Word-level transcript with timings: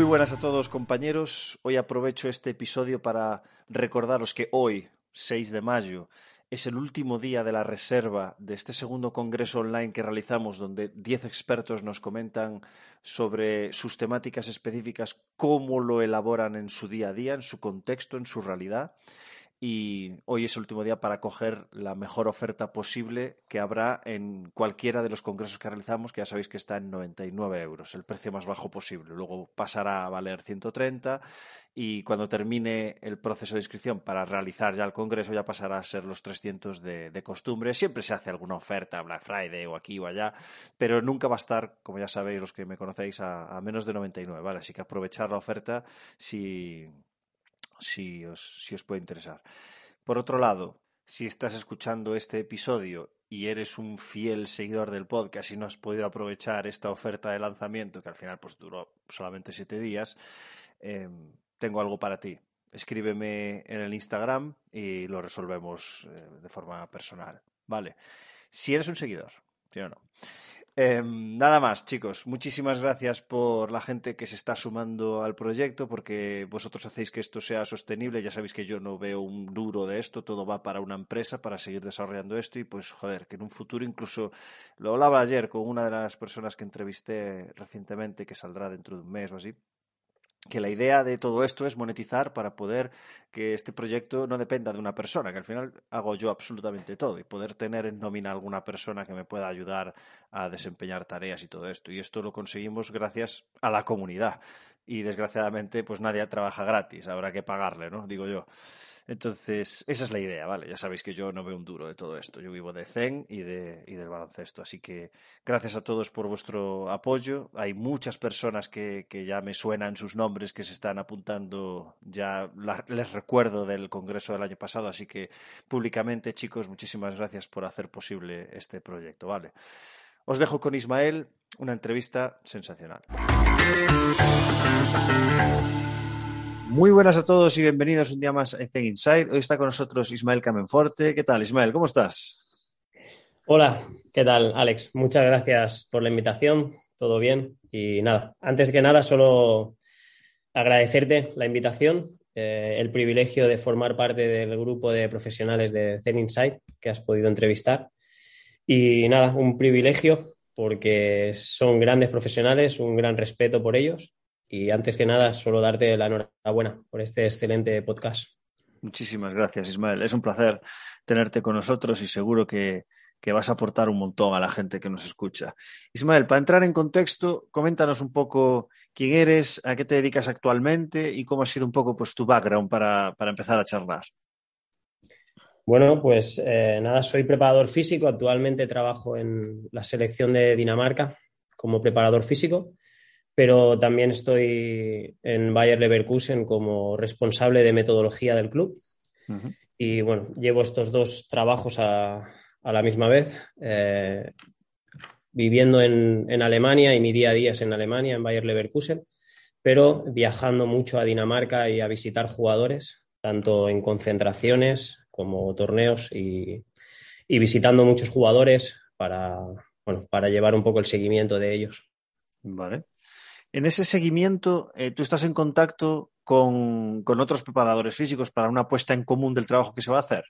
Muy 0.00 0.08
buenas 0.08 0.32
a 0.32 0.38
todos 0.40 0.70
compañeros. 0.70 1.58
Hoy 1.60 1.76
aprovecho 1.76 2.30
este 2.30 2.48
episodio 2.48 3.02
para 3.02 3.42
recordaros 3.68 4.32
que 4.32 4.48
hoy, 4.50 4.88
6 5.12 5.50
de 5.50 5.60
mayo, 5.60 6.08
es 6.48 6.66
el 6.66 6.76
último 6.76 7.18
día 7.18 7.44
de 7.44 7.52
la 7.52 7.64
reserva 7.64 8.34
de 8.38 8.54
este 8.54 8.72
segundo 8.72 9.12
congreso 9.12 9.60
online 9.60 9.92
que 9.92 10.02
realizamos 10.02 10.56
donde 10.56 10.88
10 10.88 11.26
expertos 11.26 11.82
nos 11.82 12.00
comentan 12.00 12.62
sobre 13.02 13.74
sus 13.74 13.98
temáticas 13.98 14.48
específicas, 14.48 15.20
cómo 15.36 15.80
lo 15.80 16.00
elaboran 16.00 16.56
en 16.56 16.70
su 16.70 16.88
día 16.88 17.10
a 17.10 17.12
día, 17.12 17.34
en 17.34 17.42
su 17.42 17.60
contexto, 17.60 18.16
en 18.16 18.24
su 18.24 18.40
realidad. 18.40 18.94
Y 19.62 20.14
hoy 20.24 20.46
es 20.46 20.56
el 20.56 20.60
último 20.60 20.84
día 20.84 21.02
para 21.02 21.20
coger 21.20 21.66
la 21.70 21.94
mejor 21.94 22.28
oferta 22.28 22.72
posible 22.72 23.36
que 23.46 23.60
habrá 23.60 24.00
en 24.06 24.50
cualquiera 24.54 25.02
de 25.02 25.10
los 25.10 25.20
congresos 25.20 25.58
que 25.58 25.68
realizamos, 25.68 26.14
que 26.14 26.22
ya 26.22 26.24
sabéis 26.24 26.48
que 26.48 26.56
está 26.56 26.78
en 26.78 26.90
99 26.90 27.60
euros, 27.60 27.94
el 27.94 28.04
precio 28.04 28.32
más 28.32 28.46
bajo 28.46 28.70
posible. 28.70 29.14
Luego 29.14 29.50
pasará 29.54 30.06
a 30.06 30.08
valer 30.08 30.40
130 30.40 31.20
y 31.74 32.02
cuando 32.04 32.26
termine 32.26 32.94
el 33.02 33.18
proceso 33.18 33.54
de 33.54 33.60
inscripción 33.60 34.00
para 34.00 34.24
realizar 34.24 34.74
ya 34.74 34.84
el 34.84 34.94
congreso 34.94 35.34
ya 35.34 35.44
pasará 35.44 35.76
a 35.76 35.82
ser 35.82 36.06
los 36.06 36.22
300 36.22 36.80
de, 36.80 37.10
de 37.10 37.22
costumbre. 37.22 37.74
Siempre 37.74 38.02
se 38.02 38.14
hace 38.14 38.30
alguna 38.30 38.54
oferta, 38.54 39.02
Black 39.02 39.22
Friday 39.22 39.66
o 39.66 39.76
aquí 39.76 39.98
o 39.98 40.06
allá, 40.06 40.32
pero 40.78 41.02
nunca 41.02 41.28
va 41.28 41.34
a 41.34 41.36
estar, 41.36 41.76
como 41.82 41.98
ya 41.98 42.08
sabéis 42.08 42.40
los 42.40 42.54
que 42.54 42.64
me 42.64 42.78
conocéis, 42.78 43.20
a, 43.20 43.54
a 43.54 43.60
menos 43.60 43.84
de 43.84 43.92
99, 43.92 44.40
¿vale? 44.40 44.60
Así 44.60 44.72
que 44.72 44.80
aprovechar 44.80 45.28
la 45.28 45.36
oferta 45.36 45.84
si 46.16 46.88
si 47.80 48.24
os, 48.24 48.64
si 48.64 48.74
os 48.74 48.84
puede 48.84 49.00
interesar. 49.00 49.42
Por 50.04 50.18
otro 50.18 50.38
lado, 50.38 50.80
si 51.04 51.26
estás 51.26 51.54
escuchando 51.54 52.14
este 52.14 52.38
episodio 52.38 53.10
y 53.28 53.46
eres 53.46 53.78
un 53.78 53.98
fiel 53.98 54.48
seguidor 54.48 54.90
del 54.90 55.06
podcast 55.06 55.50
y 55.50 55.56
no 55.56 55.66
has 55.66 55.76
podido 55.76 56.06
aprovechar 56.06 56.66
esta 56.66 56.90
oferta 56.90 57.32
de 57.32 57.38
lanzamiento, 57.38 58.02
que 58.02 58.08
al 58.08 58.14
final 58.14 58.38
pues 58.38 58.58
duró 58.58 58.92
solamente 59.08 59.52
siete 59.52 59.78
días, 59.78 60.16
eh, 60.80 61.08
tengo 61.58 61.80
algo 61.80 61.98
para 61.98 62.18
ti. 62.18 62.38
Escríbeme 62.72 63.62
en 63.66 63.80
el 63.80 63.94
Instagram 63.94 64.54
y 64.70 65.08
lo 65.08 65.20
resolvemos 65.20 66.08
eh, 66.10 66.28
de 66.42 66.48
forma 66.48 66.88
personal. 66.90 67.40
Vale. 67.66 67.96
Si 68.48 68.74
eres 68.74 68.88
un 68.88 68.96
seguidor, 68.96 69.32
¿sí 69.72 69.80
o 69.80 69.88
no? 69.88 70.00
Eh, 70.76 71.02
nada 71.04 71.60
más, 71.60 71.84
chicos. 71.84 72.26
Muchísimas 72.26 72.80
gracias 72.80 73.20
por 73.22 73.70
la 73.70 73.80
gente 73.80 74.16
que 74.16 74.26
se 74.26 74.36
está 74.36 74.56
sumando 74.56 75.22
al 75.22 75.34
proyecto, 75.34 75.88
porque 75.88 76.46
vosotros 76.48 76.86
hacéis 76.86 77.10
que 77.10 77.20
esto 77.20 77.40
sea 77.40 77.64
sostenible. 77.64 78.22
Ya 78.22 78.30
sabéis 78.30 78.54
que 78.54 78.64
yo 78.64 78.80
no 78.80 78.96
veo 78.98 79.20
un 79.20 79.52
duro 79.52 79.86
de 79.86 79.98
esto, 79.98 80.24
todo 80.24 80.46
va 80.46 80.62
para 80.62 80.80
una 80.80 80.94
empresa 80.94 81.42
para 81.42 81.58
seguir 81.58 81.82
desarrollando 81.82 82.38
esto 82.38 82.58
y 82.58 82.64
pues 82.64 82.92
joder, 82.92 83.26
que 83.26 83.36
en 83.36 83.42
un 83.42 83.50
futuro 83.50 83.84
incluso 83.84 84.32
lo 84.78 84.92
hablaba 84.92 85.20
ayer 85.20 85.48
con 85.48 85.62
una 85.68 85.84
de 85.84 85.90
las 85.90 86.16
personas 86.16 86.56
que 86.56 86.64
entrevisté 86.64 87.52
recientemente, 87.56 88.24
que 88.24 88.34
saldrá 88.34 88.70
dentro 88.70 88.96
de 88.96 89.02
un 89.02 89.10
mes 89.10 89.32
o 89.32 89.36
así 89.36 89.54
que 90.48 90.60
la 90.60 90.68
idea 90.68 91.04
de 91.04 91.18
todo 91.18 91.44
esto 91.44 91.66
es 91.66 91.76
monetizar 91.76 92.32
para 92.32 92.56
poder 92.56 92.90
que 93.30 93.54
este 93.54 93.72
proyecto 93.72 94.26
no 94.26 94.38
dependa 94.38 94.72
de 94.72 94.78
una 94.78 94.94
persona, 94.94 95.32
que 95.32 95.38
al 95.38 95.44
final 95.44 95.72
hago 95.90 96.14
yo 96.14 96.30
absolutamente 96.30 96.96
todo 96.96 97.18
y 97.18 97.24
poder 97.24 97.54
tener 97.54 97.86
en 97.86 97.98
nómina 97.98 98.32
alguna 98.32 98.64
persona 98.64 99.04
que 99.04 99.12
me 99.12 99.24
pueda 99.24 99.48
ayudar 99.48 99.94
a 100.32 100.48
desempeñar 100.48 101.04
tareas 101.04 101.42
y 101.42 101.48
todo 101.48 101.68
esto. 101.68 101.92
Y 101.92 101.98
esto 101.98 102.22
lo 102.22 102.32
conseguimos 102.32 102.90
gracias 102.90 103.44
a 103.60 103.70
la 103.70 103.84
comunidad. 103.84 104.40
Y 104.86 105.02
desgraciadamente, 105.02 105.84
pues 105.84 106.00
nadie 106.00 106.26
trabaja 106.26 106.64
gratis, 106.64 107.06
habrá 107.06 107.30
que 107.30 107.42
pagarle, 107.42 107.90
¿no? 107.90 108.06
Digo 108.08 108.26
yo. 108.26 108.46
Entonces, 109.06 109.84
esa 109.88 110.04
es 110.04 110.10
la 110.12 110.18
idea, 110.18 110.46
¿vale? 110.46 110.68
Ya 110.68 110.76
sabéis 110.76 111.02
que 111.02 111.12
yo 111.14 111.32
no 111.32 111.42
veo 111.42 111.56
un 111.56 111.64
duro 111.64 111.88
de 111.88 111.94
todo 111.94 112.16
esto. 112.16 112.40
Yo 112.40 112.52
vivo 112.52 112.72
de 112.72 112.84
Zen 112.84 113.26
y, 113.28 113.40
de, 113.40 113.84
y 113.86 113.94
del 113.94 114.08
baloncesto. 114.08 114.62
Así 114.62 114.78
que 114.78 115.10
gracias 115.44 115.74
a 115.76 115.82
todos 115.82 116.10
por 116.10 116.26
vuestro 116.28 116.90
apoyo. 116.90 117.50
Hay 117.54 117.74
muchas 117.74 118.18
personas 118.18 118.68
que, 118.68 119.06
que 119.08 119.24
ya 119.24 119.40
me 119.40 119.54
suenan 119.54 119.96
sus 119.96 120.16
nombres, 120.16 120.52
que 120.52 120.62
se 120.62 120.72
están 120.72 120.98
apuntando. 120.98 121.96
Ya 122.00 122.50
les 122.88 123.12
recuerdo 123.12 123.66
del 123.66 123.88
congreso 123.88 124.32
del 124.32 124.42
año 124.42 124.56
pasado. 124.56 124.88
Así 124.88 125.06
que 125.06 125.30
públicamente, 125.66 126.34
chicos, 126.34 126.68
muchísimas 126.68 127.16
gracias 127.16 127.48
por 127.48 127.64
hacer 127.64 127.88
posible 127.88 128.48
este 128.52 128.80
proyecto, 128.80 129.26
¿vale? 129.26 129.52
Os 130.24 130.38
dejo 130.38 130.60
con 130.60 130.74
Ismael, 130.74 131.26
una 131.58 131.72
entrevista 131.72 132.38
sensacional. 132.44 133.02
Muy 136.70 136.92
buenas 136.92 137.16
a 137.16 137.24
todos 137.24 137.58
y 137.58 137.62
bienvenidos 137.62 138.12
un 138.12 138.20
día 138.20 138.32
más 138.32 138.54
a 138.54 138.62
Ethen 138.62 138.84
Inside. 138.84 139.32
Hoy 139.32 139.40
está 139.40 139.58
con 139.58 139.66
nosotros 139.66 140.12
Ismael 140.12 140.40
Camenforte. 140.40 141.16
¿Qué 141.16 141.24
tal, 141.24 141.42
Ismael? 141.42 141.72
¿Cómo 141.72 141.84
estás? 141.84 142.48
Hola, 143.46 143.88
¿qué 144.12 144.24
tal, 144.24 144.52
Alex? 144.54 144.90
Muchas 144.94 145.24
gracias 145.24 145.88
por 145.90 146.00
la 146.00 146.10
invitación. 146.10 146.76
Todo 146.96 147.18
bien. 147.18 147.58
Y 147.72 148.02
nada, 148.02 148.36
antes 148.40 148.70
que 148.70 148.82
nada, 148.82 149.02
solo 149.02 149.78
agradecerte 150.54 151.32
la 151.34 151.44
invitación, 151.44 152.20
eh, 152.36 152.76
el 152.78 152.92
privilegio 152.92 153.48
de 153.48 153.58
formar 153.58 153.96
parte 153.96 154.28
del 154.28 154.56
grupo 154.56 154.92
de 154.92 155.08
profesionales 155.08 155.72
de 155.72 156.00
Zen 156.04 156.20
Inside 156.20 156.60
que 156.80 156.90
has 156.90 157.00
podido 157.00 157.26
entrevistar. 157.26 157.88
Y 158.64 159.08
nada, 159.08 159.34
un 159.34 159.58
privilegio 159.58 160.36
porque 160.54 161.32
son 161.34 161.80
grandes 161.80 162.10
profesionales, 162.10 162.78
un 162.78 162.94
gran 162.94 163.16
respeto 163.16 163.60
por 163.60 163.74
ellos 163.74 164.14
y 164.52 164.70
antes 164.70 164.96
que 164.96 165.06
nada, 165.06 165.30
solo 165.30 165.60
darte 165.60 165.96
la 165.96 166.06
enhorabuena 166.06 166.82
por 166.90 167.00
este 167.00 167.22
excelente 167.22 167.80
podcast. 167.82 168.28
Muchísimas 168.82 169.32
gracias, 169.32 169.68
Ismael. 169.68 170.02
Es 170.02 170.12
un 170.12 170.20
placer 170.20 170.60
tenerte 171.04 171.40
con 171.40 171.54
nosotros 171.54 172.02
y 172.02 172.08
seguro 172.08 172.48
que, 172.48 172.86
que, 173.20 173.32
vas 173.32 173.48
a 173.48 173.52
aportar 173.52 173.88
un 173.88 173.98
montón 173.98 174.34
a 174.34 174.40
la 174.40 174.48
gente 174.48 174.80
que 174.80 174.90
nos 174.90 175.06
escucha. 175.06 175.54
Ismael, 175.92 176.26
para 176.26 176.40
entrar 176.40 176.64
en 176.64 176.72
contexto, 176.72 177.46
coméntanos 177.52 178.00
un 178.00 178.12
poco 178.12 178.70
quién 178.92 179.12
eres, 179.12 179.60
a 179.64 179.76
qué 179.76 179.84
te 179.84 179.94
dedicas 179.94 180.26
actualmente 180.26 181.12
y 181.12 181.24
cómo 181.24 181.42
ha 181.42 181.46
sido 181.46 181.64
un 181.64 181.72
poco 181.72 181.94
pues, 181.94 182.16
tu 182.16 182.26
background 182.26 182.68
para, 182.68 183.14
para 183.16 183.30
empezar 183.30 183.60
a 183.60 183.64
charlar. 183.64 184.02
Bueno, 185.64 186.02
pues 186.02 186.42
eh, 186.44 186.80
nada, 186.82 187.04
soy 187.04 187.22
preparador 187.22 187.68
físico. 187.68 188.08
Actualmente 188.08 188.66
trabajo 188.66 189.16
en 189.16 189.68
la 189.70 189.84
selección 189.84 190.32
de 190.32 190.56
Dinamarca 190.56 191.16
como 191.54 191.80
preparador 191.80 192.24
físico 192.24 192.72
pero 193.34 193.78
también 193.78 194.10
estoy 194.10 195.16
en 195.22 195.54
Bayer 195.54 195.78
Leverkusen 195.80 196.44
como 196.44 196.96
responsable 196.96 197.62
de 197.62 197.72
metodología 197.72 198.34
del 198.34 198.50
club. 198.50 198.82
Uh 199.28 199.32
-huh. 199.32 199.56
Y 199.78 200.02
bueno, 200.02 200.34
llevo 200.36 200.60
estos 200.60 200.92
dos 200.92 201.28
trabajos 201.28 201.78
a, 201.78 202.28
a 202.62 202.72
la 202.72 202.82
misma 202.82 203.08
vez, 203.08 203.36
eh, 203.60 204.32
viviendo 205.32 205.80
en, 205.80 206.26
en, 206.28 206.42
Alemania 206.42 206.94
y 206.94 207.00
mi 207.00 207.12
día 207.12 207.30
a 207.30 207.34
día 207.34 207.52
es 207.52 207.62
en 207.62 207.72
Alemania, 207.72 208.16
en 208.16 208.22
Bayer 208.22 208.44
Leverkusen, 208.44 209.06
pero 209.62 210.04
viajando 210.06 210.66
mucho 210.66 210.98
a 210.98 211.04
Dinamarca 211.04 211.70
y 211.70 211.80
a 211.80 211.88
visitar 211.88 212.28
jugadores, 212.28 213.04
tanto 213.20 213.68
en 213.68 213.80
concentraciones 213.80 214.98
como 215.10 215.54
torneos 215.54 216.10
y, 216.12 216.64
y 217.28 217.38
visitando 217.38 217.84
muchos 217.84 218.08
jugadores 218.08 218.80
para, 218.96 219.38
bueno, 219.84 220.06
para 220.10 220.28
llevar 220.28 220.54
un 220.54 220.64
poco 220.64 220.78
el 220.78 220.86
seguimiento 220.86 221.38
de 221.38 221.54
ellos. 221.54 221.90
Vale. 222.42 222.84
En 223.52 223.66
ese 223.66 223.84
seguimiento, 223.84 224.72
eh, 224.76 224.92
tú 224.92 225.02
estás 225.02 225.24
en 225.24 225.34
contacto 225.34 226.12
con, 226.22 227.02
con, 227.02 227.20
otros 227.20 227.42
preparadores 227.42 227.96
físicos 227.96 228.30
para 228.30 228.48
una 228.48 228.68
puesta 228.68 228.94
en 228.94 229.04
común 229.04 229.34
del 229.34 229.46
trabajo 229.46 229.74
que 229.74 229.82
se 229.82 229.90
va 229.90 229.96
a 229.96 230.00
hacer. 230.00 230.24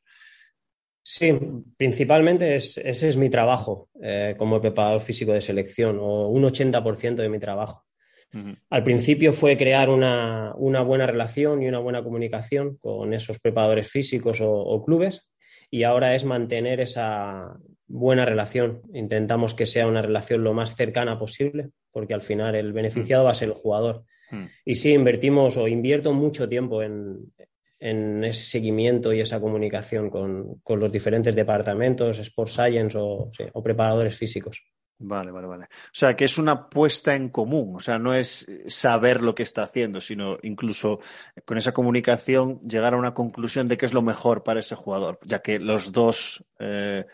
Sí, 1.03 1.33
principalmente 1.77 2.55
es, 2.55 2.79
ese 2.79 3.09
es 3.09 3.17
mi 3.17 3.29
trabajo 3.31 3.89
eh, 4.03 4.35
como 4.39 4.61
preparador 4.61 5.01
físico 5.01 5.33
de 5.33 5.41
selección, 5.41 5.99
o 6.01 6.29
un 6.29 6.45
80% 6.45 7.17
de 7.17 7.29
mi 7.29 7.39
trabajo. 7.39 7.85
Uh 8.33 8.39
-huh. 8.39 8.59
Al 8.71 8.85
principio 8.85 9.33
fue 9.33 9.57
crear 9.57 9.91
una, 9.91 10.55
una, 10.57 10.83
buena 10.83 11.07
relación 11.07 11.63
y 11.63 11.69
una 11.69 11.81
buena 11.81 12.03
comunicación 12.03 12.77
con 12.77 13.13
esos 13.13 13.39
preparadores 13.41 13.91
físicos 13.91 14.41
o, 14.41 14.51
o 14.51 14.85
clubes, 14.85 15.33
y 15.71 15.83
ahora 15.83 16.15
es 16.15 16.25
mantener 16.25 16.81
esa 16.81 17.57
buena 17.91 18.25
relación. 18.25 18.83
Intentamos 18.95 19.55
que 19.55 19.67
sea 19.67 19.87
una 19.87 20.01
relación 20.01 20.45
lo 20.45 20.55
más 20.55 20.77
cercana 20.77 21.19
posible, 21.19 21.71
porque 21.91 22.15
al 22.15 22.23
final 22.23 22.55
el 22.55 22.73
beneficiado 22.73 23.25
va 23.25 23.33
a 23.33 23.35
ser 23.35 23.49
el 23.49 23.55
jugador. 23.55 24.05
Mm. 24.31 24.45
Y 24.65 24.75
sí, 24.77 24.93
invertimos 24.93 25.57
o 25.57 25.67
invierto 25.67 26.13
mucho 26.13 26.49
tiempo 26.49 26.83
en, 26.83 27.33
en 27.81 28.23
ese 28.25 28.45
seguimiento 28.45 29.13
y 29.13 29.21
esa 29.21 29.41
comunicación 29.41 30.09
con, 30.09 30.61
con, 30.63 30.79
los 30.79 30.93
diferentes 30.93 31.35
departamentos, 31.35 32.19
Sport 32.19 32.51
Science 32.51 32.97
o, 32.99 33.31
sí, 33.37 33.45
o 33.53 33.63
preparadores 33.63 34.17
físicos. 34.17 34.63
Vale, 35.03 35.31
vale, 35.31 35.47
vale. 35.47 35.65
O 35.65 35.95
sea, 35.95 36.15
que 36.15 36.27
es 36.27 36.37
una 36.37 36.69
puesta 36.69 37.17
en 37.17 37.31
común, 37.31 37.75
o 37.75 37.81
sea, 37.81 37.99
no 37.99 38.13
es 38.13 38.47
saber 38.67 39.23
lo 39.23 39.35
que 39.35 39.43
está 39.43 39.63
haciendo, 39.63 39.99
sino 39.99 40.37
incluso 40.43 41.01
con 41.47 41.57
esa 41.57 41.73
comunicación 41.73 42.61
llegar 42.69 42.93
a 42.93 42.99
una 42.99 43.15
conclusión 43.15 43.67
de 43.67 43.79
qué 43.79 43.87
es 43.87 43.95
lo 43.95 44.03
mejor 44.03 44.43
para 44.43 44.61
ese 44.61 44.75
jugador, 44.75 45.19
ya 45.25 45.41
que 45.41 45.59
los 45.59 45.93
dos 45.93 46.45
eh, 46.59 47.07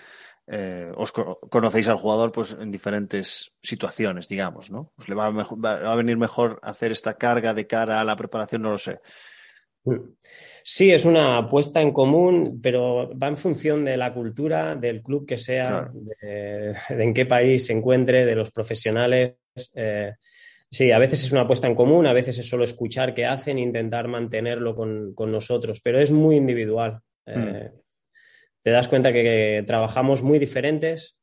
eh, 0.48 0.93
os 0.96 1.12
co- 1.12 1.38
conocéis 1.50 1.88
al 1.88 1.96
jugador 1.96 2.31
pues 2.32 2.56
en 2.60 2.70
diferentes 2.70 3.54
situaciones, 3.62 4.28
digamos, 4.28 4.70
¿no? 4.70 4.93
Pues 4.96 5.08
le 5.08 5.14
va 5.14 5.26
a, 5.26 5.31
mejor- 5.32 5.64
va 5.64 5.93
a 5.93 5.96
venir 5.96 6.16
mejor 6.16 6.58
hacer 6.62 6.93
esta 6.93 7.14
carga 7.14 7.52
de 7.54 7.66
cara 7.66 8.00
a 8.00 8.04
la 8.04 8.16
preparación, 8.16 8.62
no 8.62 8.70
lo 8.70 8.78
sé. 8.78 9.00
Sí, 10.64 10.90
es 10.90 11.04
una 11.04 11.38
apuesta 11.38 11.81
en 11.81 11.93
común, 11.93 12.58
pero 12.60 13.16
va 13.16 13.28
en 13.28 13.37
función 13.37 13.84
de 13.84 13.96
la 13.96 14.12
cultura, 14.12 14.75
del 14.75 15.00
club 15.02 15.25
que 15.26 15.37
sea, 15.37 15.62
Claro. 15.69 15.90
de, 15.94 16.75
de 16.96 17.04
en 17.04 17.14
qué 17.14 17.25
país 17.25 17.66
se 17.66 17.72
encuentre, 17.72 18.25
de 18.25 18.34
los 18.34 18.50
profesionales. 18.50 19.34
eh, 19.76 20.12
sí, 20.69 20.90
a 20.90 20.99
veces 20.99 21.22
es 21.22 21.31
una 21.31 21.42
apuesta 21.42 21.69
en 21.69 21.76
común, 21.76 22.06
a 22.06 22.12
veces 22.12 22.37
es 22.38 22.49
solo 22.49 22.64
escuchar 22.64 23.14
qué 23.14 23.26
hacen 23.26 23.58
e 23.58 23.62
intentar 23.62 24.08
mantenerlo 24.08 24.75
con, 24.75 25.14
con 25.14 25.31
nosotros, 25.31 25.81
pero 25.81 26.00
es 26.00 26.10
muy 26.10 26.34
individual. 26.37 27.00
Eh, 27.25 27.70
Te 28.66 28.72
das 28.72 28.88
cuenta 28.88 29.12
que, 29.12 29.22
que 29.22 29.64
trabajamos 29.64 30.24
muy 30.24 30.40
diferentes 30.40 31.16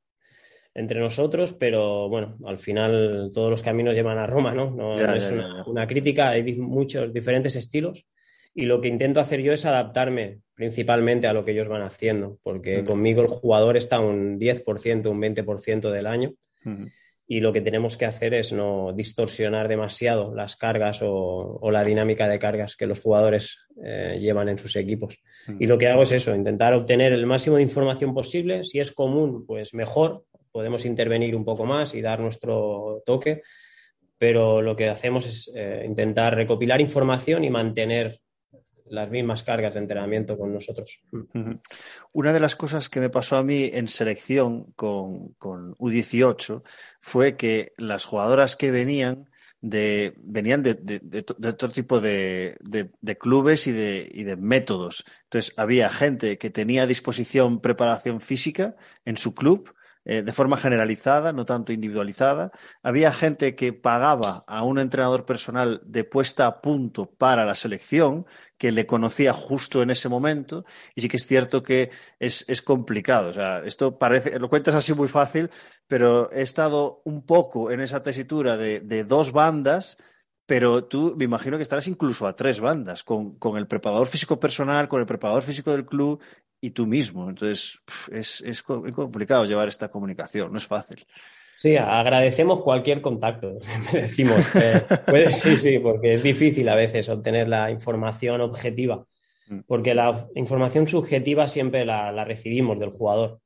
entre 0.73 1.01
nosotros, 1.01 1.51
pero 1.51 2.07
bueno, 2.07 2.37
al 2.45 2.57
final 2.57 3.31
todos 3.33 3.49
los 3.49 3.61
caminos 3.61 3.97
llevan 3.97 4.17
a 4.17 4.25
Roma, 4.25 4.53
¿no? 4.53 4.71
No, 4.71 4.95
Ya, 4.95 5.07
no 5.07 5.15
es 5.17 5.27
ya, 5.27 5.33
una, 5.33 5.47
ya, 5.49 5.55
ya. 5.57 5.63
una 5.69 5.85
crítica, 5.85 6.29
hay 6.29 6.41
di- 6.43 6.55
muchos 6.55 7.11
diferentes 7.11 7.57
estilos 7.57 8.07
y 8.55 8.61
lo 8.63 8.79
que 8.79 8.87
intento 8.87 9.19
hacer 9.19 9.41
yo 9.41 9.51
es 9.51 9.65
adaptarme 9.65 10.39
principalmente 10.53 11.27
a 11.27 11.33
lo 11.33 11.43
que 11.43 11.51
ellos 11.51 11.67
van 11.67 11.81
haciendo, 11.81 12.39
porque 12.43 12.85
conmigo 12.85 13.21
el 13.21 13.27
jugador 13.27 13.75
está 13.75 13.99
un 13.99 14.39
10%, 14.39 15.11
un 15.11 15.19
20% 15.19 15.91
del 15.91 16.07
año. 16.07 16.31
Y 17.27 17.39
lo 17.39 17.53
que 17.53 17.61
tenemos 17.61 17.95
que 17.95 18.05
hacer 18.05 18.33
es 18.33 18.51
no 18.51 18.91
distorsionar 18.93 19.67
demasiado 19.67 20.35
las 20.35 20.55
cargas 20.55 21.01
o, 21.01 21.57
o 21.61 21.71
la 21.71 21.83
dinámica 21.83 22.27
de 22.27 22.37
cargas 22.37 22.75
que 22.75 22.85
los 22.85 23.01
jugadores 23.01 23.59
eh, 23.83 24.17
llevan 24.19 24.49
en 24.49 24.57
sus 24.57 24.75
equipos. 24.75 25.17
Y 25.59 25.67
lo 25.67 25.77
que 25.77 25.87
hago 25.87 26.03
es 26.03 26.11
eso, 26.11 26.35
intentar 26.35 26.73
obtener 26.73 27.13
el 27.13 27.25
máximo 27.25 27.55
de 27.55 27.63
información 27.63 28.13
posible. 28.13 28.63
Si 28.65 28.79
es 28.79 28.91
común, 28.91 29.45
pues 29.45 29.73
mejor, 29.73 30.25
podemos 30.51 30.85
intervenir 30.85 31.35
un 31.35 31.45
poco 31.45 31.65
más 31.65 31.95
y 31.95 32.01
dar 32.01 32.19
nuestro 32.19 33.01
toque, 33.05 33.41
pero 34.17 34.61
lo 34.61 34.75
que 34.75 34.89
hacemos 34.89 35.25
es 35.25 35.51
eh, 35.55 35.85
intentar 35.87 36.35
recopilar 36.35 36.81
información 36.81 37.43
y 37.43 37.49
mantener 37.49 38.19
las 38.85 39.09
mismas 39.09 39.43
cargas 39.43 39.73
de 39.73 39.79
entrenamiento 39.81 40.37
con 40.37 40.53
nosotros. 40.53 41.01
Una 42.11 42.33
de 42.33 42.39
las 42.39 42.55
cosas 42.55 42.89
que 42.89 42.99
me 42.99 43.09
pasó 43.09 43.37
a 43.37 43.43
mí 43.43 43.69
en 43.73 43.87
selección 43.87 44.71
con, 44.75 45.29
con 45.33 45.75
U18 45.77 46.63
fue 46.99 47.37
que 47.37 47.73
las 47.77 48.05
jugadoras 48.05 48.55
que 48.55 48.71
venían 48.71 49.29
de, 49.61 50.13
venían 50.17 50.61
de, 50.61 50.73
de- 50.75 51.25
otro 51.47 51.69
tipo 51.69 52.01
de, 52.01 52.57
clubes 53.19 53.67
y 53.67 53.71
y 53.71 54.23
de 54.23 54.35
métodos. 54.35 55.05
Entonces, 55.23 55.53
había 55.57 55.89
gente 55.89 56.37
que 56.37 56.49
tenía 56.49 56.83
a 56.83 56.87
disposición 56.87 57.61
preparación 57.61 58.19
física 58.19 58.75
en 59.05 59.15
su 59.15 59.33
club, 59.33 59.73
eh, 60.05 60.21
de 60.21 60.33
forma 60.33 60.57
generalizada, 60.57 61.31
no 61.31 61.45
tanto 61.45 61.71
individualizada. 61.71 62.51
Había 62.81 63.11
gente 63.13 63.55
que 63.55 63.71
pagaba 63.71 64.43
a 64.47 64.63
un 64.63 64.79
entrenador 64.79 65.25
personal 65.25 65.81
de 65.85 66.03
puesta 66.03 66.45
a 66.45 66.61
punto 66.61 67.11
para 67.11 67.45
la 67.45 67.55
selección, 67.55 68.25
que 68.57 68.71
le 68.71 68.85
conocía 68.85 69.33
justo 69.33 69.81
en 69.81 69.91
ese 69.91 70.09
momento. 70.09 70.65
Y 70.95 71.01
sí 71.01 71.09
que 71.09 71.17
es 71.17 71.25
cierto 71.25 71.63
que 71.63 71.91
es, 72.19 72.45
es 72.47 72.61
complicado. 72.61 73.29
O 73.29 73.33
sea, 73.33 73.59
esto 73.65 73.97
parece, 73.97 74.39
lo 74.39 74.49
cuentas 74.49 74.75
así 74.75 74.93
muy 74.93 75.07
fácil, 75.07 75.49
pero 75.87 76.31
he 76.31 76.41
estado 76.41 77.01
un 77.05 77.25
poco 77.25 77.71
en 77.71 77.81
esa 77.81 78.03
tesitura 78.03 78.57
de, 78.57 78.81
de 78.81 79.03
dos 79.03 79.31
bandas, 79.31 79.97
pero 80.45 80.83
tú 80.85 81.15
me 81.17 81.25
imagino 81.25 81.57
que 81.57 81.63
estarás 81.63 81.87
incluso 81.87 82.27
a 82.27 82.35
tres 82.35 82.59
bandas, 82.59 83.03
con, 83.03 83.37
con 83.37 83.57
el 83.57 83.67
preparador 83.67 84.07
físico 84.07 84.39
personal, 84.39 84.87
con 84.87 84.99
el 84.99 85.05
preparador 85.05 85.43
físico 85.43 85.71
del 85.71 85.85
club 85.85 86.21
y 86.65 86.71
tú 86.71 86.87
mismo. 86.87 87.29
Entonces, 87.29 87.83
es, 88.11 88.39
es 88.41 88.63
co- 88.63 88.85
es 88.87 88.95
complicado 88.95 89.43
llevar 89.45 89.67
esta 89.67 89.89
comunicación, 89.89 90.49
no 90.51 90.57
es 90.57 90.65
fácil. 90.65 91.05
Sí, 91.57 91.75
agradecemos 91.77 92.61
cualquier 92.61 93.01
contacto, 93.01 93.57
decimos. 93.91 94.55
Eh, 94.55 94.81
pues, 95.07 95.35
sí, 95.41 95.57
sí, 95.57 95.79
porque 95.79 96.13
es 96.13 96.23
difícil 96.23 96.67
a 96.69 96.75
veces 96.75 97.09
obtener 97.09 97.47
la 97.49 97.69
información 97.69 98.41
objetiva, 98.41 99.05
Mm. 99.49 99.59
porque 99.67 99.93
la 99.93 100.29
información 100.35 100.87
subjetiva 100.87 101.49
siempre 101.49 101.83
la, 101.85 102.13
la 102.13 102.23
recibimos 102.23 102.79
del 102.79 102.91
jugador. 102.91 103.41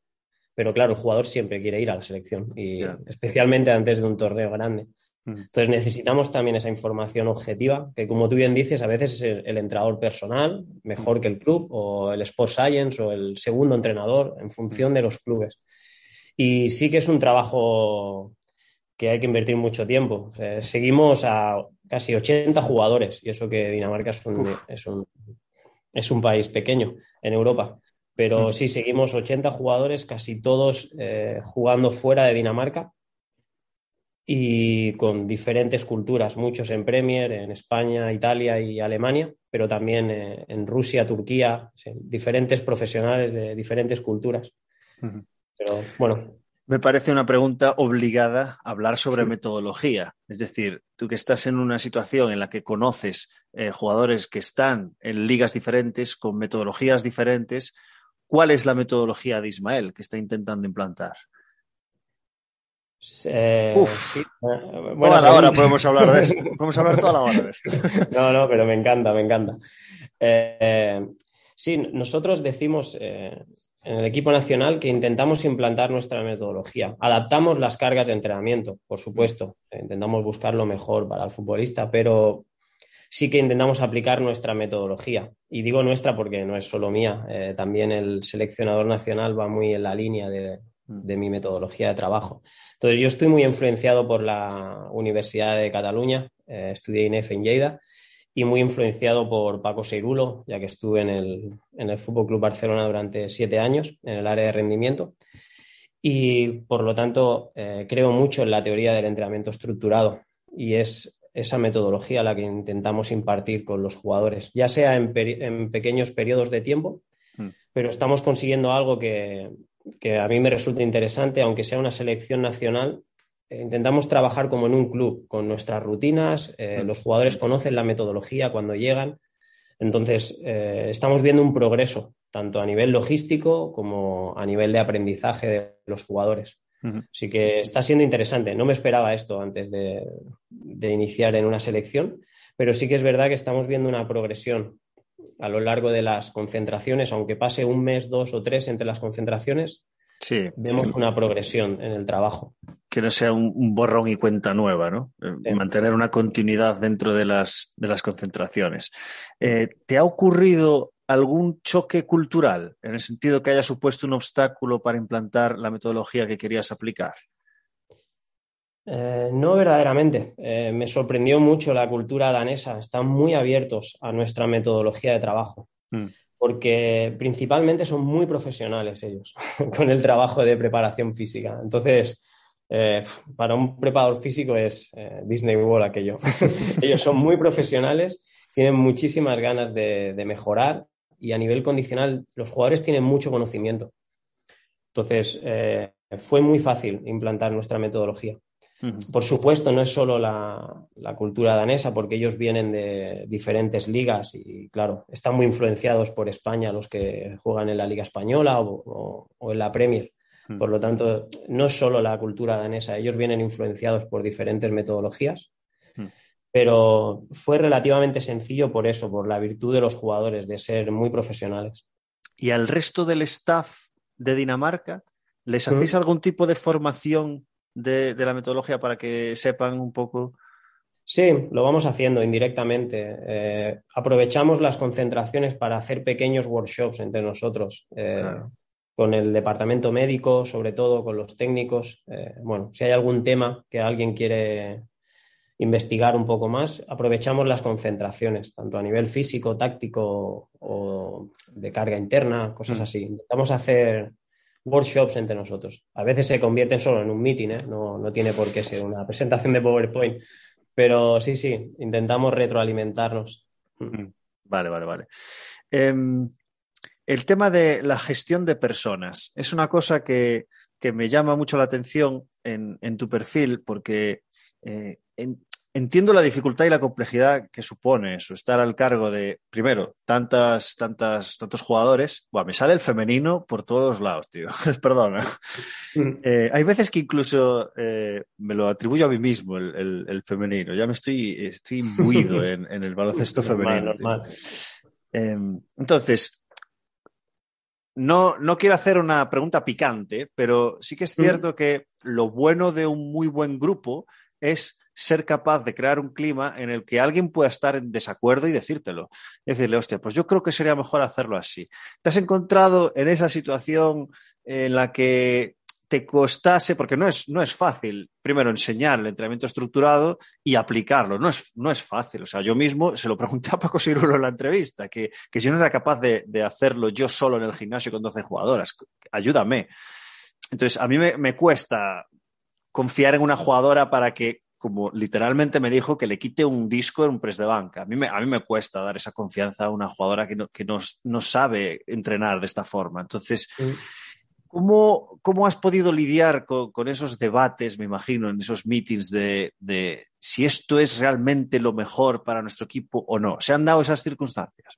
Pero 0.53 0.71
claro, 0.71 0.93
el 0.93 0.99
jugador 0.99 1.25
siempre 1.25 1.59
quiere 1.59 1.81
ir 1.81 1.89
a 1.89 1.95
la 1.95 2.03
selección, 2.03 2.53
y 2.55 2.83
especialmente 3.07 3.71
antes 3.71 3.97
de 3.97 4.03
un 4.03 4.15
torneo 4.15 4.51
grande. 4.51 4.85
Mm. 5.27 5.41
Entonces 5.41 5.69
necesitamos 5.69 6.31
también 6.31 6.55
esa 6.55 6.69
información 6.69 7.27
objetiva, 7.27 7.91
que 7.95 8.07
como 8.07 8.29
tú 8.29 8.37
bien 8.37 8.53
dices, 8.53 8.81
a 8.81 8.87
veces 8.87 9.13
es 9.13 9.21
el, 9.23 9.43
el 9.45 9.57
entrenador 9.57 9.99
personal, 9.99 10.65
mejor 10.83 11.19
que 11.19 11.27
el 11.27 11.37
club, 11.37 11.67
o 11.69 12.13
el 12.13 12.21
Sport 12.21 12.51
Science, 12.51 13.01
o 13.01 13.11
el 13.11 13.37
segundo 13.37 13.75
entrenador, 13.75 14.37
en 14.39 14.49
función 14.49 14.93
de 14.93 15.01
los 15.01 15.17
clubes. 15.17 15.59
Y 16.37 16.69
sí 16.69 16.89
que 16.89 16.99
es 16.99 17.09
un 17.09 17.19
trabajo 17.19 18.31
que 18.95 19.09
hay 19.09 19.19
que 19.19 19.25
invertir 19.25 19.57
mucho 19.57 19.85
tiempo. 19.85 20.31
Seguimos 20.61 21.23
a 21.25 21.57
casi 21.89 22.15
80 22.15 22.61
jugadores, 22.61 23.21
y 23.23 23.29
eso 23.29 23.49
que 23.49 23.69
Dinamarca 23.69 24.11
es 24.11 24.25
un, 24.25 24.47
es 24.67 24.87
un, 24.87 25.05
es 25.93 26.09
un 26.09 26.21
país 26.21 26.47
pequeño 26.47 26.95
en 27.21 27.33
Europa. 27.33 27.77
Pero 28.15 28.47
Mm. 28.47 28.53
sí, 28.53 28.67
seguimos 28.69 29.13
80 29.13 29.51
jugadores, 29.51 30.05
casi 30.05 30.41
todos 30.41 30.95
eh, 30.97 31.39
jugando 31.43 31.91
fuera 31.91 32.25
de 32.25 32.33
Dinamarca 32.33 32.93
y 34.29 34.91
con 34.97 35.25
diferentes 35.25 35.85
culturas, 35.85 36.35
muchos 36.35 36.69
en 36.71 36.83
Premier, 36.83 37.31
en 37.31 37.49
España, 37.49 38.11
Italia 38.11 38.59
y 38.59 38.81
Alemania, 38.81 39.33
pero 39.49 39.69
también 39.69 40.11
eh, 40.11 40.45
en 40.49 40.67
Rusia, 40.67 41.07
Turquía, 41.07 41.71
sí, 41.73 41.91
diferentes 41.95 42.59
profesionales 42.59 43.33
de 43.33 43.55
diferentes 43.55 44.01
culturas. 44.01 44.53
Pero 44.99 45.81
bueno, 45.97 46.41
Me 46.65 46.77
parece 46.77 47.13
una 47.13 47.25
pregunta 47.25 47.75
obligada 47.77 48.57
hablar 48.65 48.97
sobre 48.97 49.25
metodología. 49.25 50.13
Es 50.27 50.39
decir, 50.39 50.83
tú 50.97 51.07
que 51.07 51.15
estás 51.15 51.47
en 51.47 51.57
una 51.57 51.79
situación 51.79 52.33
en 52.33 52.39
la 52.39 52.49
que 52.49 52.63
conoces 52.63 53.33
eh, 53.53 53.71
jugadores 53.71 54.27
que 54.27 54.39
están 54.39 54.97
en 54.99 55.25
ligas 55.25 55.53
diferentes, 55.53 56.17
con 56.17 56.37
metodologías 56.37 57.01
diferentes, 57.01 57.73
¿cuál 58.25 58.51
es 58.51 58.65
la 58.65 58.75
metodología 58.75 59.39
de 59.39 59.47
Ismael 59.47 59.93
que 59.93 60.01
está 60.01 60.17
intentando 60.17 60.67
implantar? 60.67 61.15
Eh, 63.25 63.73
Uf. 63.75 63.89
sí, 63.89 64.19
eh, 64.19 64.25
buena 64.41 65.17
Toda 65.17 65.21
la 65.21 65.33
hora 65.33 65.51
podemos 65.51 65.85
hablar 65.85 66.11
de 66.13 66.21
esto. 66.21 66.43
Podemos 66.57 66.77
hablar 66.77 66.97
toda 66.97 67.13
la 67.13 67.21
hora 67.21 67.41
de 67.41 67.49
esto. 67.49 67.69
No, 68.11 68.33
no, 68.33 68.47
pero 68.47 68.65
me 68.65 68.73
encanta, 68.73 69.13
me 69.13 69.21
encanta. 69.21 69.57
Eh, 70.19 71.05
sí, 71.55 71.77
nosotros 71.77 72.41
decimos 72.41 72.97
eh, 72.99 73.43
en 73.83 73.99
el 73.99 74.05
equipo 74.05 74.31
nacional 74.31 74.79
que 74.79 74.87
intentamos 74.87 75.45
implantar 75.45 75.91
nuestra 75.91 76.23
metodología. 76.23 76.95
Adaptamos 76.99 77.59
las 77.59 77.77
cargas 77.77 78.07
de 78.07 78.13
entrenamiento, 78.13 78.79
por 78.87 78.99
supuesto. 78.99 79.57
Intentamos 79.71 80.23
buscar 80.23 80.55
lo 80.55 80.65
mejor 80.65 81.07
para 81.07 81.23
el 81.23 81.31
futbolista, 81.31 81.91
pero 81.91 82.45
sí 83.09 83.29
que 83.29 83.37
intentamos 83.37 83.81
aplicar 83.81 84.21
nuestra 84.21 84.55
metodología. 84.55 85.31
Y 85.49 85.61
digo 85.61 85.83
nuestra 85.83 86.15
porque 86.15 86.43
no 86.45 86.57
es 86.57 86.67
solo 86.67 86.89
mía, 86.89 87.25
también 87.55 87.91
el 87.91 88.23
seleccionador 88.23 88.87
nacional 88.87 89.39
va 89.39 89.47
muy 89.47 89.73
en 89.73 89.83
la 89.83 89.95
línea 89.95 90.29
de, 90.29 90.59
de 90.87 91.17
mi 91.17 91.29
metodología 91.29 91.89
de 91.89 91.95
trabajo. 91.95 92.41
Entonces, 92.73 92.99
yo 92.99 93.07
estoy 93.07 93.27
muy 93.27 93.43
influenciado 93.43 94.07
por 94.07 94.21
la 94.23 94.87
Universidad 94.91 95.57
de 95.57 95.71
Cataluña, 95.71 96.29
eh, 96.47 96.69
estudié 96.71 97.05
INEF 97.05 97.31
en 97.31 97.43
Lleida, 97.43 97.79
y 98.33 98.43
muy 98.43 98.61
influenciado 98.61 99.29
por 99.29 99.61
Paco 99.61 99.83
Seirulo, 99.83 100.43
ya 100.47 100.59
que 100.59 100.65
estuve 100.65 101.01
en 101.01 101.09
el, 101.09 101.51
en 101.75 101.89
el 101.89 101.97
Fútbol 101.97 102.27
Club 102.27 102.39
Barcelona 102.39 102.85
durante 102.85 103.29
siete 103.29 103.59
años 103.59 103.97
en 104.03 104.19
el 104.19 104.27
área 104.27 104.45
de 104.45 104.51
rendimiento. 104.51 105.15
Y 106.01 106.47
por 106.67 106.83
lo 106.83 106.93
tanto, 106.93 107.51
eh, 107.55 107.87
creo 107.89 108.11
mucho 108.11 108.43
en 108.43 108.51
la 108.51 108.61
teoría 108.61 108.93
del 108.93 109.05
entrenamiento 109.05 109.49
estructurado 109.49 110.21
y 110.55 110.75
es 110.75 111.17
esa 111.33 111.57
metodología 111.57 112.23
la 112.23 112.35
que 112.35 112.43
intentamos 112.43 113.11
impartir 113.11 113.65
con 113.65 113.81
los 113.81 113.95
jugadores, 113.95 114.51
ya 114.53 114.69
sea 114.69 114.95
en, 114.95 115.71
pequeños 115.71 116.11
periodos 116.11 116.51
de 116.51 116.61
tiempo, 116.61 117.01
Mm. 117.37 117.49
pero 117.71 117.89
estamos 117.89 118.21
consiguiendo 118.21 118.71
algo 118.71 118.99
que, 118.99 119.49
que 119.99 120.17
a 120.17 120.27
mí 120.27 120.39
me 120.39 120.49
resulta 120.49 120.83
interesante, 120.83 121.41
aunque 121.41 121.63
sea 121.63 121.79
una 121.79 121.91
selección 121.91 122.41
nacional. 122.41 123.03
eh, 123.49 123.61
Intentamos 123.61 124.07
trabajar 124.07 124.49
como 124.49 124.67
en 124.67 124.73
un 124.73 124.89
club, 124.91 125.27
con 125.27 125.47
nuestras 125.47 125.81
rutinas, 125.83 126.53
eh, 126.57 126.83
los 126.85 126.99
jugadores 126.99 127.37
conocen 127.37 127.75
la 127.75 127.83
metodología 127.83 128.51
cuando 128.51 128.75
llegan, 128.75 129.19
entonces 129.79 130.37
eh, 130.43 130.87
estamos 130.89 131.21
viendo 131.21 131.41
un 131.41 131.53
progreso, 131.53 132.13
tanto 132.31 132.59
a 132.59 132.65
nivel 132.65 132.91
logístico 132.91 133.71
como 133.71 134.33
a 134.37 134.45
nivel 134.45 134.71
de 134.71 134.79
aprendizaje 134.79 135.47
de 135.47 135.71
los 135.85 136.03
jugadores. 136.03 136.59
Así 137.11 137.29
que 137.29 137.59
está 137.59 137.81
siendo 137.81 138.03
interesante. 138.03 138.55
No 138.55 138.63
me 138.63 138.71
esperaba 138.71 139.13
esto 139.13 139.41
antes 139.41 139.69
de, 139.69 140.03
de 140.49 140.89
iniciar 140.89 141.35
en 141.35 141.45
una 141.45 141.59
selección, 141.59 142.21
pero 142.55 142.73
sí 142.73 142.87
que 142.87 142.95
es 142.95 143.03
verdad 143.03 143.27
que 143.27 143.33
estamos 143.33 143.67
viendo 143.67 143.89
una 143.89 144.07
progresión 144.07 144.79
a 145.39 145.49
lo 145.49 145.59
largo 145.59 145.91
de 145.91 146.01
las 146.01 146.31
concentraciones, 146.31 147.11
aunque 147.11 147.35
pase 147.35 147.65
un 147.65 147.83
mes, 147.83 148.09
dos 148.09 148.33
o 148.33 148.43
tres 148.43 148.67
entre 148.67 148.85
las 148.87 148.99
concentraciones, 148.99 149.83
Sí. 150.19 150.49
vemos 150.55 150.93
una 150.93 151.13
progresión 151.13 151.79
en 151.81 151.91
el 151.91 152.05
trabajo. 152.05 152.55
Que 152.89 153.01
no 153.01 153.11
sea 153.11 153.31
un, 153.33 153.51
un 153.55 153.75
borrón 153.75 154.07
y 154.07 154.15
cuenta 154.15 154.53
nueva, 154.55 154.89
¿no? 154.89 155.11
Eh, 155.21 155.31
Sí. 155.45 155.53
Mantener 155.53 155.93
una 155.93 156.09
continuidad 156.09 156.79
dentro 156.81 157.13
de 157.13 157.25
las, 157.25 157.73
de 157.75 157.87
las 157.87 158.01
concentraciones. 158.01 158.91
Eh, 159.39 159.67
¿Te 159.85 159.97
ha 159.97 160.03
ocurrido 160.03 160.91
algún 161.07 161.61
choque 161.61 162.05
cultural 162.05 162.75
en 162.81 162.95
el 162.95 162.99
sentido 162.99 163.43
que 163.43 163.51
haya 163.51 163.63
supuesto 163.63 164.07
un 164.07 164.13
obstáculo 164.13 164.81
para 164.81 164.97
implantar 164.97 165.57
la 165.59 165.69
metodología 165.71 166.25
que 166.27 166.37
querías 166.37 166.71
aplicar? 166.71 167.13
Eh, 168.89 169.29
no 169.33 169.55
verdaderamente. 169.55 170.33
Eh, 170.37 170.71
me 170.73 170.87
sorprendió 170.87 171.41
mucho 171.41 171.73
la 171.73 171.89
cultura 171.89 172.31
danesa. 172.31 172.79
Están 172.79 173.05
muy 173.05 173.33
abiertos 173.33 173.97
a 173.99 174.13
nuestra 174.13 174.47
metodología 174.47 175.11
de 175.13 175.19
trabajo, 175.19 175.67
Mm. 175.89 176.07
porque 176.37 177.15
principalmente 177.17 177.85
son 177.85 178.01
muy 178.01 178.25
profesionales 178.25 179.03
ellos 179.03 179.33
con 179.77 179.89
el 179.89 180.01
trabajo 180.01 180.43
de 180.43 180.57
preparación 180.57 181.15
física. 181.15 181.59
Entonces, 181.61 182.23
eh, 182.69 183.03
para 183.35 183.55
un 183.55 183.79
preparador 183.79 184.21
físico 184.21 184.55
es 184.55 184.91
Disney 185.23 185.55
World 185.55 185.85
aquello. 185.85 186.17
ellos 186.81 187.01
son 187.01 187.17
muy 187.17 187.37
profesionales, 187.37 188.21
tienen 188.53 188.75
muchísimas 188.75 189.39
ganas 189.39 189.73
de, 189.73 190.13
de 190.13 190.25
mejorar 190.25 190.85
y 191.19 191.31
a 191.31 191.37
nivel 191.37 191.63
condicional 191.63 192.25
los 192.35 192.49
jugadores 192.51 192.83
tienen 192.83 193.03
mucho 193.03 193.31
conocimiento. 193.31 193.91
Entonces, 194.93 195.41
fue 196.17 196.41
muy 196.41 196.59
fácil 196.59 197.01
implantar 197.05 197.51
nuestra 197.51 197.79
metodología. 197.79 198.37
Por 199.11 199.23
supuesto, 199.23 199.71
no 199.71 199.81
es 199.81 199.91
solo 199.91 200.19
la, 200.19 200.85
la 200.95 201.15
cultura 201.15 201.55
danesa, 201.55 201.93
porque 201.93 202.15
ellos 202.15 202.37
vienen 202.37 202.71
de 202.71 203.25
diferentes 203.27 203.87
ligas 203.87 204.35
y, 204.35 204.69
claro, 204.69 205.05
están 205.11 205.33
muy 205.35 205.47
influenciados 205.47 206.11
por 206.11 206.29
España 206.29 206.71
los 206.71 206.87
que 206.87 207.37
juegan 207.41 207.69
en 207.69 207.77
la 207.77 207.87
Liga 207.87 208.03
Española 208.03 208.59
o, 208.59 208.83
o- 208.85 209.29
o 209.37 209.51
en 209.51 209.57
la 209.59 209.71
Premier. 209.71 210.11
Por 210.59 210.69
lo 210.69 210.79
tanto, 210.79 211.27
no 211.49 211.65
es 211.65 211.77
solo 211.77 212.01
la 212.01 212.17
cultura 212.19 212.55
danesa, 212.57 212.97
ellos 212.97 213.17
vienen 213.17 213.41
influenciados 213.41 214.05
por 214.05 214.21
diferentes 214.23 214.71
metodologías, 214.71 215.51
pero 216.51 217.23
fue 217.31 217.57
relativamente 217.57 218.21
sencillo 218.21 218.71
por 218.71 218.87
eso, 218.87 219.11
por 219.11 219.27
la 219.27 219.39
virtud 219.39 219.73
de 219.73 219.81
los 219.81 219.95
jugadores, 219.95 220.47
de 220.47 220.57
ser 220.57 220.91
muy 220.91 221.09
profesionales. 221.09 221.85
¿Y 222.37 222.51
al 222.51 222.67
resto 222.67 223.05
del 223.05 223.21
staff 223.23 223.89
de 224.17 224.35
Dinamarca 224.35 225.03
les 225.45 225.67
hacéis 225.67 225.95
algún 225.95 226.21
tipo 226.21 226.47
de 226.47 226.55
formación 226.55 227.45
de, 227.77 228.13
de 228.15 228.25
la 228.25 228.33
metodología 228.33 228.79
para 228.79 228.97
que 228.97 229.35
sepan 229.35 229.79
un 229.79 229.91
poco? 229.93 230.33
Sí, 231.03 231.31
lo 231.51 231.63
vamos 231.63 231.85
haciendo 231.85 232.21
indirectamente. 232.23 233.15
Eh, 233.27 233.79
aprovechamos 233.95 234.59
las 234.59 234.77
concentraciones 234.77 235.55
para 235.55 235.77
hacer 235.77 236.03
pequeños 236.03 236.47
workshops 236.47 236.99
entre 236.99 237.21
nosotros, 237.21 237.87
eh, 237.95 238.17
Claro. 238.19 238.51
con 238.95 239.13
el 239.13 239.31
departamento 239.31 239.91
médico, 239.91 240.43
sobre 240.43 240.73
todo 240.73 241.03
con 241.03 241.15
los 241.15 241.37
técnicos. 241.37 242.03
Eh, 242.07 242.33
bueno, 242.43 242.71
si 242.73 242.83
hay 242.83 242.91
algún 242.91 243.23
tema 243.23 243.63
que 243.69 243.79
alguien 243.79 244.13
quiere 244.15 244.83
investigar 245.59 246.15
un 246.15 246.25
poco 246.25 246.49
más, 246.49 246.83
aprovechamos 246.87 247.47
las 247.47 247.61
concentraciones, 247.61 248.53
tanto 248.53 248.77
a 248.77 248.83
nivel 248.83 249.07
físico, 249.07 249.55
táctico 249.55 250.49
o 250.59 251.29
de 251.51 251.71
carga 251.71 251.95
interna, 251.97 252.53
cosas 252.53 252.79
Mm. 252.79 252.83
así. 252.83 253.03
Intentamos 253.03 253.51
hacer 253.51 254.11
workshops 254.67 255.15
entre 255.15 255.35
nosotros. 255.35 255.83
A 255.95 256.03
veces 256.03 256.27
se 256.27 256.39
convierten 256.39 256.79
solo 256.79 257.01
en 257.01 257.09
un 257.09 257.21
meeting, 257.21 257.49
¿eh? 257.49 257.63
no, 257.67 257.97
no 257.97 258.11
tiene 258.11 258.33
por 258.33 258.51
qué 258.51 258.61
ser 258.61 258.83
una 258.85 259.05
presentación 259.07 259.53
de 259.53 259.61
PowerPoint. 259.61 260.21
Pero 260.75 261.19
sí, 261.19 261.35
sí, 261.35 261.73
intentamos 261.79 262.33
retroalimentarnos. 262.33 263.47
Vale, 264.43 264.69
vale, 264.69 264.85
vale. 264.85 265.07
Em, 265.71 266.29
el 267.05 267.25
tema 267.25 267.49
de 267.49 267.81
la 267.81 267.97
gestión 267.97 268.45
de 268.45 268.55
personas 268.55 269.31
es 269.35 269.53
una 269.53 269.67
cosa 269.69 270.03
que, 270.03 270.47
que 270.79 270.91
me 270.91 271.07
llama 271.09 271.35
mucho 271.35 271.57
la 271.57 271.63
atención 271.63 272.29
en, 272.43 272.77
en 272.81 272.97
tu 272.97 273.09
perfil 273.09 273.61
porque 273.61 274.21
eh, 274.61 274.97
en- 275.15 275.43
entiendo 275.77 276.11
la 276.13 276.21
dificultad 276.21 276.65
y 276.65 276.69
la 276.69 276.79
complejidad 276.79 277.49
que 277.51 277.61
supone 277.61 278.15
eso, 278.15 278.33
estar 278.33 278.59
al 278.59 278.75
cargo 278.75 279.11
de, 279.11 279.39
primero, 279.49 279.95
tantas, 280.05 280.75
tantas, 280.75 281.37
tantos 281.37 281.61
jugadores. 281.61 282.25
Buah, 282.31 282.43
me 282.45 282.53
sale 282.53 282.73
el 282.73 282.79
femenino 282.79 283.45
por 283.45 283.63
todos 283.63 283.89
los 283.89 284.01
lados, 284.01 284.29
tío. 284.29 284.47
Perdona. 284.81 285.25
Eh, 286.23 286.49
hay 286.53 286.63
veces 286.63 286.89
que 286.91 286.99
incluso 286.99 287.71
eh, 287.77 288.23
me 288.37 288.55
lo 288.55 288.67
atribuyo 288.67 289.05
a 289.05 289.09
mí 289.09 289.19
mismo 289.19 289.57
el, 289.57 289.75
el- 289.75 290.05
el 290.07 290.23
femenino. 290.23 290.73
Ya 290.73 290.85
me 290.87 290.93
estoy, 290.93 291.31
estoy 291.45 291.79
imbuido 291.79 292.43
en, 292.45 292.65
en 292.71 292.83
el 292.83 292.95
baloncesto 292.95 293.41
Normal, 293.41 293.57
femenino. 293.65 293.93
tío. 293.93 294.07
normal. 294.07 294.29
Eh, 295.13 295.37
entonces, 295.77 296.43
no, 297.95 298.37
no 298.37 298.57
quiero 298.57 298.75
hacer 298.75 298.97
una 298.97 299.29
pregunta 299.29 299.65
picante, 299.65 300.29
pero 300.35 300.77
sí 300.81 300.95
que 300.95 301.05
es 301.05 301.13
cierto 301.15 301.55
que 301.55 301.87
lo 302.03 302.29
bueno 302.29 302.71
de 302.71 302.85
un 302.85 303.11
muy 303.11 303.27
buen 303.27 303.57
grupo 303.57 304.05
es 304.39 304.79
ser 304.97 305.25
capaz 305.25 305.63
de 305.63 305.75
crear 305.75 305.99
un 305.99 306.11
clima 306.11 306.55
en 306.57 306.71
el 306.71 306.83
que 306.83 306.99
alguien 306.99 307.29
pueda 307.29 307.49
estar 307.49 307.75
en 307.75 307.91
desacuerdo 307.91 308.47
y 308.47 308.51
decírtelo. 308.51 309.09
Decirle, 309.45 309.77
hostia, 309.77 309.99
pues 309.99 310.15
yo 310.15 310.25
creo 310.25 310.41
que 310.41 310.51
sería 310.51 310.75
mejor 310.75 311.03
hacerlo 311.03 311.37
así. 311.37 311.69
¿Te 312.01 312.09
has 312.09 312.17
encontrado 312.17 312.91
en 312.95 313.07
esa 313.07 313.29
situación 313.29 314.09
en 314.43 314.73
la 314.73 314.91
que 314.91 315.55
te 315.87 316.03
costase, 316.03 316.75
porque 316.75 316.97
no 316.97 317.07
es, 317.07 317.29
no 317.29 317.43
es 317.43 317.55
fácil, 317.55 318.09
primero 318.21 318.49
enseñar 318.49 318.99
el 318.99 319.05
entrenamiento 319.05 319.45
estructurado 319.45 320.17
y 320.43 320.55
aplicarlo, 320.55 321.19
no 321.19 321.29
es, 321.29 321.51
no 321.55 321.69
es 321.69 321.81
fácil. 321.81 322.23
O 322.23 322.25
sea, 322.25 322.41
yo 322.41 322.55
mismo 322.55 322.97
se 322.97 323.07
lo 323.07 323.15
pregunté 323.15 323.51
a 323.53 323.59
Paco 323.59 323.77
Sirulo 323.77 324.15
en 324.15 324.23
la 324.23 324.29
entrevista, 324.29 324.89
que, 324.89 325.11
que 325.31 325.39
yo 325.39 325.51
no 325.51 325.59
era 325.59 325.69
capaz 325.69 326.01
de, 326.01 326.25
hacerlo 326.43 326.89
yo 326.89 327.07
solo 327.07 327.37
en 327.37 327.43
el 327.43 327.53
gimnasio 327.53 327.91
con 327.91 328.01
12 328.01 328.23
jugadoras. 328.23 328.75
Ayúdame. 329.11 329.69
Entonces, 330.49 330.81
a 330.81 330.87
mí 330.87 330.97
me 330.97 331.35
cuesta 331.35 332.07
confiar 332.71 333.15
en 333.15 333.21
una 333.21 333.35
jugadora 333.35 333.89
para 333.89 334.13
que, 334.13 334.41
como 334.57 334.89
literalmente 334.91 335.59
me 335.59 335.69
dijo, 335.69 335.97
que 335.97 336.07
le 336.07 336.17
quite 336.17 336.43
un 336.45 336.67
disco 336.67 337.05
en 337.05 337.11
un 337.11 337.19
press 337.19 337.37
de 337.37 337.45
banca. 337.45 337.83
A 337.83 337.85
mí 337.85 337.95
me, 337.95 338.07
a 338.07 338.19
mí 338.19 338.25
me 338.25 338.43
cuesta 338.43 338.81
dar 338.81 338.97
esa 338.97 339.11
confianza 339.11 339.65
a 339.65 339.69
una 339.69 339.87
jugadora 339.87 340.27
que 340.27 340.35
no, 340.35 340.47
que 340.47 340.65
no, 340.65 340.77
no 341.03 341.21
sabe 341.21 341.81
entrenar 341.85 342.39
de 342.39 342.45
esta 342.45 342.63
forma. 342.63 343.01
Entonces, 343.01 343.49
¿Cómo, 344.47 345.19
¿Cómo, 345.21 345.45
has 345.45 345.57
podido 345.57 345.91
lidiar 345.91 346.45
con, 346.45 346.71
con, 346.71 346.87
esos 346.87 347.19
debates, 347.19 347.77
me 347.77 347.85
imagino, 347.85 348.29
en 348.29 348.39
esos 348.39 348.65
meetings 348.65 349.09
de, 349.09 349.53
de, 349.59 350.01
si 350.19 350.45
esto 350.45 350.79
es 350.79 350.99
realmente 350.99 351.59
lo 351.59 351.73
mejor 351.73 352.23
para 352.23 352.41
nuestro 352.41 352.63
equipo 352.63 353.03
o 353.07 353.19
no? 353.19 353.37
¿Se 353.41 353.53
han 353.53 353.65
dado 353.65 353.81
esas 353.81 354.01
circunstancias? 354.01 354.77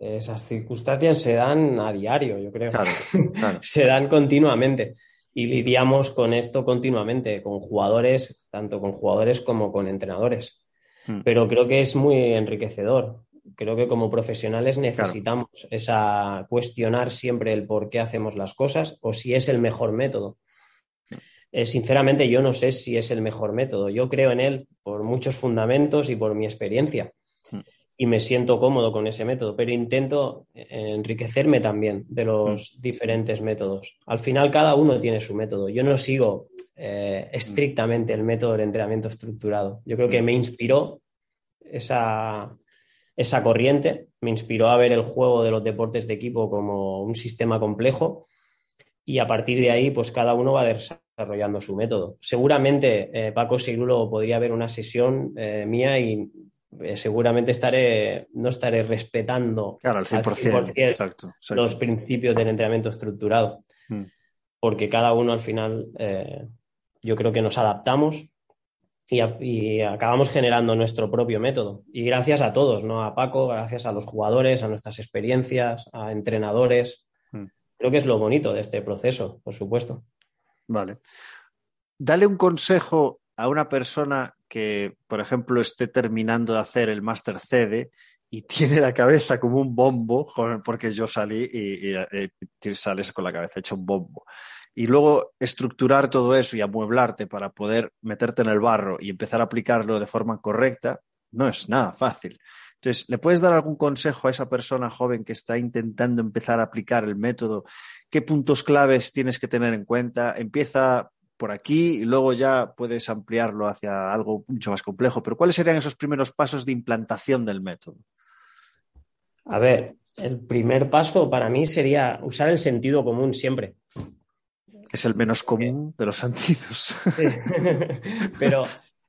Esas 0.00 0.46
circunstancias 0.46 1.20
se 1.20 1.34
dan 1.34 1.80
a 1.80 1.92
diario, 1.92 2.38
yo 2.38 2.52
creo. 2.52 2.70
Claro, 2.70 2.90
claro. 3.34 3.58
se 3.60 3.84
dan 3.84 4.08
continuamente 4.08 4.94
y 5.32 5.46
lidiamos 5.46 6.10
con 6.10 6.34
esto 6.34 6.64
continuamente, 6.64 7.42
con 7.42 7.60
jugadores, 7.60 8.48
tanto 8.50 8.80
con 8.80 8.92
jugadores 8.92 9.40
como 9.40 9.72
con 9.72 9.88
entrenadores. 9.88 10.64
Hmm. 11.06 11.20
Pero 11.24 11.48
creo 11.48 11.66
que 11.66 11.80
es 11.80 11.96
muy 11.96 12.34
enriquecedor 12.34 13.20
creo 13.56 13.76
que 13.76 13.88
como 13.88 14.10
profesionales 14.10 14.78
necesitamos 14.78 15.48
claro. 15.52 15.68
esa 15.70 16.46
cuestionar 16.48 17.10
siempre 17.10 17.52
el 17.52 17.66
por 17.66 17.90
qué 17.90 18.00
hacemos 18.00 18.36
las 18.36 18.54
cosas 18.54 18.98
o 19.00 19.12
si 19.12 19.34
es 19.34 19.48
el 19.48 19.58
mejor 19.58 19.92
método. 19.92 20.38
Eh, 21.52 21.66
sinceramente, 21.66 22.28
yo 22.28 22.42
no 22.42 22.52
sé 22.52 22.70
si 22.72 22.96
es 22.96 23.10
el 23.10 23.22
mejor 23.22 23.52
método. 23.52 23.88
Yo 23.88 24.08
creo 24.08 24.30
en 24.30 24.40
él 24.40 24.68
por 24.82 25.04
muchos 25.04 25.36
fundamentos 25.36 26.08
y 26.08 26.16
por 26.16 26.34
mi 26.34 26.44
experiencia. 26.44 27.12
Hmm. 27.50 27.60
Y 28.00 28.06
me 28.06 28.18
siento 28.18 28.58
cómodo 28.58 28.92
con 28.92 29.06
ese 29.06 29.26
método, 29.26 29.54
pero 29.54 29.70
intento 29.72 30.46
enriquecerme 30.54 31.60
también 31.60 32.06
de 32.08 32.24
los 32.24 32.76
Hmm. 32.76 32.80
diferentes 32.80 33.42
métodos. 33.42 33.98
Al 34.06 34.18
final, 34.18 34.50
cada 34.50 34.74
uno 34.74 34.98
tiene 34.98 35.20
su 35.20 35.34
método. 35.34 35.68
Yo 35.68 35.82
no 35.84 35.98
sigo 35.98 36.46
eh, 36.76 37.28
estrictamente 37.30 38.14
el 38.14 38.22
método 38.22 38.52
del 38.52 38.62
entrenamiento 38.62 39.08
estructurado. 39.08 39.82
Yo 39.84 39.96
creo 39.96 40.08
que 40.08 40.22
me 40.22 40.32
inspiró 40.32 41.02
esa, 41.60 42.56
esa 43.16 43.42
corriente 43.42 44.08
me 44.22 44.30
inspiró 44.30 44.68
a 44.68 44.76
ver 44.76 44.92
el 44.92 45.02
juego 45.02 45.42
de 45.42 45.50
los 45.50 45.64
deportes 45.64 46.06
de 46.06 46.14
equipo 46.14 46.50
como 46.50 47.02
un 47.02 47.14
sistema 47.14 47.58
complejo 47.60 48.26
y 49.04 49.18
a 49.18 49.26
partir 49.26 49.60
de 49.60 49.70
ahí 49.70 49.90
pues 49.90 50.12
cada 50.12 50.34
uno 50.34 50.52
va 50.52 50.64
desarrollando 50.64 51.60
su 51.60 51.74
método. 51.76 52.16
Seguramente 52.20 53.10
eh, 53.12 53.32
Paco 53.32 53.58
Segurulo 53.58 54.08
podría 54.10 54.38
ver 54.38 54.52
una 54.52 54.68
sesión 54.68 55.32
eh, 55.36 55.64
mía 55.66 55.98
y 55.98 56.30
eh, 56.80 56.96
seguramente 56.96 57.50
estaré 57.50 58.28
no 58.34 58.48
estaré 58.48 58.82
respetando 58.82 59.78
claro, 59.80 59.98
al 59.98 60.04
100%, 60.04 60.16
al 60.16 60.66
100% 60.66 60.72
exacto, 60.76 61.28
exacto. 61.28 61.54
los 61.54 61.74
principios 61.74 62.34
del 62.34 62.48
entrenamiento 62.48 62.88
estructurado 62.88 63.64
mm. 63.88 64.04
porque 64.60 64.88
cada 64.88 65.12
uno 65.12 65.32
al 65.32 65.40
final 65.40 65.88
eh, 65.98 66.46
yo 67.02 67.16
creo 67.16 67.32
que 67.32 67.42
nos 67.42 67.58
adaptamos 67.58 68.30
y, 69.10 69.20
a, 69.20 69.36
y, 69.40 69.80
acabamos 69.80 70.30
generando 70.30 70.76
nuestro 70.76 71.10
propio 71.10 71.40
método. 71.40 71.82
Y 71.92 72.04
gracias 72.04 72.40
a 72.42 72.52
todos, 72.52 72.84
¿no? 72.84 73.02
A 73.02 73.16
Paco, 73.16 73.48
gracias 73.48 73.84
a 73.84 73.92
los 73.92 74.06
jugadores, 74.06 74.62
a 74.62 74.68
nuestras 74.68 75.00
experiencias, 75.00 75.86
a 75.92 76.12
entrenadores. 76.12 77.06
Mm. 77.32 77.46
Creo 77.76 77.90
que 77.90 77.96
es 77.96 78.06
lo 78.06 78.18
bonito 78.18 78.52
de 78.52 78.60
este 78.60 78.82
proceso, 78.82 79.40
por 79.42 79.52
supuesto. 79.52 80.04
Vale. 80.68 80.98
Dale 81.98 82.26
un 82.26 82.36
consejo 82.36 83.20
a 83.40 83.48
una 83.48 83.70
persona 83.70 84.34
que, 84.48 84.96
por 85.08 85.18
ejemplo, 85.18 85.62
esté 85.62 85.88
terminando 85.88 86.52
de 86.52 86.58
hacer 86.58 86.90
el 86.90 87.00
máster 87.00 87.38
CD 87.38 87.90
y 88.28 88.42
tiene 88.48 88.80
la 88.80 88.92
cabeza 88.92 89.40
como 89.40 89.60
un 89.60 89.74
bombo, 89.74 90.30
porque 90.62 90.90
yo 90.90 91.06
salí 91.06 91.48
y, 91.50 91.90
y, 91.90 92.30
y, 92.62 92.74
sales 92.74 93.12
con 93.14 93.24
la 93.24 93.32
cabeza 93.32 93.60
hecho 93.60 93.76
un 93.76 93.86
bombo. 93.86 94.24
Y 94.74 94.86
luego 94.86 95.32
estructurar 95.40 96.10
todo 96.10 96.36
eso 96.36 96.54
y 96.56 96.60
amueblarte 96.60 97.26
para 97.26 97.50
poder 97.50 97.92
meterte 98.02 98.42
en 98.42 98.48
el 98.48 98.60
barro 98.60 98.98
y 99.00 99.08
empezar 99.08 99.40
a 99.40 99.44
aplicarlo 99.44 99.98
de 99.98 100.06
forma 100.06 100.38
correcta, 100.42 101.00
no 101.32 101.48
es 101.48 101.68
nada 101.68 101.92
fácil. 101.92 102.38
Entonces, 102.74 103.08
¿le 103.08 103.18
puedes 103.18 103.40
dar 103.40 103.52
algún 103.52 103.76
consejo 103.76 104.28
a 104.28 104.30
esa 104.30 104.50
persona 104.50 104.90
joven 104.90 105.24
que 105.24 105.32
está 105.32 105.56
intentando 105.56 106.20
empezar 106.20 106.60
a 106.60 106.64
aplicar 106.64 107.04
el 107.04 107.16
método? 107.16 107.64
¿Qué 108.10 108.20
puntos 108.20 108.64
claves 108.64 109.12
tienes 109.12 109.38
que 109.38 109.48
tener 109.48 109.72
en 109.72 109.84
cuenta? 109.84 110.36
Empieza 110.36 111.10
por 111.40 111.52
aquí 111.52 112.02
y 112.02 112.04
luego 112.04 112.34
ya 112.34 112.74
puedes 112.76 113.08
ampliarlo 113.08 113.66
hacia 113.66 114.12
algo 114.12 114.44
mucho 114.46 114.72
más 114.72 114.82
complejo. 114.82 115.22
Pero 115.22 115.38
¿cuáles 115.38 115.56
serían 115.56 115.78
esos 115.78 115.96
primeros 115.96 116.32
pasos 116.32 116.66
de 116.66 116.72
implantación 116.72 117.46
del 117.46 117.62
método? 117.62 117.96
A 119.46 119.58
ver, 119.58 119.96
el 120.18 120.38
primer 120.38 120.90
paso 120.90 121.30
para 121.30 121.48
mí 121.48 121.64
sería 121.64 122.20
usar 122.22 122.50
el 122.50 122.58
sentido 122.58 123.02
común 123.02 123.32
siempre. 123.32 123.74
Es 124.92 125.06
el 125.06 125.14
menos 125.14 125.42
común 125.42 125.94
de 125.96 126.04
los 126.04 126.16
sentidos. 126.16 126.98
Sí. 127.16 127.24
Pero 128.38 128.64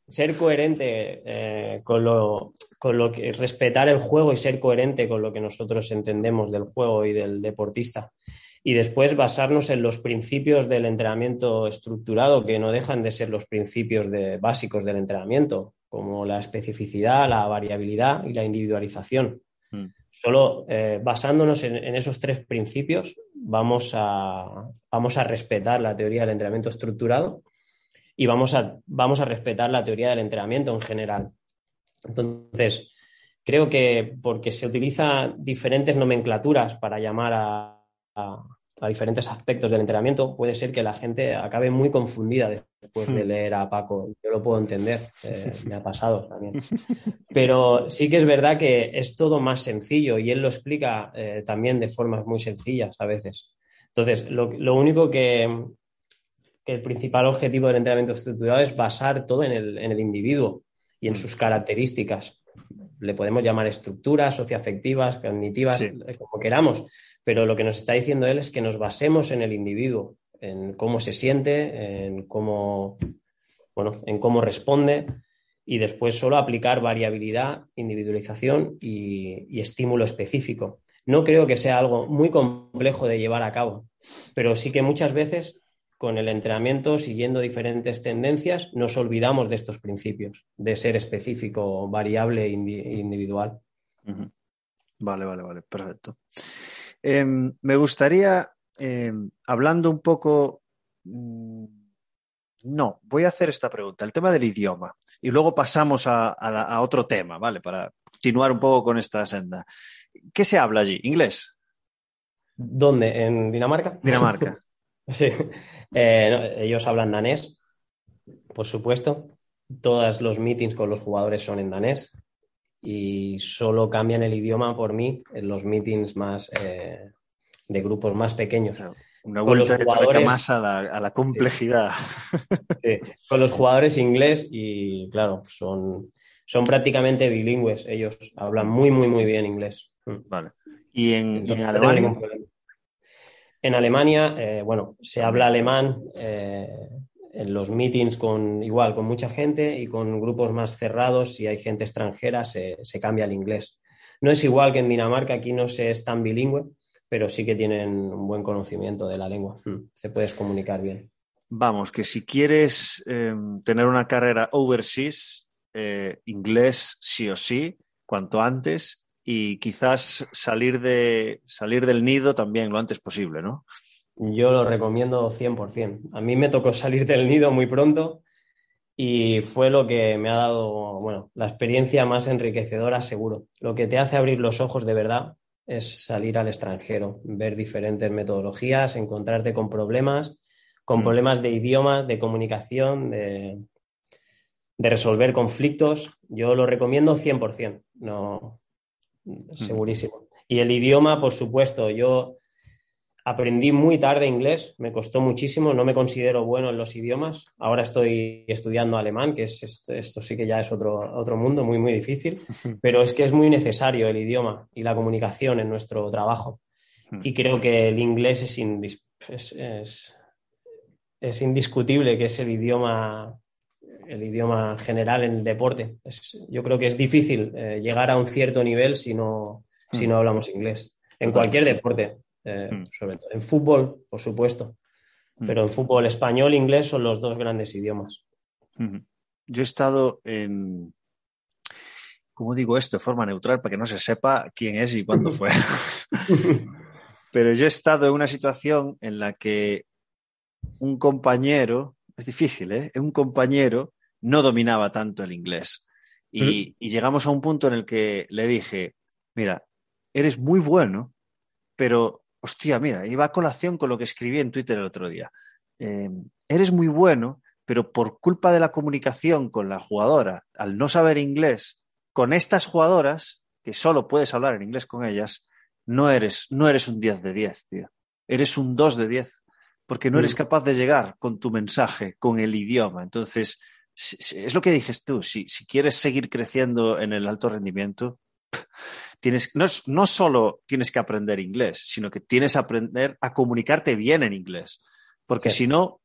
ser 0.07 0.37
coherente 0.37 1.21
eh, 1.25 1.81
con, 1.83 2.05
lo, 2.05 2.53
con 2.79 2.97
lo 2.97 3.11
que 3.11 3.33
respetar 3.33 3.89
el 3.89 3.99
juego 3.99 4.31
y 4.31 4.37
ser 4.37 4.57
coherente 4.61 5.09
con 5.09 5.21
lo 5.21 5.33
que 5.33 5.41
nosotros 5.41 5.91
entendemos 5.91 6.49
del 6.49 6.63
juego 6.63 7.05
y 7.05 7.11
del 7.11 7.41
deportista. 7.41 8.13
Y 8.63 8.73
después 8.73 9.15
basarnos 9.15 9.69
en 9.69 9.81
los 9.81 9.97
principios 9.97 10.69
del 10.69 10.85
entrenamiento 10.85 11.67
estructurado, 11.67 12.45
que 12.45 12.59
no 12.59 12.71
dejan 12.71 13.01
de 13.01 13.11
ser 13.11 13.29
los 13.29 13.45
principios 13.45 14.11
de, 14.11 14.37
básicos 14.37 14.85
del 14.85 14.97
entrenamiento, 14.97 15.73
como 15.89 16.25
la 16.25 16.39
especificidad, 16.39 17.27
la 17.27 17.47
variabilidad 17.47 18.23
y 18.25 18.33
la 18.33 18.43
individualización. 18.43 19.41
Mm. 19.71 19.85
Solo 20.11 20.65
eh, 20.69 20.99
basándonos 21.03 21.63
en, 21.63 21.75
en, 21.75 21.95
esos 21.95 22.19
tres 22.19 22.45
principios 22.45 23.15
vamos 23.33 23.93
a, 23.95 24.69
vamos 24.91 25.17
a 25.17 25.23
respetar 25.23 25.81
la 25.81 25.95
teoría 25.95 26.21
del 26.21 26.31
entrenamiento 26.31 26.69
estructurado 26.69 27.41
y 28.15 28.27
vamos 28.27 28.53
a, 28.53 28.77
vamos 28.85 29.19
a 29.19 29.25
respetar 29.25 29.71
la 29.71 29.83
teoría 29.83 30.09
del 30.11 30.19
entrenamiento 30.19 30.73
en 30.73 30.81
general. 30.81 31.31
Entonces, 32.03 32.93
creo 33.43 33.69
que 33.69 34.15
porque 34.21 34.51
se 34.51 34.67
utilizan 34.67 35.43
diferentes 35.43 35.95
nomenclaturas 35.95 36.75
para 36.75 36.99
llamar 36.99 37.33
a, 37.33 37.80
a, 38.15 38.43
a, 38.81 38.87
diferentes 38.87 39.27
aspectos 39.27 39.71
del 39.71 39.81
entrenamiento, 39.81 40.35
puede 40.35 40.55
ser 40.55 40.71
que 40.71 40.83
la 40.83 40.93
gente 40.93 41.35
acabe 41.35 41.69
muy 41.69 41.91
confundida 41.91 42.49
después 42.81 43.13
de 43.13 43.25
leer 43.25 43.53
a 43.53 43.69
Paco. 43.69 44.09
Yo 44.23 44.29
lo 44.31 44.41
puedo 44.41 44.59
entender, 44.59 44.99
eh, 45.23 45.51
me 45.67 45.75
ha 45.75 45.83
pasado 45.83 46.27
también. 46.27 46.53
Pero 47.29 47.89
sí 47.91 48.09
que 48.09 48.17
es 48.17 48.25
verdad 48.25 48.57
que 48.57 48.91
es 48.97 49.15
todo 49.15 49.39
más 49.39 49.61
sencillo 49.61 50.17
y 50.17 50.31
él 50.31 50.41
lo 50.41 50.47
explica 50.47 51.11
eh, 51.15 51.43
también 51.45 51.79
de 51.79 51.89
formas 51.89 52.25
muy 52.25 52.39
sencillas 52.39 52.95
a 52.99 53.05
veces. 53.05 53.53
Entonces, 53.87 54.29
lo, 54.29 54.51
lo 54.51 54.75
único 54.75 55.09
que, 55.09 55.49
que 56.65 56.73
el 56.73 56.81
principal 56.81 57.25
objetivo 57.25 57.67
del 57.67 57.77
entrenamiento 57.77 58.13
estructurado 58.13 58.61
es 58.61 58.75
basar 58.75 59.25
todo 59.25 59.43
en 59.43 59.51
el, 59.51 59.77
en 59.77 59.91
el 59.91 59.99
individuo 59.99 60.63
y 60.99 61.07
en 61.07 61.15
sus 61.15 61.35
características. 61.35 62.40
Le 63.01 63.13
podemos 63.13 63.43
llamar 63.43 63.67
estructuras 63.67 64.35
socioafectivas, 64.35 65.17
cognitivas, 65.17 65.79
sí. 65.79 65.91
como 66.17 66.39
queramos, 66.39 66.85
pero 67.23 67.45
lo 67.45 67.55
que 67.55 67.63
nos 67.63 67.77
está 67.77 67.93
diciendo 67.93 68.27
él 68.27 68.37
es 68.37 68.51
que 68.51 68.61
nos 68.61 68.77
basemos 68.77 69.31
en 69.31 69.41
el 69.41 69.53
individuo, 69.53 70.15
en 70.39 70.73
cómo 70.73 70.99
se 70.99 71.11
siente, 71.11 72.05
en 72.05 72.27
cómo, 72.27 72.97
bueno, 73.75 74.01
en 74.05 74.19
cómo 74.19 74.41
responde 74.41 75.07
y 75.65 75.77
después 75.77 76.17
solo 76.17 76.37
aplicar 76.37 76.81
variabilidad, 76.81 77.65
individualización 77.75 78.77
y, 78.79 79.45
y 79.49 79.61
estímulo 79.61 80.05
específico. 80.05 80.79
No 81.05 81.23
creo 81.23 81.47
que 81.47 81.55
sea 81.55 81.79
algo 81.79 82.07
muy 82.07 82.29
complejo 82.29 83.07
de 83.07 83.19
llevar 83.19 83.43
a 83.43 83.51
cabo, 83.51 83.87
pero 84.35 84.55
sí 84.55 84.71
que 84.71 84.81
muchas 84.81 85.13
veces 85.13 85.60
con 86.01 86.17
el 86.17 86.29
entrenamiento, 86.29 86.97
siguiendo 86.97 87.39
diferentes 87.41 88.01
tendencias, 88.01 88.71
nos 88.73 88.97
olvidamos 88.97 89.49
de 89.49 89.55
estos 89.55 89.77
principios, 89.77 90.47
de 90.57 90.75
ser 90.75 90.95
específico, 90.95 91.87
variable 91.89 92.47
e 92.47 92.49
individual. 92.49 93.61
Uh 94.05 94.11
-huh. 94.11 94.31
Vale, 94.97 95.25
vale, 95.25 95.43
vale, 95.43 95.61
perfecto. 95.61 96.17
Eh, 97.03 97.23
me 97.61 97.75
gustaría, 97.75 98.49
eh, 98.79 99.13
hablando 99.45 99.91
un 99.91 99.99
poco... 99.99 100.63
Mmm, 101.03 101.65
no, 102.63 102.99
voy 103.03 103.25
a 103.25 103.27
hacer 103.27 103.49
esta 103.49 103.69
pregunta, 103.69 104.03
el 104.03 104.11
tema 104.11 104.31
del 104.31 104.43
idioma, 104.43 104.95
y 105.21 105.29
luego 105.29 105.53
pasamos 105.53 106.07
a, 106.07 106.31
a, 106.31 106.49
la, 106.49 106.63
a 106.63 106.81
otro 106.81 107.05
tema, 107.05 107.37
¿vale? 107.37 107.61
Para 107.61 107.91
continuar 108.11 108.51
un 108.51 108.59
poco 108.59 108.85
con 108.85 108.97
esta 108.97 109.23
senda. 109.27 109.65
¿Qué 110.33 110.45
se 110.45 110.57
habla 110.57 110.81
allí? 110.81 110.99
¿Inglés? 111.03 111.57
¿Dónde? 112.55 113.23
¿En 113.23 113.51
Dinamarca? 113.51 113.99
Dinamarca. 114.01 114.57
Sí, 115.13 115.29
eh, 115.93 116.29
no, 116.31 116.61
ellos 116.61 116.87
hablan 116.87 117.11
danés, 117.11 117.59
por 118.53 118.65
supuesto. 118.65 119.29
Todos 119.81 120.21
los 120.21 120.39
meetings 120.39 120.75
con 120.75 120.89
los 120.89 120.99
jugadores 120.99 121.43
son 121.43 121.59
en 121.59 121.69
danés 121.69 122.11
y 122.81 123.39
solo 123.39 123.89
cambian 123.89 124.23
el 124.23 124.33
idioma 124.33 124.75
por 124.75 124.93
mí 124.93 125.23
en 125.33 125.47
los 125.47 125.63
meetings 125.63 126.15
más 126.15 126.49
eh, 126.59 127.11
de 127.67 127.81
grupos 127.81 128.13
más 128.15 128.33
pequeños. 128.33 128.81
Una 129.23 129.43
vuelta 129.43 129.77
de 129.77 129.85
jugadores, 129.85 130.25
más 130.25 130.49
a 130.49 130.59
la, 130.59 130.79
a 130.79 130.99
la 130.99 131.11
complejidad. 131.11 131.91
Sí, 132.81 132.99
sí, 133.03 133.11
con 133.29 133.39
los 133.39 133.51
jugadores 133.51 133.97
inglés 133.97 134.47
y 134.49 135.09
claro, 135.11 135.43
son, 135.47 136.11
son 136.45 136.63
prácticamente 136.65 137.29
bilingües. 137.29 137.85
Ellos 137.85 138.17
hablan 138.35 138.67
muy, 138.67 138.89
muy, 138.91 139.07
muy 139.07 139.25
bien 139.25 139.45
inglés. 139.45 139.91
Vale. 140.05 140.51
¿Y 140.91 141.13
en, 141.13 141.35
Entonces, 141.37 141.57
en 141.59 141.63
Alemania? 141.63 142.15
En 143.61 143.75
Alemania, 143.75 144.35
eh, 144.37 144.61
bueno, 144.63 144.97
se 145.01 145.21
habla 145.21 145.47
alemán 145.47 146.03
eh, 146.15 146.89
en 147.33 147.53
los 147.53 147.69
meetings 147.69 148.17
con 148.17 148.63
igual, 148.63 148.95
con 148.95 149.05
mucha 149.05 149.29
gente 149.29 149.79
y 149.79 149.87
con 149.87 150.19
grupos 150.19 150.51
más 150.51 150.77
cerrados, 150.77 151.35
si 151.35 151.47
hay 151.47 151.57
gente 151.57 151.83
extranjera, 151.83 152.43
se, 152.43 152.77
cambia 152.99 153.25
al 153.25 153.33
inglés. 153.33 153.79
No 154.19 154.31
es 154.31 154.43
igual 154.43 154.71
que 154.71 154.79
en 154.79 154.89
Dinamarca, 154.89 155.35
aquí 155.35 155.53
no 155.53 155.67
se 155.67 155.89
es 155.89 156.03
tan 156.03 156.23
bilingüe, 156.23 156.65
pero 157.07 157.29
sí 157.29 157.45
que 157.45 157.55
tienen 157.55 157.89
un 157.89 158.27
buen 158.27 158.43
conocimiento 158.43 159.07
de 159.07 159.17
la 159.17 159.29
lengua. 159.29 159.57
Hmm, 159.65 159.89
se 159.93 160.09
puedes 160.09 160.33
comunicar 160.33 160.81
bien. 160.81 161.11
Vamos, 161.49 161.91
que 161.91 162.03
si 162.03 162.25
quieres 162.25 163.03
eh, 163.07 163.35
tener 163.65 163.85
una 163.85 164.07
carrera 164.07 164.49
overseas, 164.53 165.49
eh, 165.73 166.19
inglés 166.25 166.97
sí 167.01 167.29
o 167.29 167.35
sí, 167.35 167.77
cuanto 168.05 168.41
antes, 168.41 169.00
y 169.23 169.57
quizás 169.59 170.27
salir, 170.31 170.81
de, 170.81 171.41
salir 171.45 171.85
del 171.85 172.03
nido 172.03 172.33
también 172.35 172.71
lo 172.71 172.79
antes 172.79 172.99
posible, 172.99 173.41
¿no? 173.41 173.65
Yo 174.15 174.51
lo 174.51 174.65
recomiendo 174.65 175.31
100%. 175.31 176.09
A 176.13 176.21
mí 176.21 176.35
me 176.35 176.49
tocó 176.49 176.73
salir 176.73 177.05
del 177.05 177.27
nido 177.27 177.51
muy 177.51 177.67
pronto 177.67 178.21
y 178.95 179.41
fue 179.41 179.69
lo 179.69 179.87
que 179.87 180.17
me 180.17 180.29
ha 180.29 180.35
dado, 180.35 180.99
bueno, 180.99 181.31
la 181.33 181.47
experiencia 181.47 182.05
más 182.05 182.27
enriquecedora, 182.27 183.01
seguro. 183.01 183.45
Lo 183.59 183.73
que 183.73 183.87
te 183.87 183.97
hace 183.97 184.17
abrir 184.17 184.39
los 184.39 184.61
ojos 184.61 184.85
de 184.85 184.93
verdad 184.93 185.33
es 185.65 186.05
salir 186.05 186.37
al 186.37 186.47
extranjero, 186.47 187.21
ver 187.23 187.55
diferentes 187.55 188.11
metodologías, 188.11 188.95
encontrarte 188.95 189.53
con 189.53 189.69
problemas, 189.69 190.37
con 190.83 190.99
mm. 190.99 191.03
problemas 191.03 191.41
de 191.41 191.51
idioma, 191.51 192.03
de 192.03 192.19
comunicación, 192.19 193.09
de, 193.09 193.59
de 194.77 194.89
resolver 194.89 195.33
conflictos. 195.33 196.11
Yo 196.27 196.55
lo 196.55 196.65
recomiendo 196.65 197.17
100%. 197.17 197.81
No, 197.95 198.60
segurísimo. 199.53 200.27
Y 200.47 200.59
el 200.59 200.71
idioma, 200.71 201.21
por 201.21 201.33
supuesto, 201.33 201.89
yo 201.89 202.37
aprendí 203.23 203.71
muy 203.71 203.97
tarde 203.97 204.25
inglés, 204.25 204.73
me 204.77 204.91
costó 204.91 205.21
muchísimo, 205.21 205.73
no 205.73 205.85
me 205.85 205.93
considero 205.93 206.45
bueno 206.45 206.69
en 206.69 206.77
los 206.77 206.95
idiomas. 206.95 207.45
Ahora 207.57 207.83
estoy 207.83 208.45
estudiando 208.47 208.97
alemán, 208.97 209.35
que 209.35 209.43
es 209.43 209.61
esto, 209.63 209.93
esto 209.93 210.21
sí 210.21 210.35
que 210.35 210.47
ya 210.47 210.59
es 210.59 210.71
otro, 210.71 211.17
otro 211.17 211.37
mundo 211.37 211.63
muy, 211.63 211.77
muy 211.77 211.93
difícil, 211.93 212.39
pero 212.81 213.01
es 213.01 213.13
que 213.13 213.23
es 213.23 213.33
muy 213.33 213.49
necesario 213.49 214.07
el 214.07 214.17
idioma 214.17 214.67
y 214.73 214.83
la 214.83 214.95
comunicación 214.95 215.59
en 215.59 215.69
nuestro 215.69 216.09
trabajo. 216.11 216.59
Y 217.23 217.33
creo 217.33 217.59
que 217.59 217.89
el 217.89 217.99
inglés 217.99 218.41
es, 218.41 218.57
indis 218.57 219.03
es, 219.27 219.51
es, 219.51 220.15
es 221.19 221.41
indiscutible 221.41 222.17
que 222.17 222.25
es 222.25 222.39
el 222.39 222.49
idioma 222.49 223.40
el 224.11 224.23
idioma 224.23 224.77
general 224.77 225.23
en 225.23 225.37
el 225.37 225.43
deporte. 225.43 225.95
Es, 226.03 226.37
yo 226.49 226.63
creo 226.63 226.77
que 226.77 226.87
es 226.87 226.97
difícil 226.97 227.53
eh, 227.55 227.79
llegar 227.81 228.11
a 228.11 228.17
un 228.17 228.27
cierto 228.27 228.61
nivel 228.63 228.97
si 228.97 229.13
no, 229.13 229.63
mm. 229.91 229.97
si 229.97 230.05
no 230.05 230.17
hablamos 230.17 230.49
inglés. 230.49 230.97
En 231.17 231.31
cualquier 231.31 231.63
deporte, 231.63 232.17
eh, 232.43 232.69
mm. 232.71 232.83
sobre 232.91 233.17
todo. 233.17 233.29
En 233.31 233.41
fútbol, 233.41 234.03
por 234.09 234.19
supuesto. 234.19 234.75
Mm. 235.37 235.45
Pero 235.45 235.61
en 235.61 235.69
fútbol 235.69 236.05
español 236.05 236.53
e 236.53 236.57
inglés 236.57 236.87
son 236.87 237.03
los 237.03 237.21
dos 237.21 237.37
grandes 237.37 237.73
idiomas. 237.73 238.25
Yo 239.47 239.61
he 239.61 239.63
estado 239.63 240.19
en. 240.23 240.93
¿Cómo 242.33 242.55
digo 242.55 242.77
esto 242.77 242.97
de 242.97 243.03
forma 243.03 243.25
neutral 243.25 243.61
para 243.61 243.71
que 243.71 243.77
no 243.77 243.85
se 243.85 243.99
sepa 243.99 244.51
quién 244.55 244.75
es 244.75 244.95
y 244.95 245.05
cuándo 245.05 245.31
fue? 245.31 245.49
Pero 247.31 247.53
yo 247.53 247.65
he 247.65 247.67
estado 247.67 248.07
en 248.07 248.13
una 248.13 248.27
situación 248.27 248.97
en 248.99 249.19
la 249.19 249.31
que 249.31 249.85
un 250.79 250.97
compañero, 250.97 251.95
es 252.17 252.25
difícil, 252.25 252.71
¿eh? 252.71 252.91
Un 252.95 253.11
compañero 253.11 253.93
no 254.21 254.41
dominaba 254.41 254.91
tanto 254.91 255.23
el 255.23 255.31
inglés. 255.31 255.87
Y, 256.31 256.41
¿Mm? 256.43 256.75
y, 256.79 256.89
llegamos 256.89 257.25
a 257.25 257.31
un 257.31 257.41
punto 257.41 257.67
en 257.67 257.73
el 257.73 257.85
que 257.85 258.25
le 258.29 258.47
dije, 258.47 258.95
mira, 259.35 259.63
eres 260.13 260.39
muy 260.39 260.59
bueno, 260.59 261.13
pero, 261.75 262.23
hostia, 262.39 262.79
mira, 262.79 263.05
iba 263.07 263.25
a 263.25 263.31
colación 263.31 263.77
con 263.77 263.89
lo 263.89 263.97
que 263.97 264.03
escribí 264.05 264.39
en 264.39 264.51
Twitter 264.51 264.77
el 264.77 264.85
otro 264.85 265.09
día. 265.09 265.31
Eh, 265.79 266.09
eres 266.47 266.71
muy 266.71 266.87
bueno, 266.87 267.41
pero 267.65 267.91
por 267.91 268.19
culpa 268.19 268.51
de 268.51 268.59
la 268.59 268.71
comunicación 268.71 269.49
con 269.49 269.69
la 269.69 269.79
jugadora, 269.79 270.45
al 270.55 270.77
no 270.77 270.89
saber 270.89 271.17
inglés, 271.17 271.81
con 272.13 272.33
estas 272.33 272.65
jugadoras, 272.65 273.43
que 273.63 273.73
solo 273.73 274.07
puedes 274.07 274.33
hablar 274.33 274.55
en 274.55 274.63
inglés 274.63 274.85
con 274.85 275.05
ellas, 275.05 275.47
no 275.85 276.09
eres, 276.09 276.47
no 276.49 276.67
eres 276.67 276.87
un 276.87 276.99
10 276.99 277.23
de 277.23 277.33
10, 277.33 277.67
tío. 277.67 277.91
Eres 278.27 278.57
un 278.57 278.75
2 278.75 278.97
de 278.97 279.07
10, 279.07 279.43
porque 279.85 280.11
no 280.11 280.19
eres 280.19 280.33
Mm. 280.33 280.37
capaz 280.37 280.63
de 280.63 280.75
llegar 280.75 281.15
con 281.19 281.39
tu 281.39 281.51
mensaje, 281.51 282.15
con 282.19 282.39
el 282.39 282.55
idioma. 282.55 283.03
Entonces, 283.03 283.59
es 284.35 284.53
lo 284.53 284.61
que 284.61 284.71
dijes 284.71 285.03
tú, 285.03 285.21
si, 285.21 285.47
si 285.47 285.65
quieres 285.65 285.95
seguir 285.95 286.29
creciendo 286.29 286.99
en 286.99 287.13
el 287.13 287.27
alto 287.27 287.49
rendimiento, 287.49 288.19
tienes, 289.19 289.51
no, 289.55 290.07
solo 290.07 290.61
tienes 290.65 290.91
que 290.91 290.99
aprender 290.99 291.39
inglés, 291.39 291.81
sino 291.85 292.09
que 292.09 292.19
tienes 292.19 292.53
que 292.53 292.59
aprender 292.59 293.17
a 293.21 293.33
comunicarte 293.33 293.95
bien 293.95 294.23
en 294.23 294.33
inglés. 294.33 294.81
Porque 295.25 295.49
Sí. 295.49 295.57
si 295.59 295.67
no, 295.67 296.01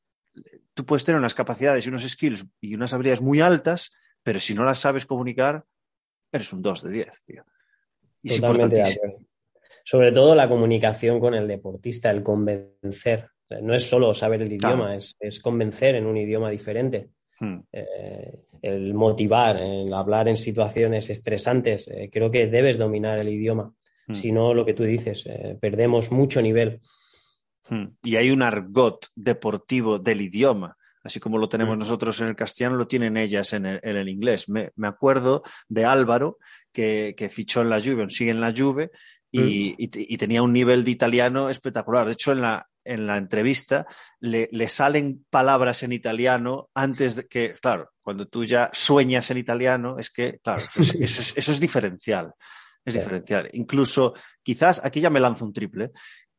tú 0.75 0.85
puedes 0.85 1.05
tener 1.05 1.19
unas 1.19 1.35
capacidades 1.35 1.87
y 1.87 1.89
unos 1.89 2.03
skills 2.07 2.47
y 2.61 2.75
unas 2.75 2.93
habilidades 2.93 3.23
muy 3.23 3.41
altas, 3.41 3.93
pero 4.23 4.39
si 4.41 4.55
no 4.55 4.65
las 4.65 4.79
sabes 4.79 5.07
comunicar, 5.07 5.65
eres 6.31 6.53
un 6.53 6.63
2 6.63 6.83
de 6.83 6.91
10, 6.91 7.23
tío. 7.25 7.45
Y 8.23 8.31
es 8.31 8.37
importantísimo. 8.37 9.27
Sobre 9.85 10.11
todo 10.13 10.35
la 10.35 10.49
comunicación 10.49 11.21
con 11.21 11.35
el 11.35 11.47
deportista, 11.47 12.11
el 12.11 12.23
convencer. 12.23 13.31
O 13.45 13.49
sea, 13.49 13.61
no 13.61 13.75
es 13.75 13.89
solo 13.89 14.13
saber 14.15 14.43
el 14.43 14.49
Claro. 14.59 14.75
idioma, 14.75 14.97
es, 14.97 15.17
es 15.21 15.41
convencer 15.41 15.95
en 15.95 16.07
un 16.07 16.17
idioma 16.17 16.51
diferente. 16.51 17.11
Hmm. 17.39 17.59
Eh, 17.73 18.45
el 18.63 18.95
motivar, 18.95 19.57
el 19.57 19.93
hablar 19.93 20.29
en 20.29 20.37
situaciones 20.37 21.11
estresantes. 21.11 21.89
Eh, 21.89 22.09
creo 22.11 22.31
que 22.31 22.47
debes 22.47 22.79
dominar 22.79 23.19
el 23.19 23.29
idioma. 23.29 23.73
Hmm. 24.07 24.15
Si 24.15 24.33
no, 24.33 24.55
lo 24.55 24.65
que 24.65 24.75
tú 24.75 24.85
dices, 24.85 25.27
eh, 25.27 25.57
perdemos 25.61 26.11
mucho 26.11 26.41
nivel. 26.41 26.81
Hmm. 27.69 27.89
Y 28.03 28.17
hay 28.17 28.31
un 28.31 28.43
argot 28.43 29.07
deportivo 29.15 29.99
del 29.99 30.23
idioma. 30.23 30.77
Así 31.03 31.21
como 31.21 31.39
lo 31.39 31.49
tenemos 31.49 31.79
nosotros 31.79 32.21
en 32.21 32.29
el 32.29 32.37
castellano, 32.37 32.77
lo 32.77 32.89
tienen 32.89 33.17
ellas 33.17 33.53
en 33.53 33.67
el, 33.67 33.81
en 33.83 33.97
el 33.97 34.09
inglés. 34.09 34.49
Me, 34.49 34.71
me 34.75 34.89
acuerdo 34.89 35.43
de 35.69 35.85
Álvaro, 35.85 36.39
que, 36.73 37.15
que 37.17 37.29
fichó 37.29 37.63
en 37.63 37.71
la 37.71 37.81
Juve, 37.81 38.11
sigue 38.11 38.33
en 38.33 38.41
la 38.41 38.53
Juve, 38.57 38.91
y, 39.31 39.77
y 39.79 40.17
tenía 40.17 40.43
un 40.43 40.53
nivel 40.53 40.83
de 40.83 40.91
italiano 40.91 41.49
espectacular. 41.49 42.07
De 42.07 42.15
hecho, 42.15 42.33
en 42.33 42.41
la, 42.41 42.67
en 42.87 43.07
la 43.07 43.17
entrevista 43.17 43.87
le, 44.21 44.49
le 44.53 44.69
salen 44.69 45.25
palabras 45.31 45.83
en 45.83 45.93
italiano 45.93 46.71
antes 46.75 47.17
de 47.17 47.27
que, 47.27 47.55
claro, 47.61 47.91
cuando 48.03 48.27
tú 48.27 48.45
ya 48.45 48.71
sueñas 48.73 49.31
en 49.31 49.39
italiano, 49.39 49.99
es 49.99 50.11
que, 50.11 50.39
claro, 50.43 50.63
entonces 50.67 50.95
eso, 51.01 51.23
es, 51.23 51.37
eso 51.37 51.53
es 51.53 51.61
diferencial. 51.61 52.33
Es 52.85 52.95
diferencial. 52.95 53.49
Incluso, 53.53 54.15
quizás, 54.45 54.81
aquí 54.85 55.01
ya 55.01 55.11
me 55.11 55.19
lanzo 55.19 55.45
un 55.45 55.53
triple. 55.53 55.91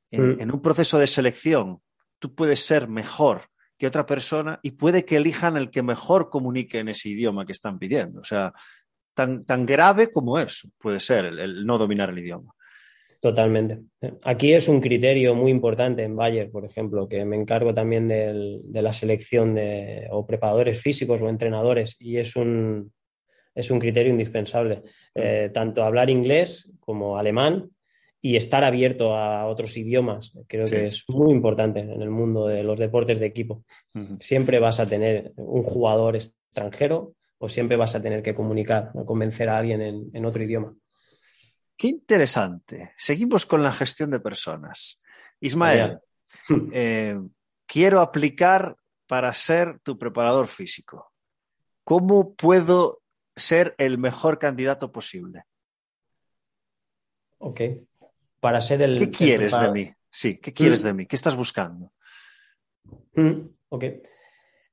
En, 0.10 0.36
Mm. 0.36 0.42
en 0.42 0.52
un 0.54 0.62
proceso 0.62 0.98
de 0.98 1.06
selección, 1.08 1.82
tú 2.20 2.34
puedes 2.34 2.66
ser 2.66 2.88
mejor 2.88 3.42
que 3.78 3.86
otra 3.86 4.06
persona 4.06 4.60
y 4.64 4.72
puede 4.72 5.04
que 5.04 5.18
elijan 5.18 5.58
el 5.58 5.70
que 5.70 5.84
mejor 5.84 6.30
comunique 6.30 6.80
en 6.80 6.88
ese 6.88 7.10
idioma 7.10 7.46
que 7.46 7.52
están 7.52 7.78
pidiendo. 7.78 8.22
O 8.22 8.24
sea, 8.24 8.54
tan, 9.14 9.44
tan 9.44 9.66
grave 9.66 10.10
como 10.10 10.40
eso 10.40 10.70
puede 10.78 11.00
ser 11.00 11.26
el, 11.26 11.40
el 11.40 11.66
no 11.66 11.78
dominar 11.78 12.10
el 12.12 12.20
idioma. 12.20 12.54
Totalmente. 13.20 13.80
Aquí 14.24 14.54
es 14.54 14.68
un 14.68 14.80
criterio 14.80 15.34
muy 15.34 15.50
importante 15.50 16.04
en 16.04 16.16
Bayer, 16.16 16.52
por 16.52 16.66
ejemplo, 16.66 17.08
que 17.10 17.26
me 17.26 17.36
encargo 17.36 17.74
también 17.74 18.08
del- 18.08 18.62
de 18.64 18.82
la 18.84 18.94
selección 18.94 19.56
de 19.56 20.08
o 20.12 20.26
preparadores 20.28 20.80
físicos 20.82 21.22
o 21.22 21.30
entrenadores 21.30 21.96
y 22.00 22.18
es 22.18 22.36
un, 22.36 22.92
es 23.56 23.72
un 23.72 23.80
criterio 23.80 24.12
indispensable. 24.12 24.84
Eh, 25.16 25.50
tanto 25.52 25.84
hablar 25.84 26.12
inglés 26.12 26.70
como 26.80 27.18
alemán 27.18 27.72
y 28.22 28.36
estar 28.36 28.64
abierto 28.64 29.16
a 29.16 29.48
otros 29.48 29.76
idiomas. 29.78 30.38
Creo 30.48 30.68
Sí. 30.68 30.76
que 30.76 30.86
es 30.88 31.04
muy 31.08 31.32
importante 31.32 31.80
en 31.80 32.02
el 32.02 32.12
mundo 32.12 32.46
de 32.48 32.64
los 32.64 32.78
deportes 32.80 33.20
de 33.20 33.26
equipo. 33.26 33.64
Siempre 34.20 34.60
vas 34.60 34.80
a 34.80 34.88
tener 34.88 35.34
un 35.38 35.64
jugador 35.64 36.16
extranjero 36.16 37.14
o 37.40 37.50
siempre 37.50 37.78
vas 37.78 37.96
a 37.96 38.02
tener 38.02 38.22
que 38.22 38.36
comunicar 38.36 38.92
o 38.94 39.06
convencer 39.06 39.50
a 39.50 39.58
alguien 39.58 39.82
en- 39.82 40.10
en 40.14 40.26
otro 40.26 40.44
idioma. 40.44 40.76
Qué 41.78 41.88
interesante. 41.88 42.94
Seguimos 42.98 43.46
con 43.46 43.62
la 43.64 43.72
gestión 43.72 44.10
de 44.10 44.20
personas. 44.20 45.02
Ismael, 45.40 46.00
eh, 46.74 47.16
quiero 47.68 48.02
aplicar 48.02 48.76
para 49.06 49.32
ser 49.34 49.80
tu 49.82 49.98
preparador 49.98 50.48
físico. 50.48 51.14
¿Cómo 51.84 52.34
puedo 52.34 53.02
ser 53.36 53.76
el 53.78 54.00
mejor 54.00 54.40
candidato 54.40 54.92
posible? 54.92 55.44
Ok. 57.38 57.62
Para 58.40 58.60
ser 58.60 58.82
el. 58.82 58.98
¿Qué 58.98 59.04
el 59.06 59.12
quieres 59.12 59.60
de 59.60 59.72
mí? 59.72 59.94
Sí, 60.10 60.40
¿qué 60.40 60.52
quieres 60.52 60.84
Mm. 60.84 60.88
de 60.88 60.94
mí? 60.94 61.06
¿Qué 61.06 61.16
estás 61.16 61.36
buscando? 61.36 61.94
Mm, 63.14 63.50
ok. 63.70 63.84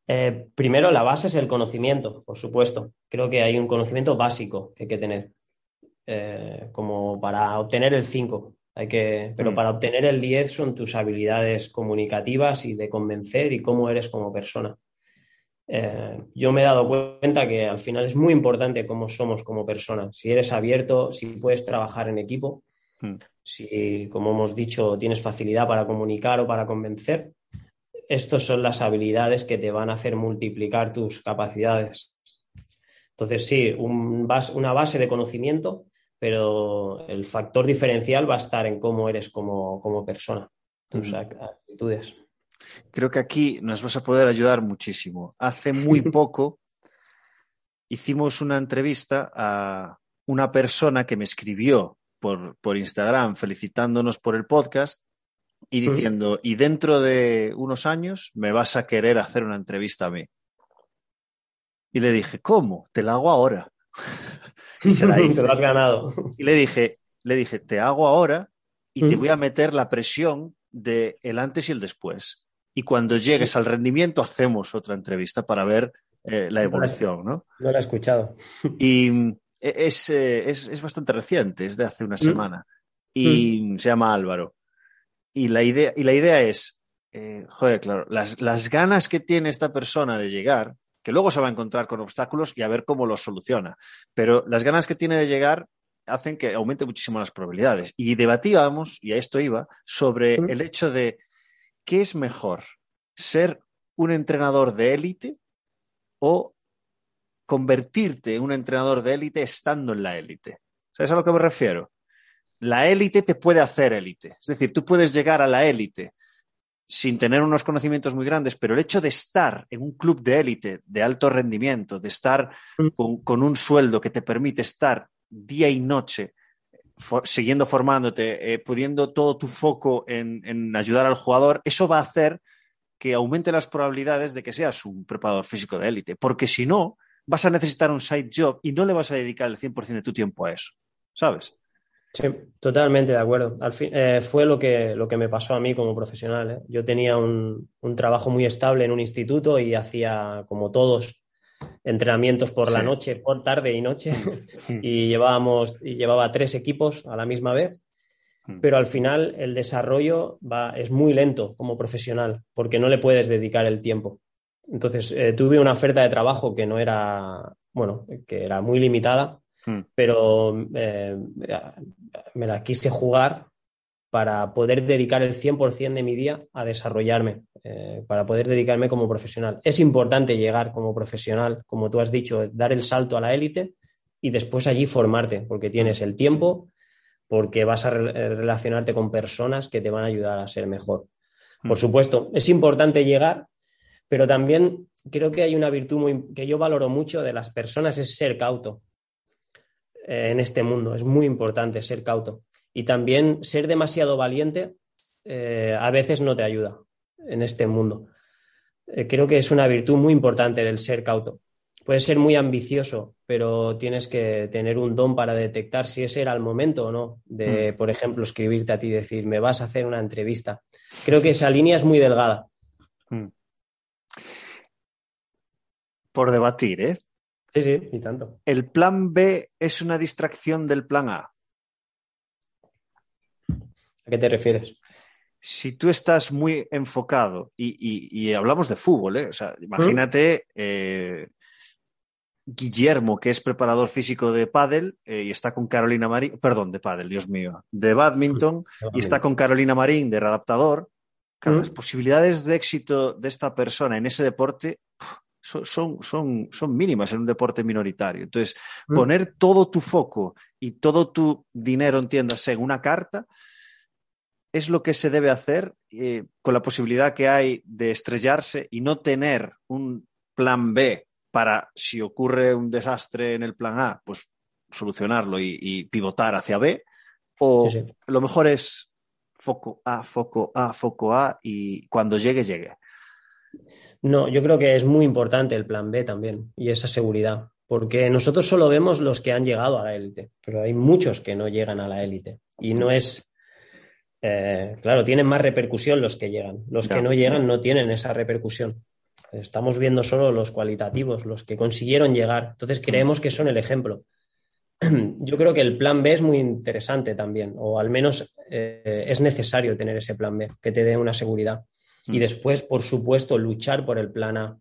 Eh, 0.06 0.48
primero, 0.54 0.90
la 0.90 1.02
base 1.02 1.26
es 1.26 1.34
el 1.34 1.48
conocimiento, 1.48 2.22
por 2.24 2.38
supuesto. 2.38 2.92
Creo 3.08 3.28
que 3.30 3.42
hay 3.42 3.58
un 3.58 3.68
conocimiento 3.68 4.16
básico 4.16 4.72
que 4.74 4.84
hay 4.84 4.88
que 4.88 4.98
tener. 4.98 5.32
Eh, 6.06 6.68
como 6.72 7.18
para 7.20 7.58
obtener 7.58 7.94
el 7.94 8.04
5. 8.04 8.54
Hay 8.74 8.88
que, 8.88 9.32
pero 9.36 9.52
Mm. 9.52 9.54
para 9.54 9.70
obtener 9.70 10.04
el 10.04 10.20
10 10.20 10.52
son 10.52 10.74
tus 10.74 10.94
habilidades 10.94 11.70
comunicativas 11.70 12.64
y 12.66 12.74
de 12.74 12.88
convencer 12.90 13.52
y 13.52 13.60
cómo 13.62 13.88
eres 13.88 14.08
como 14.08 14.32
persona. 14.32 14.76
Eh, 15.66 16.18
yo 16.34 16.52
me 16.52 16.60
he 16.60 16.64
dado 16.64 16.86
cuenta 16.86 17.48
que 17.48 17.64
al 17.66 17.78
final 17.78 18.04
es 18.04 18.14
muy 18.16 18.32
importante 18.34 18.84
cómo 18.86 19.08
somos 19.08 19.42
como 19.42 19.64
personas. 19.64 20.16
Si 20.18 20.30
eres 20.30 20.52
abierto, 20.52 21.10
si 21.10 21.26
puedes 21.26 21.64
trabajar 21.64 22.08
en 22.08 22.18
equipo, 22.18 22.62
Mm. 23.00 23.14
si, 23.42 24.08
como 24.10 24.30
hemos 24.32 24.54
dicho, 24.54 24.98
tienes 24.98 25.22
facilidad 25.22 25.66
para 25.66 25.86
comunicar 25.86 26.38
o 26.40 26.46
para 26.46 26.66
convencer, 26.66 27.30
estas 28.08 28.42
son 28.42 28.62
las 28.62 28.82
habilidades 28.82 29.44
que 29.44 29.56
te 29.56 29.70
van 29.70 29.88
a 29.88 29.94
hacer 29.94 30.16
multiplicar 30.16 30.92
tus 30.92 31.22
capacidades. 31.22 32.12
Entonces, 33.10 33.46
sí, 33.46 33.72
un 33.76 34.26
bas- 34.28 34.52
una 34.54 34.72
base 34.72 34.98
de 34.98 35.08
conocimiento, 35.08 35.86
pero 36.24 37.06
el 37.06 37.26
factor 37.26 37.66
diferencial 37.66 38.24
va 38.28 38.36
a 38.36 38.38
estar 38.38 38.64
en 38.64 38.80
cómo 38.80 39.10
eres 39.10 39.28
como, 39.28 39.78
como 39.78 40.06
persona, 40.06 40.50
tus 40.88 41.12
ac- 41.12 41.36
actitudes. 41.38 42.16
Creo 42.90 43.10
que 43.10 43.18
aquí 43.18 43.58
nos 43.60 43.82
vas 43.82 43.94
a 43.98 44.02
poder 44.02 44.26
ayudar 44.26 44.62
muchísimo. 44.62 45.34
Hace 45.38 45.74
muy 45.74 46.00
poco 46.16 46.60
hicimos 47.90 48.40
una 48.40 48.56
entrevista 48.56 49.30
a 49.34 49.98
una 50.26 50.50
persona 50.50 51.04
que 51.04 51.18
me 51.18 51.24
escribió 51.24 51.98
por, 52.18 52.56
por 52.56 52.78
Instagram 52.78 53.36
felicitándonos 53.36 54.18
por 54.18 54.34
el 54.34 54.46
podcast 54.46 55.02
y 55.68 55.82
diciendo, 55.82 56.40
y 56.42 56.54
dentro 56.54 57.02
de 57.02 57.52
unos 57.54 57.84
años 57.84 58.30
me 58.32 58.50
vas 58.50 58.76
a 58.76 58.86
querer 58.86 59.18
hacer 59.18 59.44
una 59.44 59.56
entrevista 59.56 60.06
a 60.06 60.10
mí. 60.10 60.24
Y 61.92 62.00
le 62.00 62.12
dije, 62.12 62.38
¿cómo? 62.38 62.88
Te 62.92 63.02
la 63.02 63.12
hago 63.12 63.28
ahora. 63.28 63.73
Y 64.82 64.90
se 64.90 65.06
la 65.06 65.20
hice. 65.20 65.40
Te 65.40 65.46
lo 65.46 65.52
has 65.52 65.60
ganado. 65.60 66.12
Y 66.36 66.44
le 66.44 66.54
dije, 66.54 66.98
le 67.22 67.36
dije, 67.36 67.58
te 67.58 67.80
hago 67.80 68.06
ahora 68.06 68.50
y 68.92 69.06
te 69.08 69.16
Mm. 69.16 69.18
voy 69.20 69.28
a 69.28 69.36
meter 69.36 69.74
la 69.74 69.88
presión 69.88 70.54
de 70.70 71.18
el 71.22 71.38
antes 71.38 71.68
y 71.68 71.72
el 71.72 71.80
después. 71.80 72.46
Y 72.74 72.82
cuando 72.82 73.16
llegues 73.16 73.54
al 73.56 73.64
rendimiento 73.64 74.20
hacemos 74.22 74.74
otra 74.74 74.94
entrevista 74.94 75.44
para 75.46 75.64
ver 75.64 75.92
eh, 76.24 76.48
la 76.50 76.62
evolución, 76.62 77.24
¿no? 77.24 77.46
No 77.58 77.70
lo 77.70 77.76
he 77.76 77.80
escuchado. 77.80 78.36
Y 78.78 79.10
mm, 79.10 79.36
es, 79.60 80.10
eh, 80.10 80.48
es, 80.48 80.68
es 80.68 80.80
bastante 80.82 81.12
reciente, 81.12 81.66
es 81.66 81.76
de 81.76 81.84
hace 81.84 82.04
una 82.04 82.14
Mm. 82.14 82.18
semana. 82.18 82.66
Y 83.12 83.74
se 83.78 83.90
llama 83.90 84.12
Álvaro. 84.12 84.54
Y 85.32 85.48
la 85.48 85.62
idea, 85.62 85.92
y 85.94 86.02
la 86.02 86.12
idea 86.12 86.40
es, 86.40 86.82
eh, 87.12 87.46
joder, 87.48 87.80
claro, 87.80 88.06
las, 88.08 88.40
las 88.40 88.70
ganas 88.70 89.08
que 89.08 89.20
tiene 89.20 89.48
esta 89.50 89.72
persona 89.72 90.18
de 90.18 90.30
llegar, 90.30 90.74
que 91.04 91.12
luego 91.12 91.30
se 91.30 91.40
va 91.40 91.46
a 91.46 91.50
encontrar 91.50 91.86
con 91.86 92.00
obstáculos 92.00 92.56
y 92.56 92.62
a 92.62 92.68
ver 92.68 92.84
cómo 92.84 93.06
los 93.06 93.22
soluciona, 93.22 93.76
pero 94.14 94.42
las 94.48 94.64
ganas 94.64 94.86
que 94.88 94.94
tiene 94.94 95.18
de 95.18 95.26
llegar 95.26 95.68
hacen 96.06 96.36
que 96.36 96.54
aumente 96.54 96.86
muchísimo 96.86 97.18
las 97.18 97.30
probabilidades. 97.30 97.92
Y 97.96 98.14
debatíamos, 98.14 98.98
y 99.02 99.12
a 99.12 99.16
esto 99.16 99.38
iba, 99.38 99.68
sobre 99.84 100.36
el 100.36 100.60
hecho 100.60 100.90
de 100.90 101.18
qué 101.84 102.00
es 102.00 102.14
mejor, 102.14 102.64
ser 103.14 103.60
un 103.96 104.10
entrenador 104.10 104.74
de 104.74 104.94
élite 104.94 105.38
o 106.18 106.54
convertirte 107.46 108.36
en 108.36 108.42
un 108.42 108.52
entrenador 108.52 109.02
de 109.02 109.14
élite 109.14 109.42
estando 109.42 109.92
en 109.92 110.02
la 110.02 110.18
élite. 110.18 110.58
¿Sabes 110.90 111.12
a 111.12 111.16
lo 111.16 111.24
que 111.24 111.32
me 111.32 111.38
refiero? 111.38 111.92
La 112.60 112.88
élite 112.88 113.22
te 113.22 113.34
puede 113.34 113.60
hacer 113.60 113.92
élite. 113.92 114.38
Es 114.40 114.46
decir, 114.46 114.72
tú 114.72 114.84
puedes 114.84 115.12
llegar 115.12 115.42
a 115.42 115.46
la 115.46 115.66
élite 115.66 116.12
sin 116.86 117.18
tener 117.18 117.42
unos 117.42 117.64
conocimientos 117.64 118.14
muy 118.14 118.26
grandes, 118.26 118.56
pero 118.56 118.74
el 118.74 118.80
hecho 118.80 119.00
de 119.00 119.08
estar 119.08 119.66
en 119.70 119.82
un 119.82 119.92
club 119.92 120.22
de 120.22 120.40
élite 120.40 120.80
de 120.84 121.02
alto 121.02 121.30
rendimiento, 121.30 121.98
de 121.98 122.08
estar 122.08 122.50
Mm. 122.78 122.88
con, 122.94 123.16
con 123.22 123.42
un 123.42 123.56
sueldo 123.56 124.00
que 124.00 124.10
te 124.10 124.22
permite 124.22 124.62
estar 124.62 125.08
día 125.30 125.68
y 125.70 125.80
noche 125.80 126.34
for- 126.98 127.26
siguiendo 127.26 127.66
formándote, 127.66 128.54
eh, 128.54 128.58
pudiendo 128.58 129.12
todo 129.12 129.36
tu 129.38 129.48
foco 129.48 130.04
en, 130.06 130.42
en 130.44 130.76
ayudar 130.76 131.06
al 131.06 131.14
jugador, 131.14 131.60
eso 131.64 131.88
va 131.88 131.98
a 131.98 132.02
hacer 132.02 132.40
que 132.98 133.14
aumente 133.14 133.50
las 133.52 133.66
probabilidades 133.66 134.34
de 134.34 134.42
que 134.42 134.52
seas 134.52 134.84
un 134.84 135.04
preparador 135.04 135.44
físico 135.44 135.78
de 135.78 135.88
élite, 135.88 136.16
porque 136.16 136.46
si 136.46 136.66
no, 136.66 136.96
vas 137.26 137.44
a 137.44 137.50
necesitar 137.50 137.90
un 137.90 138.00
side 138.00 138.30
job 138.34 138.60
y 138.62 138.72
no 138.72 138.84
le 138.84 138.92
vas 138.92 139.10
a 139.10 139.14
dedicar 139.16 139.48
el 139.50 139.56
100% 139.56 139.94
de 139.94 140.02
tu 140.02 140.12
tiempo 140.12 140.46
a 140.46 140.52
eso, 140.52 140.72
¿sabes? 141.14 141.54
Sí, 142.14 142.28
totalmente 142.60 143.10
de 143.10 143.18
acuerdo. 143.18 143.56
Al 143.60 143.72
fin, 143.72 143.90
eh, 143.92 144.20
fue 144.20 144.46
lo 144.46 144.56
que, 144.56 144.94
lo 144.94 145.08
que 145.08 145.16
me 145.16 145.28
pasó 145.28 145.54
a 145.54 145.60
mí 145.60 145.74
como 145.74 145.96
profesional. 145.96 146.50
¿eh? 146.52 146.60
Yo 146.68 146.84
tenía 146.84 147.16
un, 147.16 147.68
un, 147.80 147.96
trabajo 147.96 148.30
muy 148.30 148.46
estable 148.46 148.84
en 148.84 148.92
un 148.92 149.00
instituto 149.00 149.58
y 149.58 149.74
hacía, 149.74 150.44
como 150.46 150.70
todos, 150.70 151.20
entrenamientos 151.82 152.52
por 152.52 152.68
sí. 152.68 152.74
la 152.74 152.82
noche, 152.82 153.16
por 153.16 153.42
tarde 153.42 153.72
y 153.72 153.80
noche. 153.80 154.14
y 154.80 155.08
llevábamos, 155.08 155.76
y 155.80 155.96
llevaba 155.96 156.30
tres 156.30 156.54
equipos 156.54 157.04
a 157.04 157.16
la 157.16 157.26
misma 157.26 157.52
vez. 157.52 157.82
Pero 158.60 158.76
al 158.76 158.84
final 158.84 159.34
el 159.38 159.54
desarrollo 159.54 160.38
va, 160.40 160.74
es 160.76 160.90
muy 160.90 161.14
lento 161.14 161.56
como 161.56 161.78
profesional 161.78 162.42
porque 162.52 162.78
no 162.78 162.90
le 162.90 162.98
puedes 162.98 163.26
dedicar 163.26 163.64
el 163.64 163.80
tiempo. 163.80 164.20
Entonces 164.70 165.12
eh, 165.12 165.32
tuve 165.32 165.58
una 165.58 165.72
oferta 165.72 166.02
de 166.02 166.10
trabajo 166.10 166.54
que 166.54 166.66
no 166.66 166.78
era, 166.78 167.54
bueno, 167.72 168.06
que 168.26 168.44
era 168.44 168.60
muy 168.60 168.80
limitada 168.80 169.40
Hmm. 169.66 169.80
pero 169.94 170.68
eh, 170.74 171.16
me 172.34 172.46
la 172.46 172.62
quise 172.62 172.90
jugar 172.90 173.46
para 174.10 174.52
poder 174.52 174.84
dedicar 174.84 175.22
el 175.22 175.34
100% 175.34 175.94
de 175.94 176.02
mi 176.02 176.14
día 176.14 176.38
a 176.52 176.64
desarrollarme, 176.64 177.42
eh, 177.64 178.04
para 178.06 178.26
poder 178.26 178.46
dedicarme 178.46 178.88
como 178.88 179.08
profesional. 179.08 179.60
Es 179.64 179.80
importante 179.80 180.36
llegar 180.36 180.72
como 180.72 180.94
profesional, 180.94 181.62
como 181.66 181.90
tú 181.90 181.98
has 181.98 182.12
dicho, 182.12 182.48
dar 182.52 182.72
el 182.72 182.84
salto 182.84 183.16
a 183.16 183.20
la 183.20 183.34
élite 183.34 183.74
y 184.20 184.30
después 184.30 184.66
allí 184.66 184.86
formarte, 184.86 185.40
porque 185.40 185.70
tienes 185.70 186.00
el 186.00 186.14
tiempo, 186.14 186.68
porque 187.26 187.64
vas 187.64 187.86
a 187.86 187.90
re 187.90 188.36
relacionarte 188.36 188.94
con 188.94 189.10
personas 189.10 189.68
que 189.68 189.80
te 189.80 189.90
van 189.90 190.04
a 190.04 190.08
ayudar 190.08 190.38
a 190.38 190.46
ser 190.46 190.66
mejor. 190.66 191.06
Hmm. 191.62 191.68
Por 191.68 191.78
supuesto, 191.78 192.30
es 192.34 192.48
importante 192.48 193.04
llegar, 193.04 193.46
pero 194.08 194.28
también 194.28 194.88
creo 195.10 195.32
que 195.32 195.42
hay 195.42 195.56
una 195.56 195.70
virtud 195.70 195.98
muy, 195.98 196.34
que 196.34 196.46
yo 196.46 196.58
valoro 196.58 196.88
mucho 196.88 197.22
de 197.22 197.32
las 197.32 197.50
personas, 197.50 197.98
es 197.98 198.14
ser 198.14 198.38
cauto 198.38 198.82
eh, 198.82 198.83
en 200.04 200.40
este 200.40 200.62
mundo. 200.62 200.94
Es 200.94 201.02
muy 201.02 201.26
importante 201.26 201.82
ser 201.82 202.02
cauto. 202.02 202.42
Y 202.72 202.84
también 202.84 203.42
ser 203.42 203.66
demasiado 203.66 204.16
valiente 204.16 204.74
eh, 205.24 205.76
a 205.78 205.90
veces 205.90 206.20
no 206.20 206.36
te 206.36 206.42
ayuda 206.42 206.78
en 207.26 207.42
este 207.42 207.66
mundo. 207.66 208.08
Eh, 208.86 209.06
creo 209.06 209.26
que 209.26 209.38
es 209.38 209.50
una 209.50 209.66
virtud 209.66 209.96
muy 209.96 210.12
importante 210.12 210.60
el 210.68 210.78
ser 210.78 211.02
cauto. 211.02 211.40
Puedes 211.84 212.04
ser 212.04 212.18
muy 212.18 212.34
ambicioso, 212.34 213.14
pero 213.26 213.76
tienes 213.76 214.08
que 214.08 214.48
tener 214.48 214.78
un 214.78 214.94
don 214.94 215.14
para 215.14 215.34
detectar 215.34 215.86
si 215.86 216.02
ese 216.02 216.22
era 216.22 216.32
el 216.32 216.40
momento 216.40 216.86
o 216.86 216.92
no 216.92 217.20
de, 217.26 217.72
mm. 217.72 217.76
por 217.76 217.90
ejemplo, 217.90 218.24
escribirte 218.24 218.72
a 218.72 218.78
ti 218.78 218.88
y 218.88 218.90
decir, 218.90 219.26
me 219.26 219.38
vas 219.38 219.60
a 219.60 219.64
hacer 219.64 219.86
una 219.86 220.00
entrevista. 220.00 220.62
Creo 221.04 221.20
que 221.20 221.30
esa 221.30 221.50
línea 221.50 221.76
es 221.76 221.84
muy 221.84 221.98
delgada. 221.98 222.46
Mm. 223.10 223.26
Por 226.12 226.30
debatir, 226.30 226.80
¿eh? 226.80 226.98
Sí, 227.54 227.62
sí, 227.62 227.88
y 227.92 228.00
tanto. 228.00 228.40
¿El 228.44 228.68
plan 228.68 229.14
B 229.14 229.48
es 229.60 229.80
una 229.80 229.96
distracción 229.96 230.66
del 230.66 230.86
plan 230.86 231.08
A? 231.08 231.30
¿A 233.48 234.10
qué 234.10 234.18
te 234.18 234.28
refieres? 234.28 234.76
Si 235.40 235.76
tú 235.76 235.88
estás 235.88 236.32
muy 236.32 236.66
enfocado 236.70 237.50
y, 237.56 237.76
y, 237.78 238.08
y 238.10 238.34
hablamos 238.34 238.68
de 238.68 238.76
fútbol, 238.76 239.18
¿eh? 239.18 239.26
o 239.26 239.32
sea, 239.32 239.54
imagínate 239.60 240.46
eh, 240.54 241.28
Guillermo, 242.46 243.18
que 243.18 243.30
es 243.30 243.40
preparador 243.40 243.88
físico 243.88 244.32
de 244.32 244.46
pádel 244.46 244.98
eh, 245.04 245.22
y 245.22 245.30
está 245.30 245.54
con 245.54 245.66
Carolina 245.66 246.08
Marín, 246.08 246.38
perdón, 246.38 246.72
de 246.72 246.80
pádel, 246.80 247.08
Dios 247.08 247.28
mío, 247.28 247.64
de 247.70 247.94
badminton 247.94 248.64
y 248.94 249.00
está 249.00 249.20
con 249.20 249.34
Carolina 249.34 249.74
Marín 249.74 250.10
de 250.10 250.20
readaptador. 250.20 250.90
Claro, 251.38 251.58
las 251.58 251.70
posibilidades 251.70 252.46
de 252.46 252.56
éxito 252.56 253.12
de 253.12 253.28
esta 253.28 253.54
persona 253.54 253.98
en 253.98 254.06
ese 254.06 254.24
deporte 254.24 254.80
son, 255.44 256.02
son, 256.02 256.48
son, 256.50 256.76
mínimas 256.76 257.12
en 257.12 257.20
un 257.20 257.26
deporte 257.26 257.62
minoritario. 257.62 258.22
Entonces, 258.22 258.56
mm. 258.88 258.94
poner 258.94 259.34
todo 259.36 259.70
tu 259.70 259.80
foco 259.80 260.34
y 260.58 260.72
todo 260.72 261.10
tu 261.10 261.46
dinero, 261.52 261.98
entiéndase, 261.98 262.52
en 262.52 262.62
una 262.62 262.80
carta, 262.80 263.26
es 264.52 264.70
lo 264.70 264.82
que 264.82 264.94
se 264.94 265.10
debe 265.10 265.30
hacer 265.30 265.74
eh, 265.90 266.24
con 266.40 266.54
la 266.54 266.62
posibilidad 266.62 267.12
que 267.12 267.28
hay 267.28 267.62
de 267.66 267.90
estrellarse 267.90 268.68
y 268.70 268.80
no 268.80 269.00
tener 269.00 269.52
un 269.66 270.08
plan 270.34 270.72
B 270.72 271.06
para, 271.30 271.70
si 271.74 272.00
ocurre 272.00 272.54
un 272.54 272.70
desastre 272.70 273.34
en 273.34 273.42
el 273.42 273.54
plan 273.54 273.78
A, 273.78 274.02
pues 274.04 274.30
solucionarlo 274.70 275.38
y, 275.38 275.58
y 275.60 275.84
pivotar 275.84 276.34
hacia 276.36 276.56
B. 276.56 276.84
O 277.38 277.68
sí, 277.70 277.80
sí. 277.80 277.94
lo 278.06 278.20
mejor 278.20 278.46
es 278.46 278.90
foco 279.34 279.82
A, 279.84 280.02
foco 280.04 280.52
A, 280.54 280.72
foco 280.72 281.12
A 281.12 281.38
y 281.42 281.86
cuando 281.88 282.16
llegue, 282.16 282.44
llegue. 282.44 282.76
No, 284.04 284.28
yo 284.28 284.42
creo 284.42 284.58
que 284.58 284.76
es 284.76 284.84
muy 284.84 285.02
importante 285.06 285.54
el 285.54 285.64
plan 285.64 285.90
B 285.90 286.04
también 286.04 286.52
y 286.56 286.68
esa 286.68 286.86
seguridad, 286.86 287.48
porque 287.66 288.10
nosotros 288.10 288.46
solo 288.46 288.68
vemos 288.68 289.00
los 289.00 289.22
que 289.22 289.32
han 289.32 289.46
llegado 289.46 289.78
a 289.78 289.84
la 289.84 289.96
élite, 289.96 290.30
pero 290.44 290.60
hay 290.60 290.74
muchos 290.74 291.22
que 291.22 291.34
no 291.34 291.48
llegan 291.48 291.80
a 291.80 291.88
la 291.88 292.04
élite 292.04 292.40
y 292.58 292.74
no 292.74 292.90
es, 292.90 293.32
eh, 294.20 294.76
claro, 294.82 295.04
tienen 295.04 295.24
más 295.24 295.40
repercusión 295.40 296.02
los 296.02 296.16
que 296.16 296.30
llegan, 296.30 296.64
los 296.68 296.86
que 296.86 297.00
no 297.00 297.14
llegan 297.14 297.46
no 297.46 297.60
tienen 297.62 297.90
esa 297.90 298.12
repercusión. 298.12 298.84
Estamos 299.32 299.78
viendo 299.78 300.02
solo 300.02 300.30
los 300.32 300.50
cualitativos, 300.50 301.24
los 301.24 301.42
que 301.42 301.56
consiguieron 301.56 302.14
llegar, 302.14 302.48
entonces 302.50 302.82
creemos 302.84 303.22
que 303.22 303.30
son 303.30 303.48
el 303.48 303.56
ejemplo. 303.56 304.02
Yo 305.20 305.38
creo 305.38 305.54
que 305.54 305.62
el 305.62 305.78
plan 305.78 306.02
B 306.02 306.12
es 306.12 306.20
muy 306.20 306.36
interesante 306.36 307.14
también, 307.14 307.54
o 307.56 307.80
al 307.80 307.88
menos 307.88 308.34
eh, 308.50 309.06
es 309.08 309.22
necesario 309.22 309.78
tener 309.78 309.96
ese 309.96 310.14
plan 310.14 310.36
B, 310.36 310.50
que 310.60 310.72
te 310.72 310.84
dé 310.84 310.94
una 310.94 311.14
seguridad 311.14 311.64
y 312.06 312.18
después, 312.18 312.62
por 312.62 312.82
supuesto, 312.82 313.38
luchar 313.38 313.84
por 313.84 313.98
el 313.98 314.12
plan 314.12 314.36
A. 314.36 314.58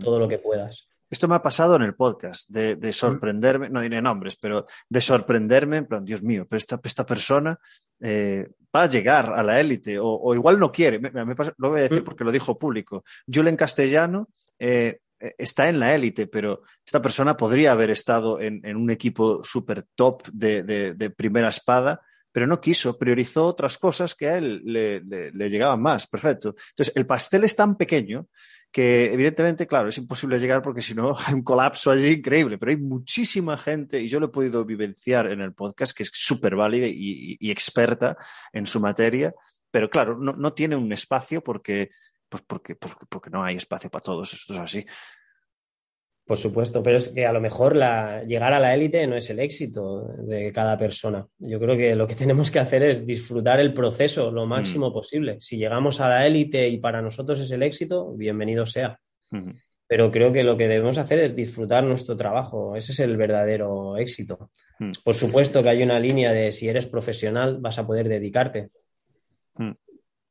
Todo 0.00 0.18
lo 0.18 0.28
que 0.28 0.38
puedas. 0.38 0.88
Esto 1.08 1.28
me 1.28 1.36
ha 1.36 1.42
pasado 1.42 1.76
en 1.76 1.82
el 1.82 1.94
podcast, 1.94 2.50
de, 2.50 2.74
de, 2.74 2.92
sorprenderme, 2.92 3.68
no 3.68 3.80
diré 3.80 4.02
nombres, 4.02 4.36
pero 4.36 4.64
de 4.88 5.00
sorprenderme, 5.00 5.76
en 5.76 5.86
plan, 5.86 6.04
Dios 6.04 6.22
mío, 6.24 6.46
pero 6.48 6.58
esta, 6.58 6.80
esta 6.82 7.06
persona 7.06 7.58
eh, 8.00 8.48
va 8.74 8.82
a 8.82 8.88
llegar 8.88 9.32
a 9.32 9.42
la 9.44 9.60
élite, 9.60 10.00
o, 10.00 10.06
o, 10.08 10.34
igual 10.34 10.58
no 10.58 10.72
quiere, 10.72 10.98
me, 10.98 11.10
me 11.24 11.36
pasa, 11.36 11.54
lo 11.58 11.70
voy 11.70 11.80
a 11.80 11.82
decir 11.84 12.02
porque 12.02 12.24
lo 12.24 12.32
dijo 12.32 12.58
público. 12.58 13.04
Julen 13.32 13.54
Castellano 13.54 14.28
eh, 14.58 14.98
está 15.18 15.68
en 15.68 15.78
la 15.78 15.94
élite, 15.94 16.26
pero 16.26 16.62
esta 16.84 17.00
persona 17.00 17.36
podría 17.36 17.72
haber 17.72 17.90
estado 17.90 18.40
en, 18.40 18.60
en 18.64 18.76
un 18.76 18.90
equipo 18.90 19.44
súper 19.44 19.84
top 19.94 20.26
de, 20.32 20.64
de, 20.64 20.94
de 20.94 21.10
primera 21.10 21.48
espada, 21.48 22.02
pero 22.36 22.46
no 22.46 22.60
quiso, 22.60 22.98
priorizó 22.98 23.46
otras 23.46 23.78
cosas 23.78 24.14
que 24.14 24.28
a 24.28 24.36
él 24.36 24.60
le, 24.62 25.00
le, 25.00 25.30
le, 25.32 25.48
llegaban 25.48 25.80
más. 25.80 26.06
Perfecto. 26.06 26.50
Entonces, 26.50 26.94
el 26.94 27.06
pastel 27.06 27.44
es 27.44 27.56
tan 27.56 27.78
pequeño 27.78 28.28
que 28.70 29.10
evidentemente, 29.10 29.66
claro, 29.66 29.88
es 29.88 29.96
imposible 29.96 30.38
llegar 30.38 30.60
porque 30.60 30.82
si 30.82 30.94
no 30.94 31.16
hay 31.26 31.32
un 31.32 31.42
colapso 31.42 31.90
allí 31.90 32.08
increíble, 32.08 32.58
pero 32.58 32.72
hay 32.72 32.76
muchísima 32.76 33.56
gente 33.56 34.02
y 34.02 34.08
yo 34.08 34.20
lo 34.20 34.26
he 34.26 34.28
podido 34.28 34.66
vivenciar 34.66 35.32
en 35.32 35.40
el 35.40 35.54
podcast 35.54 35.96
que 35.96 36.02
es 36.02 36.10
súper 36.12 36.56
válida 36.56 36.86
y, 36.86 37.38
experta 37.50 38.18
en 38.52 38.66
su 38.66 38.80
materia, 38.80 39.34
pero 39.70 39.88
claro, 39.88 40.18
no, 40.18 40.52
tiene 40.52 40.76
un 40.76 40.92
espacio 40.92 41.42
porque, 41.42 41.88
pues 42.28 42.42
porque, 42.46 42.76
porque 42.76 43.30
no 43.30 43.44
hay 43.44 43.56
espacio 43.56 43.88
para 43.88 44.02
todos, 44.02 44.34
esto 44.34 44.52
es 44.52 44.60
así. 44.60 44.86
Por 46.26 46.36
supuesto, 46.36 46.82
pero 46.82 46.98
es 46.98 47.10
que 47.10 47.24
a 47.24 47.32
lo 47.32 47.40
mejor 47.40 47.76
la, 47.76 48.24
llegar 48.24 48.52
a 48.52 48.58
la 48.58 48.74
élite 48.74 49.06
no 49.06 49.16
es 49.16 49.30
el 49.30 49.38
éxito 49.38 50.02
de 50.24 50.52
cada 50.52 50.76
persona. 50.76 51.24
Yo 51.38 51.60
creo 51.60 51.76
que 51.76 51.94
lo 51.94 52.08
que 52.08 52.14
tenemos 52.16 52.50
que 52.50 52.58
hacer 52.58 52.82
es 52.82 53.06
disfrutar 53.06 53.60
el 53.60 53.72
proceso 53.72 54.32
lo 54.32 54.44
máximo 54.44 54.90
mm. 54.90 54.92
posible. 54.92 55.36
Si 55.40 55.56
llegamos 55.56 56.00
a 56.00 56.08
la 56.08 56.26
élite 56.26 56.68
y 56.68 56.78
para 56.78 57.00
nosotros 57.00 57.38
es 57.38 57.50
el 57.52 57.62
éxito, 57.62 58.12
bienvenido 58.14 58.66
sea. 58.66 58.98
Mm. 59.30 59.52
Pero 59.86 60.10
creo 60.10 60.32
que 60.32 60.42
lo 60.42 60.56
que 60.56 60.66
debemos 60.66 60.98
hacer 60.98 61.20
es 61.20 61.36
disfrutar 61.36 61.84
nuestro 61.84 62.16
trabajo. 62.16 62.74
Ese 62.74 62.90
es 62.90 62.98
el 62.98 63.16
verdadero 63.16 63.96
éxito. 63.96 64.50
Mm. 64.80 64.90
Por 65.04 65.14
supuesto 65.14 65.62
que 65.62 65.68
hay 65.68 65.84
una 65.84 66.00
línea 66.00 66.32
de 66.32 66.50
si 66.50 66.68
eres 66.68 66.88
profesional 66.88 67.58
vas 67.60 67.78
a 67.78 67.86
poder 67.86 68.08
dedicarte. 68.08 68.70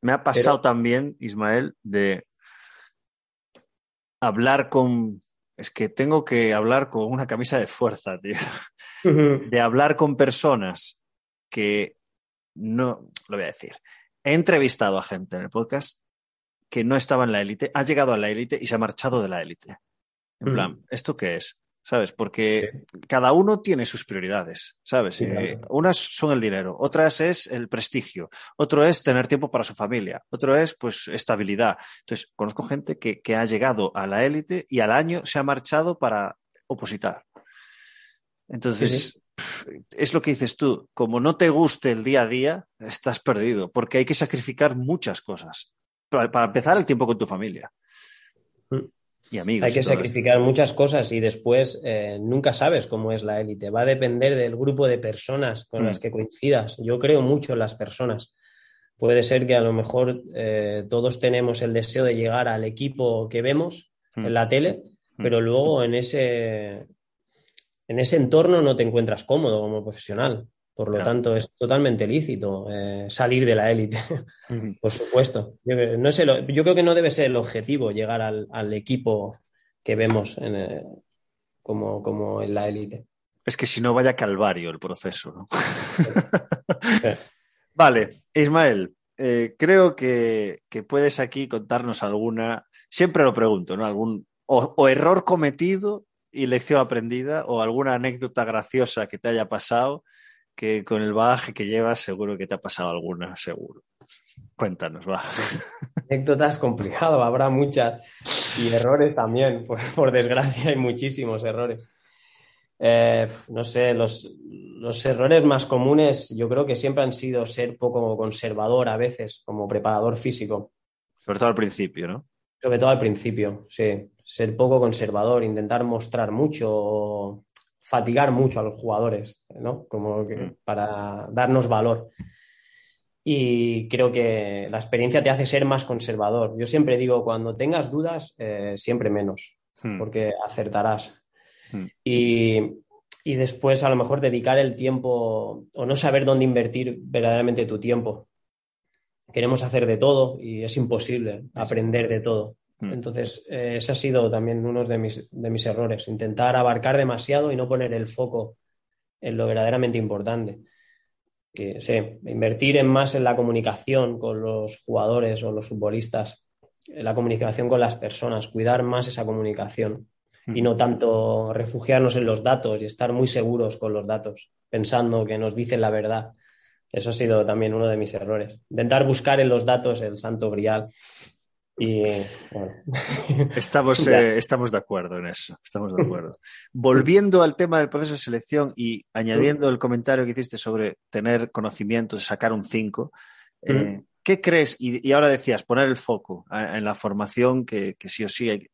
Me 0.02 0.12
ha 0.12 0.22
pasado 0.24 0.58
pero... 0.58 0.74
también, 0.74 1.16
Ismael, 1.22 1.74
de 1.84 2.26
hablar 4.20 4.68
con 4.68 5.22
es 5.58 5.72
que 5.72 5.90
tengo 5.90 6.26
que 6.26 6.54
hablar 6.54 6.90
con 6.90 7.12
una 7.12 7.28
camisa 7.28 7.58
de 7.58 7.68
fuerza, 7.68 8.20
tío. 8.20 8.36
Uh 9.04 9.10
-huh. 9.10 9.50
De 9.50 9.60
hablar 9.62 9.96
con 9.96 10.18
personas 10.18 11.02
que 11.50 11.98
no, 12.56 13.08
lo 13.30 13.38
voy 13.38 13.44
a 13.44 13.48
decir. 13.48 13.74
He 14.24 14.34
entrevistado 14.34 14.98
a 14.98 15.04
gente 15.04 15.36
en 15.36 15.44
el 15.44 15.50
podcast 15.50 16.00
que 16.70 16.84
no 16.84 16.96
estaba 16.96 17.24
en 17.24 17.32
la 17.32 17.42
élite, 17.42 17.72
ha 17.74 17.84
llegado 17.84 18.14
a 18.14 18.18
la 18.18 18.30
élite 18.30 18.58
y 18.60 18.68
se 18.68 18.76
ha 18.76 18.80
marchado 18.80 19.22
de 19.22 19.30
la 19.30 19.42
élite. 19.42 19.78
En 20.40 20.48
uh 20.48 20.52
-huh. 20.52 20.54
plan, 20.54 20.86
¿esto 20.90 21.16
qué 21.16 21.36
es? 21.36 21.60
¿Sabes? 21.88 22.14
Porque 22.14 22.72
sí. 22.92 23.00
cada 23.08 23.32
uno 23.32 23.62
tiene 23.62 23.86
sus 23.86 24.06
prioridades, 24.06 24.80
¿sabes? 24.82 25.18
Sí, 25.18 25.28
claro. 25.28 25.46
eh, 25.46 25.62
unas 25.70 25.98
son 25.98 26.32
el 26.32 26.42
dinero, 26.42 26.76
otras 26.80 27.22
es 27.22 27.46
el 27.46 27.70
prestigio, 27.70 28.28
otro 28.58 28.84
es 28.88 29.04
tener 29.04 29.28
tiempo 29.28 29.52
para 29.52 29.64
su 29.64 29.76
familia, 29.76 30.24
otro 30.32 30.56
es, 30.56 30.74
pues, 30.74 31.08
estabilidad. 31.10 31.78
Entonces, 32.00 32.32
conozco 32.36 32.64
gente 32.64 32.98
que, 32.98 33.22
que 33.22 33.36
ha 33.36 33.46
llegado 33.46 33.92
a 33.94 34.08
la 34.08 34.26
élite 34.26 34.66
y 34.68 34.80
al 34.80 34.92
año 34.92 35.24
se 35.28 35.38
ha 35.38 35.44
marchado 35.44 36.00
para 36.00 36.36
opositar. 36.66 37.24
Entonces, 38.48 39.22
sí, 39.38 39.86
es 39.92 40.12
lo 40.16 40.24
que 40.24 40.32
dices 40.32 40.58
tú, 40.58 40.90
como 40.96 41.20
no 41.20 41.38
te 41.38 41.50
guste 41.50 41.92
el 41.92 42.04
día 42.04 42.24
a 42.24 42.28
día, 42.28 42.68
estás 42.80 43.20
perdido, 43.20 43.72
porque 43.72 44.00
hay 44.00 44.06
que 44.06 44.16
sacrificar 44.16 44.76
muchas 44.76 45.22
cosas. 45.22 45.72
Para, 46.10 46.32
para 46.32 46.48
empezar, 46.48 46.78
el 46.78 46.86
tiempo 46.86 47.06
con 47.06 47.20
tu 47.20 47.28
familia. 47.28 47.72
Y 49.32 49.38
amigos. 49.40 49.68
Hay 49.68 49.74
que 49.74 49.84
sacrificar 49.84 50.40
muchas 50.40 50.72
cosas 50.74 51.12
y 51.12 51.20
después 51.20 51.82
eh, 51.84 52.18
nunca 52.22 52.54
sabes 52.54 52.88
cómo 52.88 53.12
es 53.12 53.24
la 53.24 53.42
élite. 53.42 53.70
Va 53.72 53.82
a 53.82 53.86
depender 53.86 54.36
del 54.36 54.56
grupo 54.56 54.88
de 54.88 54.98
personas 55.00 55.66
con 55.66 55.84
Mm. 55.84 55.86
las 55.88 56.00
que 56.00 56.12
coincidas. 56.12 56.78
Yo 56.82 57.00
creo 57.00 57.22
mucho 57.22 57.54
en 57.54 57.60
las 57.60 57.76
personas. 57.76 58.36
Puede 58.98 59.24
ser 59.24 59.46
que 59.48 59.56
a 59.56 59.62
lo 59.62 59.74
mejor 59.74 60.22
eh, 60.36 60.84
todos 60.90 61.20
tenemos 61.20 61.62
el 61.62 61.74
deseo 61.74 62.04
de 62.06 62.16
llegar 62.16 62.48
al 62.48 62.64
equipo 62.64 63.28
que 63.28 63.42
vemos 63.42 63.92
Mm. 64.16 64.26
en 64.28 64.34
la 64.34 64.48
tele, 64.48 64.84
Mm. 65.18 65.24
pero 65.24 65.42
luego 65.42 65.84
en 65.84 65.96
ese, 65.96 66.86
en 67.88 68.00
ese 68.00 68.16
entorno 68.18 68.62
no 68.62 68.76
te 68.76 68.84
encuentras 68.84 69.24
cómodo 69.24 69.60
como 69.60 69.84
profesional. 69.84 70.48
Por 70.76 70.90
lo 70.90 70.96
Claro. 70.96 71.10
tanto, 71.10 71.36
es 71.38 71.52
totalmente 71.56 72.06
lícito 72.06 72.68
eh, 72.70 73.08
salir 73.10 73.46
de 73.46 73.56
la 73.56 73.72
élite. 73.72 73.98
Por 74.82 74.92
supuesto. 74.92 75.54
Yo, 75.64 75.76
no 75.98 76.10
es 76.10 76.20
el- 76.20 76.46
yo 76.54 76.64
creo 76.64 76.76
que 76.76 76.84
no 76.84 76.94
debe 76.94 77.10
ser 77.12 77.28
el 77.28 77.38
objetivo 77.38 77.92
llegar 77.92 78.22
al, 78.22 78.48
al 78.52 78.74
equipo 78.74 79.38
que 79.82 79.96
vemos 79.96 80.38
en, 80.38 80.56
eh, 80.56 80.84
como, 81.64 82.04
como 82.04 82.42
en 82.42 82.54
la 82.54 82.68
élite. 82.68 83.06
Es 83.46 83.56
que 83.56 83.66
si 83.68 83.80
no, 83.80 83.94
vaya 83.94 84.16
calvario 84.16 84.70
el 84.70 84.80
proceso. 84.80 85.32
¿no? 85.34 85.48
Vale, 87.74 88.22
Ismael, 88.34 88.94
eh, 89.18 89.56
creo 89.58 89.96
que, 89.96 90.60
que 90.70 90.84
puedes 90.84 91.20
aquí 91.20 91.48
contarnos 91.48 92.04
alguna, 92.04 92.66
siempre 92.90 93.24
lo 93.24 93.34
pregunto, 93.34 93.76
¿no? 93.78 93.86
Algún 93.86 94.28
o, 94.46 94.74
o 94.78 94.88
error 94.88 95.24
cometido 95.26 96.06
y 96.32 96.48
lección 96.48 96.80
aprendida 96.80 97.46
o 97.46 97.62
alguna 97.62 97.94
anécdota 97.96 98.46
graciosa 98.46 99.08
que 99.08 99.18
te 99.18 99.30
haya 99.30 99.48
pasado 99.48 100.04
que 100.56 100.84
con 100.84 101.02
el 101.02 101.14
bagaje 101.14 101.54
que 101.54 101.66
llevas 101.66 102.00
seguro 102.00 102.38
que 102.38 102.48
te 102.48 102.56
ha 102.56 102.60
pasado 102.60 102.90
alguna, 102.90 103.36
seguro. 103.36 103.84
Cuéntanos, 104.56 105.08
va. 105.08 105.22
Anécdotas 106.10 106.58
complicado, 106.58 107.24
habrá 107.24 107.50
muchas. 107.50 108.58
Y 108.60 108.74
errores 108.74 109.14
también, 109.16 109.66
por, 109.68 109.80
por 109.94 110.12
desgracia 110.12 110.70
hay 110.70 110.78
muchísimos 110.78 111.44
errores. 111.44 111.90
Eh, 112.78 113.28
no 113.50 113.64
sé, 113.64 113.94
los, 113.94 114.36
los 114.44 115.06
errores 115.06 115.44
más 115.46 115.66
comunes 115.66 116.34
yo 116.36 116.50
creo 116.50 116.66
que 116.66 116.76
siempre 116.76 117.04
han 117.04 117.14
sido 117.14 117.46
ser 117.46 117.78
poco 117.78 118.18
conservador 118.18 118.90
a 118.90 118.98
veces 118.98 119.44
como 119.46 119.68
preparador 119.68 120.18
físico. 120.18 120.74
Sobre 121.18 121.40
todo 121.40 121.50
al 121.50 121.56
principio, 121.56 122.08
¿no? 122.08 122.26
Sobre 122.62 122.80
todo 122.80 122.90
al 122.90 123.00
principio, 123.00 123.66
sí. 123.70 124.10
Ser 124.24 124.58
poco 124.58 124.80
conservador, 124.80 125.44
intentar 125.44 125.84
mostrar 125.84 126.32
mucho, 126.32 127.46
fatigar 127.82 128.32
mucho 128.32 128.60
a 128.60 128.64
los 128.64 128.80
jugadores, 128.80 129.45
¿no? 129.60 129.86
Como 129.88 130.28
que 130.28 130.56
para 130.64 131.28
darnos 131.32 131.68
valor. 131.68 132.10
Y 133.24 133.88
creo 133.90 134.12
que 134.12 134.68
la 134.70 134.78
experiencia 134.78 135.24
te 135.24 135.30
hace 135.30 135.46
ser 135.46 135.66
más 135.66 135.84
conservador. 135.84 136.56
Yo 136.58 136.66
siempre 136.66 136.98
digo, 136.98 137.24
cuando 137.24 137.56
tengas 137.56 137.90
dudas, 137.90 138.36
eh, 138.38 138.74
siempre 138.78 139.10
menos, 139.10 139.58
Hmm. 139.84 139.98
porque 140.00 140.34
acertarás. 140.44 141.22
Mm. 141.72 141.86
Y, 142.04 142.60
y 143.24 143.36
después 143.36 143.84
a 143.84 143.90
lo 143.90 143.96
mejor 143.96 144.22
dedicar 144.22 144.58
el 144.58 144.76
tiempo 144.76 145.66
o 145.74 145.86
no 145.86 145.96
saber 145.96 146.26
dónde 146.26 146.46
invertir 146.46 146.98
verdaderamente 147.02 147.66
tu 147.66 147.80
tiempo. 147.80 148.28
Queremos 149.34 149.64
hacer 149.64 149.86
de 149.86 149.98
todo 149.98 150.38
y 150.40 150.64
es 150.64 150.78
imposible 150.78 151.46
aprender 151.54 152.08
de 152.08 152.20
todo. 152.22 152.56
Mm. 152.80 152.94
Entonces, 152.94 153.46
eh, 153.50 153.76
ese 153.78 153.92
ha 153.92 153.96
sido 153.96 154.30
también 154.30 154.66
uno 154.66 154.84
de 154.86 154.98
mis, 154.98 155.28
de 155.32 155.50
mis 155.50 155.66
errores, 155.66 156.08
intentar 156.08 156.56
abarcar 156.56 156.98
demasiado 156.98 157.52
y 157.52 157.56
no 157.56 157.68
poner 157.68 157.94
el 157.94 158.08
foco 158.08 158.58
en 159.22 159.38
lo 159.38 159.48
verdaderamente 159.48 159.98
importante. 159.98 160.60
Que, 161.54 162.20
invertir 162.26 162.84
más 162.84 163.16
en 163.16 163.24
la 163.24 163.36
comunicación 163.36 164.20
con 164.20 164.42
los 164.42 164.84
jugadores 164.86 165.42
o 165.44 165.52
los 165.52 165.68
futbolistas, 165.68 166.46
en 166.88 167.06
la 167.06 167.16
comunicación 167.16 167.70
con 167.70 167.80
las 167.80 167.96
personas, 167.96 168.50
cuidar 168.50 168.84
más 168.84 169.08
esa 169.08 169.26
comunicación 169.26 170.08
y 170.48 170.62
no 170.62 170.78
tanto 170.78 171.54
refugiarnos 171.54 172.16
en 172.18 172.26
los 172.26 172.44
datos 172.44 172.82
y 172.82 172.86
estar 172.86 173.14
muy 173.14 173.28
seguros 173.28 173.78
con 173.78 173.94
los 173.94 174.06
datos, 174.06 174.52
pensando 174.70 175.26
que 175.26 175.38
nos 175.38 175.56
dicen 175.56 175.82
la 175.82 175.90
verdad. 175.90 176.34
Eso 176.92 177.10
ha 177.10 177.14
sido 177.14 177.46
también 177.46 177.74
uno 177.74 177.88
de 177.88 177.98
mis 177.98 178.14
errores. 178.14 178.60
Intentar 178.70 179.06
buscar 179.06 179.40
en 179.40 179.50
los 179.50 179.66
datos 179.66 180.02
el 180.02 180.18
santo 180.18 180.52
grial. 180.52 180.90
Y 181.78 182.04
bueno. 182.52 182.74
Estamos, 183.56 184.08
eh, 184.08 184.38
estamos 184.38 184.72
de 184.72 184.78
acuerdo 184.78 185.18
en 185.18 185.28
eso, 185.28 185.58
estamos 185.64 185.94
de 185.94 186.02
acuerdo. 186.02 186.38
Volviendo 186.74 187.42
al 187.44 187.56
tema 187.56 187.80
del 187.80 187.90
proceso 187.90 188.14
de 188.14 188.18
selección 188.20 188.72
y 188.76 189.02
añadiendo 189.14 189.68
el 189.70 189.78
comentario 189.80 190.26
que 190.26 190.32
hiciste 190.32 190.58
sobre 190.58 190.98
tener 191.10 191.52
conocimientos, 191.52 192.24
sacar 192.24 192.54
un 192.54 192.64
5, 192.66 193.12
eh, 193.62 194.02
¿qué 194.24 194.42
crees? 194.42 194.78
Y, 194.80 195.08
y 195.08 195.12
ahora 195.14 195.30
decías, 195.30 195.64
poner 195.64 195.88
el 195.88 195.98
foco 195.98 196.46
a- 196.50 196.78
en 196.78 196.84
la 196.86 196.96
formación 196.96 197.66
que, 197.66 197.96
que 197.96 198.10
sí 198.10 198.24
o 198.24 198.30
sí 198.30 198.50
hay. 198.50 198.68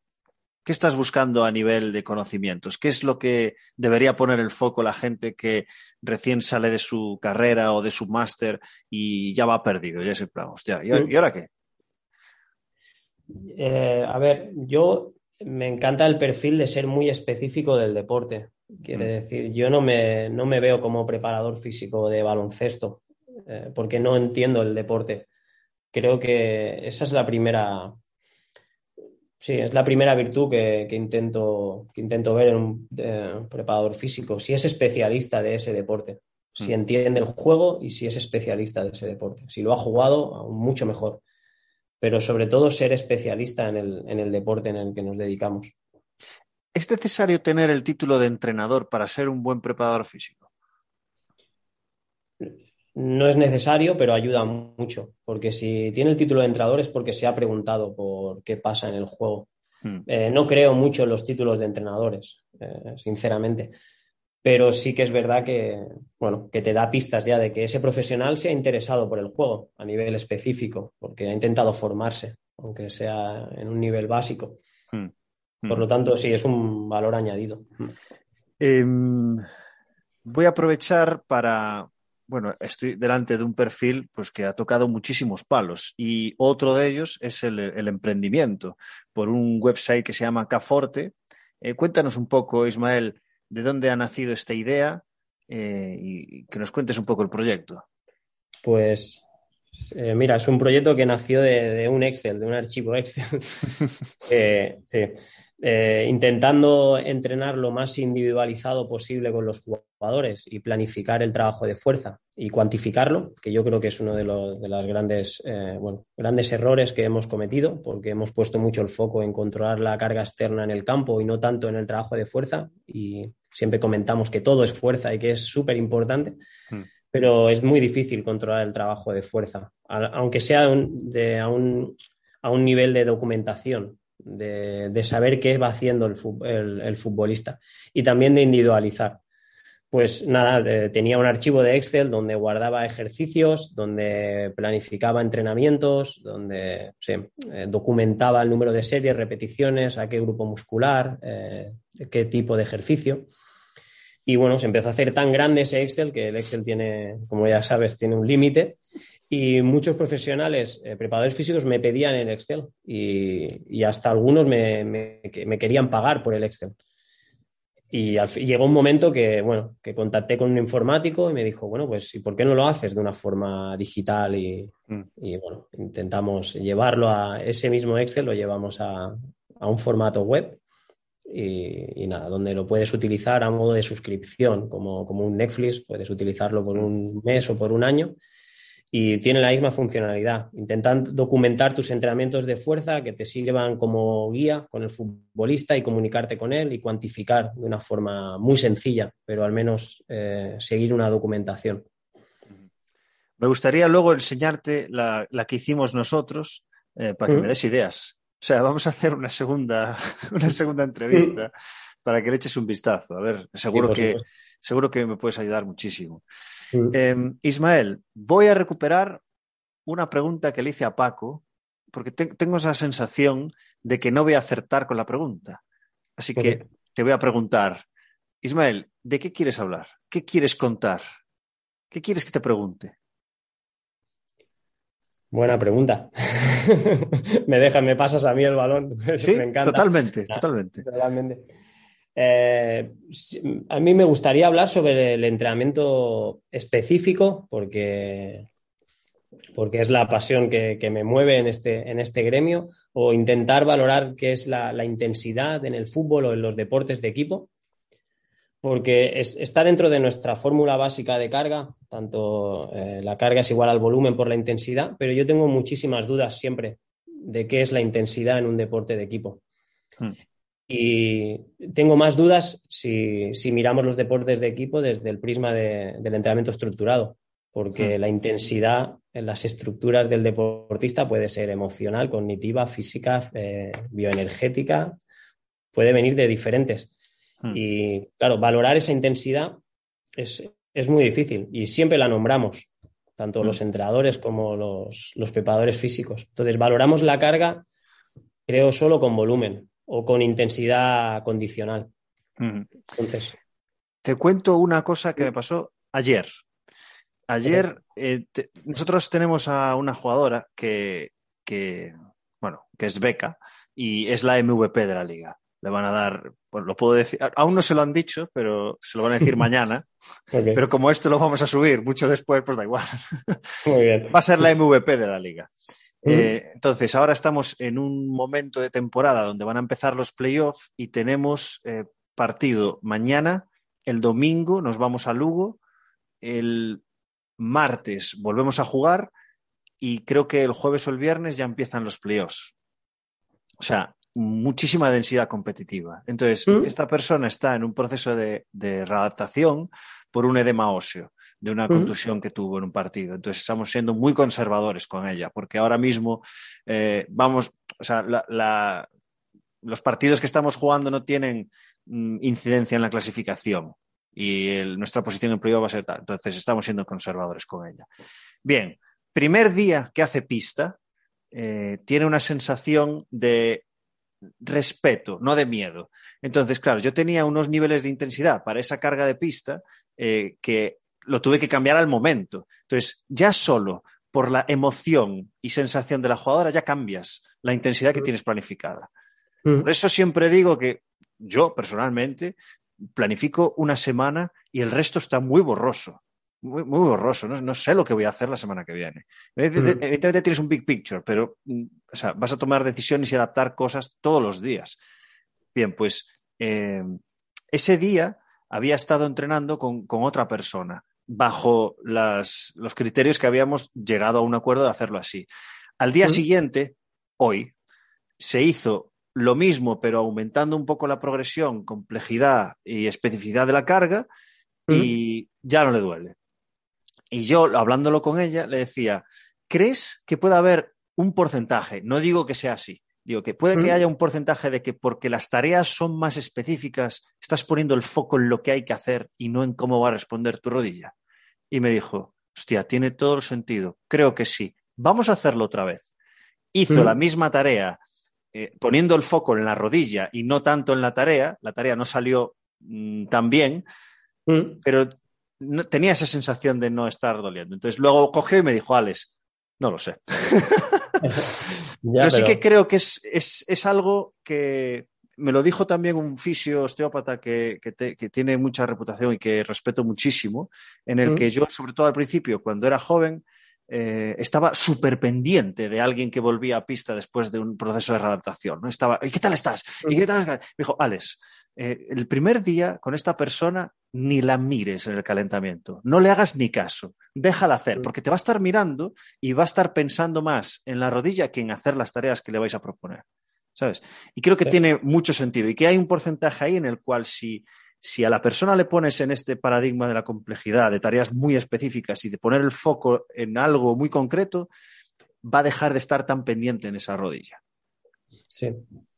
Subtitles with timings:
[0.64, 2.78] ¿Qué estás buscando a nivel de conocimientos?
[2.78, 5.66] ¿Qué es lo que debería poner el foco la gente que
[6.02, 10.02] recién sale de su carrera o de su máster y ya va perdido?
[10.02, 11.46] Ya es en plan, hostia, ¿y, ahora- ¿y ahora qué?
[13.56, 18.50] Eh, a ver, yo me encanta el perfil de ser muy específico del deporte.
[18.82, 19.08] Quiere Mm.
[19.08, 23.02] decir, yo no me, no me veo como preparador físico de baloncesto,
[23.46, 25.26] eh, porque no entiendo el deporte.
[25.90, 27.92] Creo que esa es la primera,
[29.38, 33.94] sí, es la primera virtud que, que intento, que intento ver en un eh, preparador
[33.94, 36.20] físico, si es especialista de ese deporte,
[36.54, 36.74] si Mm.
[36.74, 39.42] entiende el juego y si es especialista de ese deporte.
[39.48, 41.20] Si lo ha jugado, aún mucho mejor
[42.02, 45.70] pero sobre todo ser especialista en el, en el deporte en el que nos dedicamos.
[46.74, 50.50] ¿Es necesario tener el título de entrenador para ser un buen preparador físico?
[52.94, 57.12] No es necesario, pero ayuda mucho, porque si tiene el título de entrenador es porque
[57.12, 59.46] se ha preguntado por qué pasa en el juego.
[59.82, 60.00] Hmm.
[60.08, 63.70] Eh, no creo mucho en los títulos de entrenadores, eh, sinceramente,
[64.42, 65.78] pero sí que es verdad que,
[66.18, 69.28] bueno, que te da pistas ya de que ese profesional se ha interesado por el
[69.28, 74.58] juego a nivel específico, porque ha intentado formarse, aunque sea en un nivel básico.
[74.90, 75.08] Hmm.
[75.68, 77.62] Por lo tanto, sí, es un valor añadido.
[78.58, 79.36] Em,
[80.24, 81.88] voy a aprovechar para,
[82.26, 86.88] bueno, estoy delante de un perfil pues, que ha tocado muchísimos palos y otro de
[86.88, 88.76] ellos es el, el emprendimiento
[89.12, 91.12] por un website que se llama Caforte.
[91.60, 93.21] Eh, cuéntanos un poco, Ismael,
[93.52, 95.04] de dónde ha nacido esta idea
[95.46, 97.84] eh, y que nos cuentes un poco el proyecto.
[98.62, 99.22] Pues
[99.94, 103.24] eh, mira, es un proyecto que nació de, de un Excel, de un archivo Excel.
[104.30, 105.00] Eh, sí.
[106.08, 109.91] Intentando entrenar lo más individualizado posible con los jugadores
[110.46, 114.24] y planificar el trabajo de fuerza y cuantificarlo, que yo creo que es uno de
[114.24, 118.82] los de las grandes, eh, bueno, grandes errores que hemos cometido, porque hemos puesto mucho
[118.82, 121.86] el foco en controlar la carga externa en el campo y no tanto en el
[121.86, 122.70] trabajo de fuerza.
[122.86, 126.34] Y siempre comentamos que todo es fuerza y que es súper importante,
[126.70, 126.82] Mm.
[127.10, 131.48] pero es muy difícil controlar el trabajo de fuerza, a- aunque sea un- de, a,
[131.48, 131.96] un,
[132.40, 136.14] a un nivel de documentación de, de saber qué va haciendo el,
[136.46, 137.58] el- el futbolista
[137.92, 139.18] y también de individualizar.
[139.92, 146.92] Pues nada, eh, tenía un archivo de Excel donde guardaba ejercicios, donde planificaba entrenamientos, donde
[146.98, 147.12] sí,
[147.52, 151.72] eh, documentaba el número de series, repeticiones, a qué grupo muscular, eh,
[152.10, 153.26] qué tipo de ejercicio.
[154.24, 157.46] Y bueno, se empezó a hacer tan grande ese Excel que el Excel tiene, como
[157.46, 158.78] ya sabes, tiene un límite.
[159.28, 165.20] Y muchos profesionales, preparadores físicos, me pedían el Excel y, hasta algunos me,
[165.60, 166.70] querían pagar por el Excel.
[167.94, 171.68] Y al, llegó un momento que, bueno, que contacté con un informático y me dijo,
[171.68, 174.34] bueno, pues ¿y por qué no lo haces de una forma digital?
[174.34, 175.02] Y, mm.
[175.16, 179.14] y bueno, intentamos llevarlo a ese mismo Excel, lo llevamos a,
[179.60, 180.58] a un formato web
[181.22, 185.84] y, y, nada, donde lo puedes utilizar a modo de suscripción, como, como un Netflix,
[185.86, 188.14] puedes utilizarlo por un mes o por un año
[188.94, 190.50] y tiene la misma funcionalidad.
[190.52, 195.82] Intentan documentar tus entrenamientos de fuerza que te sirvan como guía con el futbolista y
[195.82, 200.92] comunicarte con él y cuantificar de una forma muy sencilla, pero al menos eh, seguir
[200.92, 201.82] una documentación.
[203.38, 207.42] Me gustaría luego enseñarte la, la que hicimos nosotros eh, para que mm.
[207.42, 208.18] me des ideas.
[208.34, 209.96] O sea, vamos a hacer una segunda,
[210.32, 211.50] una segunda entrevista
[212.02, 213.16] para que le eches un vistazo.
[213.16, 214.16] A ver, seguro, sí, que,
[214.60, 216.22] seguro que me puedes ayudar muchísimo.
[216.92, 219.22] Eh, Ismael, voy a recuperar
[219.84, 221.44] una pregunta que le hice a Paco,
[221.90, 225.62] porque te tengo esa sensación de que no voy a acertar con la pregunta.
[226.16, 227.84] Así que te voy a preguntar,
[228.40, 229.86] Ismael, ¿de qué quieres hablar?
[230.08, 231.00] ¿Qué quieres contar?
[231.88, 232.96] ¿Qué quieres que te pregunte?
[235.30, 236.10] Buena pregunta.
[237.46, 238.96] me dejas, me pasas a mí el balón.
[239.16, 239.72] Sí, me encanta.
[239.72, 240.82] totalmente, totalmente.
[240.82, 241.62] totalmente.
[242.14, 242.90] Eh,
[243.68, 248.48] a mí me gustaría hablar sobre el entrenamiento específico porque,
[249.54, 253.64] porque es la pasión que, que me mueve en este, en este, gremio o intentar
[253.64, 257.48] valorar qué es la, intensidad en el fútbol o en los deportes de equipo
[258.60, 263.50] porque es, está dentro de nuestra fórmula básica de carga, tanto eh, la carga es
[263.50, 267.72] igual al volumen por la intensidad, pero yo tengo muchísimas dudas siempre de qué es
[267.72, 269.40] la intensidad en un deporte de equipo.
[270.72, 270.78] Hmm.
[270.78, 271.38] Y
[271.74, 276.14] tengo más dudas si, si, miramos los deportes de equipo desde el prisma de, del
[276.14, 277.16] entrenamiento estructurado,
[277.50, 278.00] porque mm.
[278.00, 284.98] la intensidad en las estructuras del deportista puede ser emocional, cognitiva, física, eh, bioenergética,
[285.70, 286.90] puede venir de diferentes.
[287.42, 287.52] Mm.
[287.54, 289.58] Y claro, valorar esa intensidad
[290.16, 290.42] es,
[290.72, 292.68] es, muy difícil y siempre la nombramos,
[293.14, 293.46] tanto mm.
[293.46, 296.26] los entrenadores como los, los preparadores físicos.
[296.28, 297.66] Entonces, valoramos la carga,
[298.46, 301.90] creo, solo con volumen o con intensidad condicional.
[302.38, 302.62] Mm.
[302.98, 303.36] Entonces.
[304.00, 306.26] Te cuento una cosa que me pasó ayer.
[307.28, 311.12] Ayer eh, te, nosotros tenemos a una jugadora que,
[311.44, 311.94] que,
[312.40, 313.38] bueno, que es beca
[313.74, 315.38] y es la MVP de la liga.
[315.60, 318.76] Le van a dar, pues lo puedo decir, aún no se lo han dicho, pero
[318.80, 319.86] se lo van a decir mañana.
[320.32, 320.52] okay.
[320.52, 322.84] Pero como esto lo vamos a subir mucho después, pues da igual.
[323.66, 324.10] Muy bien.
[324.14, 325.48] Va a ser la MVP de la liga.
[326.04, 330.72] Eh, entonces, ahora estamos en un momento de temporada donde van a empezar los playoffs
[330.76, 331.84] y tenemos eh,
[332.14, 333.48] partido mañana,
[333.84, 335.60] el domingo nos vamos a Lugo,
[336.20, 336.82] el
[337.36, 339.10] martes volvemos a jugar
[339.78, 342.56] y creo que el jueves o el viernes ya empiezan los playoffs.
[343.56, 346.02] O sea, muchísima densidad competitiva.
[346.06, 349.70] Entonces, esta persona está en un proceso de, de readaptación
[350.10, 351.12] por un edema óseo
[351.42, 353.16] de una contusión que tuvo en un partido.
[353.16, 356.22] Entonces estamos siendo muy conservadores con ella, porque ahora mismo
[356.66, 358.88] eh, vamos, o sea, la, la,
[359.60, 361.50] los partidos que estamos jugando no tienen
[361.86, 363.72] mm, incidencia en la clasificación
[364.14, 365.98] y el, nuestra posición en playoff va a ser tal.
[365.98, 367.86] Entonces estamos siendo conservadores con ella.
[368.44, 368.78] Bien,
[369.12, 370.78] primer día que hace pista,
[371.32, 373.64] eh, tiene una sensación de
[374.38, 375.90] respeto, no de miedo.
[376.20, 379.60] Entonces, claro, yo tenía unos niveles de intensidad para esa carga de pista
[379.96, 382.46] eh, que lo tuve que cambiar al momento.
[382.62, 387.94] Entonces, ya solo por la emoción y sensación de la jugadora ya cambias la intensidad
[387.94, 388.90] que tienes planificada.
[389.42, 390.82] Por eso siempre digo que
[391.18, 392.36] yo personalmente
[392.94, 396.02] planifico una semana y el resto está muy borroso.
[396.42, 399.06] Muy, muy borroso, no, no, sé lo que voy a hacer la semana que viene.
[399.36, 403.96] Evidentemente tienes un big picture, pero o sea, vas a tomar decisiones y adaptar cosas
[404.00, 404.78] todos los días.
[405.54, 406.08] Bien, pues
[406.40, 406.82] eh,
[407.48, 413.72] ese día había estado entrenando con, con otra persona bajo las, los criterios que habíamos
[413.74, 415.26] llegado a un acuerdo de hacerlo así.
[415.78, 416.10] Al día ¿Mm?
[416.10, 416.76] siguiente,
[417.16, 417.54] hoy,
[418.18, 423.64] se hizo lo mismo, pero aumentando un poco la progresión, complejidad y especificidad de la
[423.64, 424.06] carga,
[424.66, 424.74] ¿Mm?
[424.74, 426.14] y ya no le duele.
[427.10, 429.04] Y yo, hablándolo con ella, le decía,
[429.48, 431.82] ¿crees que puede haber un porcentaje?
[431.84, 435.10] No digo que sea así, Digo que puede que haya un porcentaje de que porque
[435.10, 439.10] las tareas son más específicas, estás poniendo el foco en lo que hay que hacer
[439.18, 440.94] y no en cómo va a responder tu rodilla.
[441.50, 443.78] Y me dijo, hostia, tiene todo el sentido.
[443.88, 444.54] Creo que sí.
[444.76, 445.96] Vamos a hacerlo otra vez.
[446.52, 447.78] Hizo la misma tarea
[448.32, 451.36] eh, poniendo el foco en la rodilla y no tanto en la tarea.
[451.42, 453.64] La tarea no salió mm, tan bien,
[454.24, 454.60] Mm.
[454.64, 454.88] pero
[455.40, 457.54] no- tenía esa sensación de no estar doliendo.
[457.56, 459.18] Entonces luego cogió y me dijo, Alex,
[459.58, 459.96] no lo sé.
[461.00, 464.86] Pero, sí que creo que es, es- es algo que
[465.16, 469.18] me lo dijo también un fisio osteópata que, que te- que tiene mucha reputación y
[469.18, 470.50] que respeto muchísimo,
[470.86, 471.14] en el Mm.
[471.14, 473.24] que yo, sobre todo al principio, cuando era joven,
[473.74, 478.00] eh, estaba súper pendiente de alguien que volvía a pista después de un proceso de
[478.00, 478.60] readaptación.
[478.60, 478.68] ¿no?
[478.68, 479.64] Estaba, ¿y qué tal estás?
[479.88, 480.40] ¿Y qué tal estás?
[480.58, 481.18] Me dijo, Alex,
[481.56, 486.10] eh, el primer día con esta persona ni la mires en el calentamiento, no le
[486.10, 488.92] hagas ni caso, déjala hacer, porque te va a estar mirando
[489.22, 492.32] y va a estar pensando más en la rodilla que en hacer las tareas que
[492.32, 493.02] le vais a proponer.
[493.54, 493.82] ¿Sabes?
[494.14, 494.50] Y creo que Sí.
[494.50, 497.44] tiene mucho sentido y que hay un porcentaje ahí en el cual si,
[497.84, 501.34] si a la persona le pones en este paradigma de la complejidad, de tareas muy
[501.34, 504.48] específicas y de poner el foco en algo muy concreto,
[505.24, 507.42] va a dejar de estar tan pendiente en esa rodilla.
[508.28, 508.50] Sí,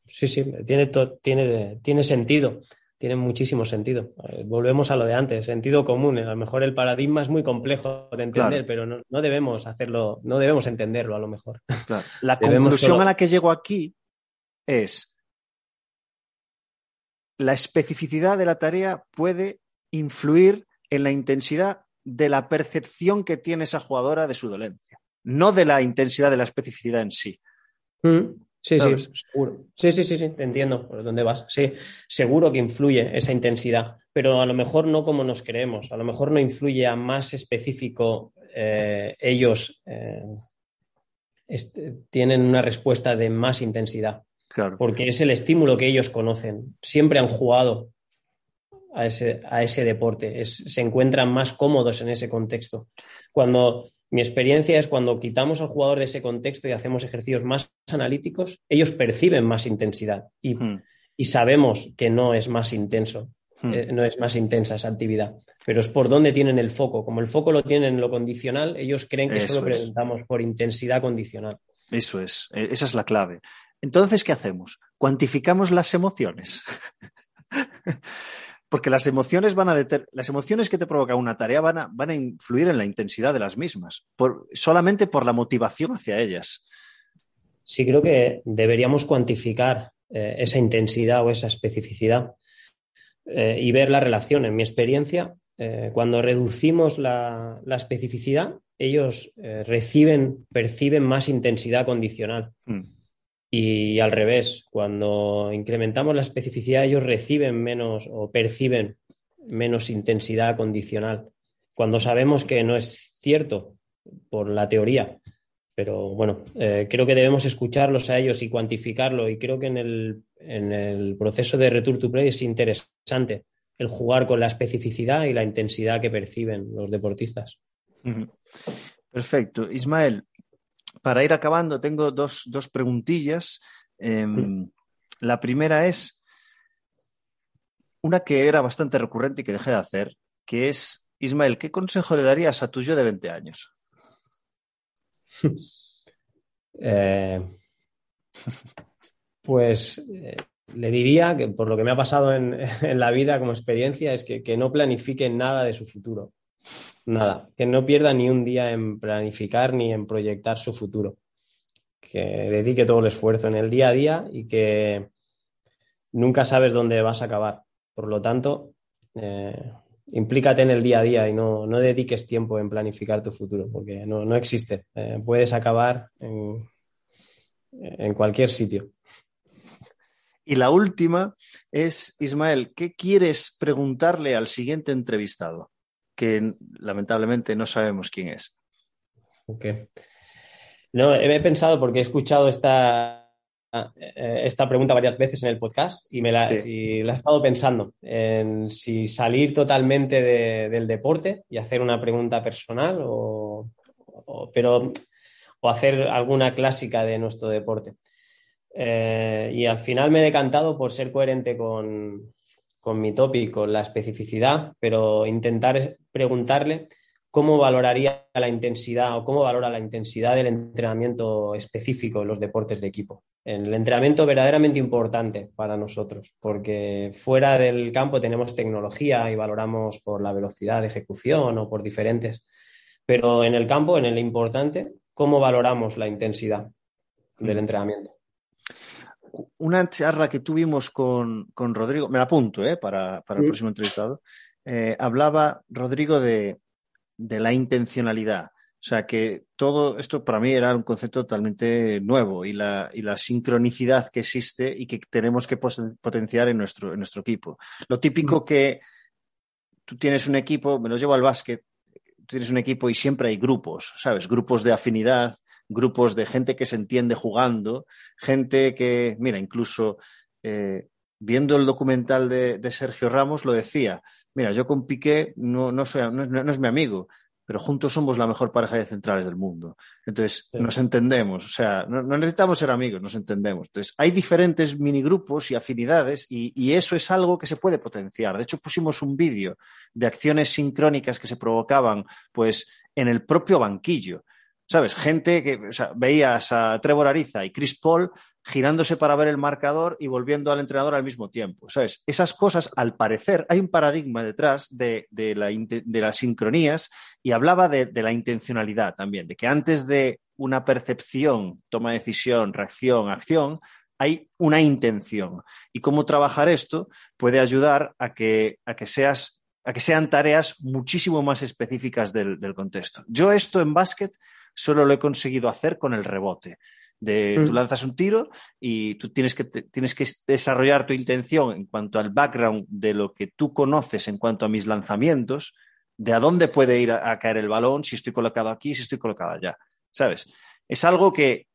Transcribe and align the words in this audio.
sí, 0.07 0.27
sí, 0.27 0.45
tiene, 0.67 0.91
tiene, 1.21 1.79
tiene 1.81 2.03
sentido, 2.03 2.61
tiene 2.99 3.15
muchísimo 3.15 3.65
sentido. 3.65 4.13
Eh, 4.29 4.43
Volvemos 4.45 4.91
a 4.91 4.95
lo 4.95 5.05
de 5.05 5.15
antes, 5.15 5.45
sentido 5.47 5.83
común. 5.83 6.19
A 6.19 6.29
lo 6.29 6.35
mejor 6.35 6.61
el 6.61 6.75
paradigma 6.75 7.23
es 7.23 7.29
muy 7.29 7.41
complejo 7.41 8.07
de 8.15 8.23
entender, 8.23 8.65
Claro. 8.65 8.65
pero 8.67 8.85
no, 8.85 9.01
no 9.09 9.21
debemos 9.21 9.65
hacerlo, 9.65 10.19
no 10.23 10.37
debemos 10.37 10.67
entenderlo 10.67 11.15
a 11.15 11.19
lo 11.19 11.27
mejor. 11.27 11.61
Claro. 11.87 12.03
La 12.21 12.37
conclusión 12.39 12.91
solo- 12.91 13.01
a 13.01 13.05
la 13.05 13.15
que 13.15 13.25
llego 13.27 13.49
aquí 13.51 13.95
es 14.67 15.14
la 17.37 17.53
especificidad 17.53 18.37
de 18.37 18.45
la 18.45 18.55
tarea 18.59 19.03
puede 19.11 19.59
influir 19.91 20.67
en 20.89 21.03
la 21.03 21.11
intensidad 21.11 21.81
de 22.03 22.29
la 22.29 22.49
percepción 22.49 23.23
que 23.23 23.37
tiene 23.37 23.63
esa 23.63 23.79
jugadora 23.79 24.27
de 24.27 24.33
su 24.33 24.49
dolencia, 24.49 24.99
no 25.23 25.51
de 25.51 25.65
la 25.65 25.81
intensidad 25.81 26.29
de 26.31 26.37
la 26.37 26.43
especificidad 26.43 27.01
en 27.01 27.11
sí. 27.11 27.39
Mm, 28.03 28.45
Sí, 28.65 28.77
¿Sabes? 28.77 29.03
sí, 29.03 29.21
seguro. 29.31 29.67
Sí, 29.75 29.91
sí, 29.91 30.03
sí, 30.03 30.17
sí, 30.17 30.29
te 30.29 30.41
entiendo 30.41 30.87
por 30.87 31.03
dónde 31.03 31.21
vas. 31.21 31.45
Sí, 31.47 31.73
seguro 32.07 32.51
que 32.51 32.57
influye 32.57 33.15
esa 33.15 33.31
intensidad, 33.31 33.97
pero 34.11 34.41
a 34.41 34.45
lo 34.47 34.55
mejor 34.55 34.87
no 34.87 35.03
como 35.05 35.23
nos 35.23 35.43
creemos. 35.43 35.91
A 35.91 35.97
lo 35.97 36.03
mejor 36.03 36.31
no 36.31 36.39
influye 36.39 36.87
a 36.87 36.95
más 36.95 37.35
específico. 37.35 38.33
eh, 38.55 39.15
ellos 39.19 39.83
eh, 39.85 40.23
este, 41.47 41.93
tienen 42.09 42.41
una 42.41 42.63
respuesta 42.63 43.15
de 43.15 43.29
más 43.29 43.61
intensidad, 43.61 44.23
Claro. 44.55 44.77
porque 44.77 45.09
es 45.09 45.19
el 45.19 45.31
estímulo 45.31 45.75
que 45.75 45.85
ellos 45.87 46.09
conocen. 46.09 46.77
Siempre 46.81 47.19
han 47.19 47.27
jugado 47.27 47.89
a 48.93 49.05
ese, 49.05 49.41
a 49.49 49.61
ese 49.63 49.83
deporte, 49.83 50.39
es- 50.39 50.63
se 50.65 50.79
encuentran 50.79 51.29
más 51.29 51.51
cómodos 51.51 51.99
en 51.99 52.07
ese 52.07 52.29
contexto. 52.29 52.87
Cuando 53.33 53.89
mi 54.11 54.21
experiencia 54.21 54.79
es 54.79 54.87
cuando 54.87 55.19
quitamos 55.19 55.59
al 55.59 55.67
jugador 55.67 55.97
de 55.99 56.05
ese 56.05 56.21
contexto 56.21 56.69
y 56.69 56.71
hacemos 56.71 57.03
ejercicios 57.03 57.43
más 57.43 57.69
analíticos, 57.91 58.61
ellos 58.69 58.91
perciben 58.91 59.43
más 59.43 59.65
intensidad 59.67 60.25
y, 60.41 60.55
Mm, 60.55 60.81
y 61.17 61.23
sabemos 61.25 61.89
que 61.97 62.09
no 62.09 62.33
es 62.33 62.47
más 62.47 62.71
intenso, 62.71 63.27
mm. 63.61 63.73
eh, 63.73 63.87
no 63.91 64.05
es 64.05 64.17
más 64.19 64.37
intensa 64.37 64.75
esa 64.75 64.87
actividad, 64.87 65.35
pero 65.65 65.81
es 65.81 65.89
por 65.89 66.07
dónde 66.07 66.31
tienen 66.31 66.59
el 66.59 66.71
foco. 66.71 67.03
Como 67.03 67.19
el 67.19 67.27
foco 67.27 67.51
lo 67.51 67.63
tienen 67.63 67.95
en 67.95 67.99
lo 68.01 68.09
condicional, 68.09 68.77
ellos 68.77 69.05
creen 69.09 69.29
que 69.29 69.39
Eso 69.39 69.55
solo 69.55 69.65
preguntamos 69.65 70.21
por 70.25 70.41
intensidad 70.41 71.01
condicional. 71.01 71.57
Eso 71.91 72.21
es, 72.21 72.47
eh, 72.53 72.69
esa 72.71 72.85
es 72.85 72.93
la 72.95 73.03
clave. 73.03 73.41
Entonces, 73.81 74.23
¿qué 74.23 74.31
hacemos? 74.31 74.79
Cuantificamos 74.97 75.71
las 75.71 75.93
emociones. 75.93 76.63
Porque 78.69 78.89
las 78.89 79.05
emociones 79.07 79.53
van 79.55 79.69
a 79.69 79.75
deter- 79.75 80.07
las 80.11 80.27
emociones 80.29 80.69
que 80.69 80.77
te 80.77 80.87
provoca 80.87 81.15
una 81.15 81.37
tarea 81.37 81.61
van 81.61 81.77
a, 81.77 81.89
van 81.91 82.09
a 82.09 82.15
influir 82.15 82.67
en 82.67 82.77
la 82.77 82.85
intensidad 82.85 83.31
de 83.33 83.39
las 83.39 83.57
mismas, 83.57 84.05
por- 84.15 84.47
solamente 84.53 85.07
por 85.07 85.25
la 85.25 85.33
motivación 85.33 85.91
hacia 85.91 86.19
ellas. 86.19 86.65
Sí, 87.63 87.85
creo 87.85 88.01
que 88.01 88.41
deberíamos 88.45 89.05
cuantificar 89.05 89.91
eh, 90.09 90.35
esa 90.39 90.57
intensidad 90.57 91.23
o 91.23 91.29
esa 91.29 91.47
especificidad 91.47 92.33
eh, 93.25 93.57
y 93.61 93.71
ver 93.71 93.89
la 93.89 93.99
relación. 93.99 94.45
En 94.45 94.55
mi 94.55 94.63
experiencia, 94.63 95.35
eh, 95.57 95.91
cuando 95.93 96.21
reducimos 96.21 96.97
la, 96.97 97.61
la 97.65 97.75
especificidad, 97.75 98.55
ellos 98.77 99.31
reciben, 99.37 100.45
perciben 100.51 101.01
más 101.03 101.29
intensidad 101.29 101.85
condicional. 101.85 102.51
Mm, 102.65 102.81
Y 103.49 103.99
al 103.99 104.11
revés, 104.11 104.65
cuando 104.69 105.51
incrementamos 105.53 106.15
la 106.15 106.21
especificidad, 106.21 106.83
ellos 106.83 107.03
reciben 107.03 107.61
menos 107.61 108.07
o 108.11 108.31
perciben 108.31 108.97
menos 109.47 109.89
intensidad 109.89 110.57
condicional. 110.57 111.29
Cuando 111.73 111.99
sabemos 111.99 112.45
que 112.45 112.63
no 112.63 112.75
es 112.75 113.17
cierto 113.19 113.75
por 114.29 114.49
la 114.49 114.67
teoría. 114.67 115.19
Pero 115.75 116.15
bueno, 116.15 116.43
eh, 116.55 116.87
creo 116.89 117.05
que 117.05 117.15
debemos 117.15 117.45
escucharlos 117.45 118.09
a 118.09 118.17
ellos 118.17 118.41
y 118.41 118.49
cuantificarlo. 118.49 119.29
Y 119.29 119.37
creo 119.37 119.59
que 119.59 119.67
en 119.67 119.77
el, 119.77 120.23
en 120.37 120.71
el 120.71 121.17
proceso 121.17 121.57
de 121.57 121.69
Return 121.69 121.99
to 121.99 122.11
Play 122.11 122.29
es 122.29 122.41
interesante 122.41 123.43
el 123.77 123.87
jugar 123.87 124.25
con 124.25 124.39
la 124.39 124.47
especificidad 124.47 125.25
y 125.25 125.33
la 125.33 125.43
intensidad 125.43 125.99
que 126.01 126.09
perciben 126.09 126.73
los 126.73 126.89
deportistas. 126.89 127.59
Perfecto. 129.11 129.69
Ismael, 129.69 130.23
para 131.05 131.23
ir 131.23 131.33
acabando, 131.33 131.79
tengo 131.79 132.09
dos, 132.09 132.45
dos 132.47 132.67
preguntillas. 132.67 133.61
Em, 133.99 134.71
la 135.19 135.39
primera 135.39 135.85
es 135.85 136.23
una 138.01 138.21
que 138.21 138.47
era 138.47 138.61
bastante 138.61 138.97
recurrente 138.97 139.43
y 139.43 139.45
que 139.45 139.51
dejé 139.51 139.69
de 139.69 139.75
hacer, 139.75 140.17
que 140.45 140.67
es, 140.67 141.05
Ismael, 141.19 141.59
¿qué 141.59 141.69
consejo 141.69 142.15
le 142.15 142.23
darías 142.23 142.63
a 142.63 142.71
tu 142.71 142.81
yo 142.81 142.95
de 142.95 143.03
20 143.03 143.29
años? 143.29 143.75
Eh, 146.77 147.39
pues 149.41 149.99
eh, 149.99 150.35
le 150.73 150.91
diría 150.91 151.37
que 151.37 151.47
por 151.47 151.69
lo 151.69 151.77
que 151.77 151.85
me 151.85 151.91
ha 151.91 151.95
pasado 151.95 152.33
en, 152.33 152.59
en 152.81 152.99
la 152.99 153.11
vida 153.11 153.39
como 153.39 153.51
experiencia 153.51 154.13
es 154.13 154.25
que, 154.25 154.43
que 154.43 154.57
no 154.57 154.73
planifique 154.73 155.29
nada 155.29 155.63
de 155.63 155.71
su 155.71 155.85
futuro. 155.85 156.33
Nada, 157.05 157.49
que 157.55 157.65
no 157.65 157.85
pierda 157.85 158.13
ni 158.13 158.29
un 158.29 158.43
día 158.43 158.71
en 158.71 158.99
planificar 158.99 159.73
ni 159.73 159.93
en 159.93 160.07
proyectar 160.07 160.57
su 160.57 160.73
futuro. 160.73 161.17
Que 161.99 162.19
dedique 162.49 162.85
todo 162.85 162.99
el 162.99 163.07
esfuerzo 163.07 163.47
en 163.47 163.55
el 163.55 163.69
día 163.69 163.89
a 163.89 163.91
día 163.91 164.25
y 164.31 164.47
que 164.47 165.09
nunca 166.11 166.45
sabes 166.45 166.73
dónde 166.73 167.01
vas 167.01 167.21
a 167.21 167.25
acabar. 167.25 167.61
Por 167.93 168.07
lo 168.07 168.21
tanto, 168.21 168.73
eh, 169.15 169.71
implícate 170.07 170.63
en 170.63 170.71
el 170.71 170.81
día 170.81 170.99
a 170.99 171.03
día 171.03 171.29
y 171.29 171.33
no, 171.33 171.67
no 171.67 171.79
dediques 171.79 172.25
tiempo 172.25 172.59
en 172.59 172.69
planificar 172.69 173.21
tu 173.21 173.31
futuro, 173.31 173.69
porque 173.71 174.05
no, 174.05 174.25
no 174.25 174.35
existe. 174.35 174.85
Eh, 174.95 175.21
puedes 175.23 175.53
acabar 175.53 176.09
en, 176.19 176.67
en 177.71 178.13
cualquier 178.13 178.49
sitio. 178.49 178.89
Y 180.43 180.55
la 180.55 180.69
última 180.69 181.35
es, 181.71 182.15
Ismael, 182.19 182.73
¿qué 182.75 182.93
quieres 182.93 183.55
preguntarle 183.59 184.35
al 184.35 184.47
siguiente 184.47 184.91
entrevistado? 184.91 185.71
Que 186.15 186.53
lamentablemente 186.79 187.55
no 187.55 187.65
sabemos 187.65 188.09
quién 188.09 188.29
es. 188.29 188.55
Ok. 189.47 189.65
No, 190.93 191.13
he 191.13 191.39
pensado 191.41 191.79
porque 191.79 191.99
he 191.99 192.01
escuchado 192.01 192.47
esta, 192.47 193.29
eh, 193.73 194.41
esta 194.45 194.67
pregunta 194.69 194.93
varias 194.93 195.17
veces 195.17 195.43
en 195.43 195.49
el 195.49 195.59
podcast 195.59 196.07
y 196.09 196.21
me 196.21 196.31
la, 196.31 196.47
Sí. 196.47 196.55
y 196.63 197.03
la 197.03 197.11
he 197.11 197.15
estado 197.15 197.41
pensando 197.41 197.91
en 198.01 198.69
si 198.69 199.05
salir 199.07 199.53
totalmente 199.53 200.21
de- 200.21 200.69
del 200.69 200.87
deporte 200.87 201.43
y 201.49 201.57
hacer 201.57 201.81
una 201.81 201.99
pregunta 201.99 202.41
personal 202.41 202.99
o, 203.03 203.69
o- 204.07 204.51
pero, 204.53 204.93
o 205.59 205.69
hacer 205.69 206.03
alguna 206.03 206.55
clásica 206.55 207.03
de 207.03 207.19
nuestro 207.19 207.49
deporte. 207.49 207.95
Eh, 208.73 209.51
y 209.53 209.65
al 209.65 209.77
final 209.77 210.11
me 210.11 210.19
he 210.19 210.23
decantado 210.23 210.77
por 210.77 210.93
ser 210.93 211.11
coherente 211.11 211.57
con, 211.57 212.33
con 212.85 213.01
mi 213.01 213.13
tópico, 213.13 213.65
la 213.65 213.81
especificidad, 213.81 214.73
pero 214.79 215.25
intentar 215.25 215.97
preguntarle 216.11 216.87
cómo 217.31 217.57
valoraría 217.57 218.27
la 218.35 218.47
intensidad 218.47 219.17
o 219.17 219.25
cómo 219.25 219.41
valora 219.41 219.71
la 219.71 219.79
intensidad 219.79 220.35
del 220.35 220.45
entrenamiento 220.45 221.55
específico 221.55 222.21
en 222.21 222.27
los 222.27 222.39
deportes 222.39 222.81
de 222.81 222.85
equipo. 222.85 223.23
El 223.43 223.73
entrenamiento 223.73 224.27
verdaderamente 224.27 224.77
importante 224.77 225.49
para 225.55 225.75
nosotros, 225.77 226.31
porque 226.39 227.11
fuera 227.15 227.57
del 227.57 227.91
campo 227.91 228.21
tenemos 228.21 228.53
tecnología 228.53 229.31
y 229.31 229.35
valoramos 229.35 229.99
por 230.01 230.21
la 230.21 230.31
velocidad 230.31 230.81
de 230.81 230.87
ejecución 230.87 231.57
o 231.57 231.67
por 231.67 231.81
diferentes, 231.81 232.45
pero 233.03 233.43
en 233.43 233.55
el 233.55 233.65
campo, 233.65 233.97
en 233.97 234.05
el 234.05 234.19
importante, 234.19 234.93
¿cómo 235.15 235.39
valoramos 235.39 235.97
la 235.97 236.07
intensidad 236.07 236.67
del 237.39 237.57
entrenamiento? 237.57 238.14
Una 239.57 239.89
charla 239.89 240.29
que 240.29 240.39
tuvimos 240.39 240.91
con, 240.91 241.47
con 241.53 241.75
Rodrigo, 241.75 242.09
me 242.09 242.17
la 242.17 242.23
apunto 242.23 242.65
¿eh? 242.65 242.77
para, 242.77 243.21
para, 243.21 243.39
el 243.39 243.45
próximo 243.45 243.69
entrevistado, 243.69 244.21
eh, 244.63 244.95
hablaba 244.99 245.61
Rodrigo 245.69 246.19
de, 246.19 246.59
de 247.17 247.39
la 247.39 247.53
intencionalidad. 247.53 248.51
O 248.85 248.87
sea 248.87 249.07
que 249.07 249.45
todo 249.55 249.97
esto 249.97 250.23
para 250.23 250.39
mí 250.39 250.51
era 250.51 250.75
un 250.75 250.83
concepto 250.83 251.23
totalmente 251.23 251.99
nuevo 252.01 252.45
y 252.45 252.53
la, 252.53 252.91
y 252.93 253.01
la 253.01 253.17
sincronicidad 253.17 254.09
que 254.09 254.19
existe 254.19 254.71
y 254.77 254.85
que 254.85 254.99
tenemos 255.09 255.47
que 255.47 255.57
potenciar 255.57 256.49
en 256.49 256.57
nuestro, 256.59 256.93
en 256.93 256.99
nuestro 256.99 257.21
equipo. 257.21 257.57
Lo 257.87 257.99
típico 257.99 258.45
que 258.45 258.79
tú 259.85 259.97
tienes 259.97 260.27
un 260.27 260.35
equipo, 260.35 260.79
me 260.79 260.89
lo 260.89 260.97
llevo 260.97 261.15
al 261.15 261.23
básquet, 261.23 261.63
tienes 262.27 262.49
un 262.49 262.57
equipo 262.57 262.89
y 262.89 262.93
siempre 262.93 263.29
hay 263.29 263.37
grupos, 263.37 263.93
¿sabes? 263.97 264.27
Grupos 264.27 264.63
de 264.63 264.73
afinidad, 264.73 265.35
grupos 265.69 266.15
de 266.15 266.25
gente 266.25 266.55
que 266.55 266.65
se 266.65 266.75
entiende 266.75 267.15
jugando, 267.15 267.85
gente 268.17 268.75
que, 268.75 269.15
mira, 269.19 269.37
incluso 269.37 269.97
eh, 270.43 270.87
viendo 271.19 271.55
el 271.55 271.65
documental 271.65 272.29
de, 272.29 272.71
Sergio 272.71 273.09
Ramos 273.09 273.45
lo 273.45 273.53
decía, 273.53 274.01
mira, 274.33 274.51
yo 274.51 274.67
con 274.67 274.85
Piqué 274.85 275.33
no, 275.37 275.71
no, 275.71 275.85
soy, 275.85 276.01
no, 276.11 276.25
no, 276.25 276.51
es 276.51 276.59
mi 276.59 276.67
amigo, 276.67 277.07
pero 277.45 277.59
juntos 277.59 277.93
somos 277.93 278.17
la 278.17 278.27
mejor 278.27 278.51
pareja 278.51 278.77
de 278.77 278.85
centrales 278.85 279.25
del 279.25 279.35
mundo. 279.35 279.77
Entonces, 280.05 280.49
sí. 280.51 280.57
nos 280.59 280.77
entendemos, 280.77 281.45
o 281.45 281.47
sea, 281.47 281.85
no, 281.87 282.01
no, 282.01 282.17
necesitamos 282.17 282.59
ser 282.59 282.71
amigos, 282.71 283.01
nos 283.01 283.15
entendemos. 283.15 283.67
Entonces, 283.67 283.93
hay 283.97 284.11
diferentes 284.11 284.79
minigrupos 284.79 285.51
y 285.51 285.55
afinidades 285.55 286.27
y, 286.29 286.51
y 286.55 286.73
eso 286.73 286.95
es 286.95 287.11
algo 287.11 287.37
que 287.37 287.47
se 287.47 287.57
puede 287.57 287.77
potenciar. 287.77 288.35
De 288.37 288.43
hecho, 288.43 288.57
pusimos 288.57 289.01
un 289.01 289.15
vídeo 289.15 289.57
de 289.93 290.07
acciones 290.07 290.49
sincrónicas 290.49 291.19
que 291.19 291.27
se 291.27 291.37
provocaban, 291.37 292.03
pues, 292.31 292.67
en 292.95 293.07
el 293.07 293.25
propio 293.25 293.59
banquillo. 293.59 294.23
¿Sabes? 294.67 294.95
Gente 294.95 295.43
que 295.43 295.59
o 295.69 295.73
sea, 295.73 295.91
veías 295.95 296.51
a 296.51 296.79
Trevor 296.81 297.05
Ariza 297.05 297.45
y 297.45 297.51
Chris 297.51 297.79
Paul 297.79 298.09
girándose 298.45 298.95
para 298.95 299.15
ver 299.15 299.27
el 299.27 299.37
marcador 299.37 299.97
y 299.99 300.07
volviendo 300.07 300.51
al 300.51 300.59
entrenador 300.59 300.93
al 300.93 301.03
mismo 301.03 301.29
tiempo. 301.29 301.67
¿Sabes? 301.67 302.03
Esas 302.05 302.33
cosas, 302.33 302.69
al 302.75 302.95
parecer, 302.95 303.45
hay 303.49 303.59
un 303.59 303.69
paradigma 303.69 304.23
detrás 304.23 304.77
de, 304.77 305.07
de, 305.09 305.35
la, 305.35 305.49
las 305.85 306.17
sincronías 306.17 306.91
y 307.23 307.31
hablaba 307.31 307.67
de, 307.67 307.85
de, 307.85 308.03
la 308.03 308.11
intencionalidad 308.11 308.95
también, 308.95 309.27
de 309.27 309.35
que 309.35 309.47
antes 309.47 309.87
de 309.87 310.19
una 310.37 310.63
percepción, 310.63 311.63
toma 311.69 311.91
de 311.91 311.97
decisión, 311.97 312.53
reacción, 312.53 313.09
acción, 313.09 313.59
hay 313.97 314.29
una 314.37 314.61
intención. 314.61 315.41
Y 315.73 315.79
cómo 315.79 316.05
trabajar 316.05 316.47
esto 316.47 316.89
puede 317.17 317.39
ayudar 317.39 317.95
a 317.97 318.13
que, 318.13 318.59
a 318.65 318.75
que 318.75 318.85
seas 318.85 319.41
a 319.67 319.73
que 319.73 319.79
sean 319.79 320.11
tareas 320.11 320.61
muchísimo 320.61 321.23
más 321.23 321.41
específicas 321.41 322.13
del, 322.13 322.39
del 322.39 322.53
contexto. 322.53 323.01
Yo 323.07 323.31
esto 323.31 323.61
en 323.61 323.73
básquet 323.73 324.11
solo 324.53 324.85
lo 324.85 324.93
he 324.93 324.99
conseguido 324.99 325.49
hacer 325.49 325.79
con 325.79 325.95
el 325.95 326.03
rebote 326.03 326.59
de 326.99 327.37
mm. 327.39 327.45
tú 327.45 327.53
lanzas 327.53 327.83
un 327.83 327.95
tiro 327.95 328.29
y 328.59 328.95
tú 328.95 329.09
tienes 329.09 329.35
que, 329.35 329.43
tienes 329.43 329.95
que 329.95 330.07
desarrollar 330.27 330.85
tu 330.85 330.93
intención 330.93 331.51
en 331.51 331.65
cuanto 331.65 331.99
al 331.99 332.09
background 332.09 332.65
de 332.67 332.93
lo 332.93 333.13
que 333.13 333.27
tú 333.27 333.53
conoces 333.53 334.07
en 334.07 334.17
cuanto 334.17 334.45
a 334.45 334.49
mis 334.49 334.65
lanzamientos, 334.65 335.53
de 335.97 336.13
a 336.13 336.19
dónde 336.19 336.47
puede 336.47 336.79
ir 336.79 336.91
a, 336.91 337.11
a 337.11 337.19
caer 337.19 337.37
el 337.37 337.49
balón, 337.49 337.83
si 337.83 337.95
estoy 337.95 338.13
colocado 338.13 338.49
aquí, 338.49 338.75
si 338.75 338.83
estoy 338.83 338.97
colocado 338.97 339.31
allá. 339.31 339.57
¿Sabes? 339.91 340.33
Es 340.67 340.83
algo 340.83 341.13
que 341.13 341.47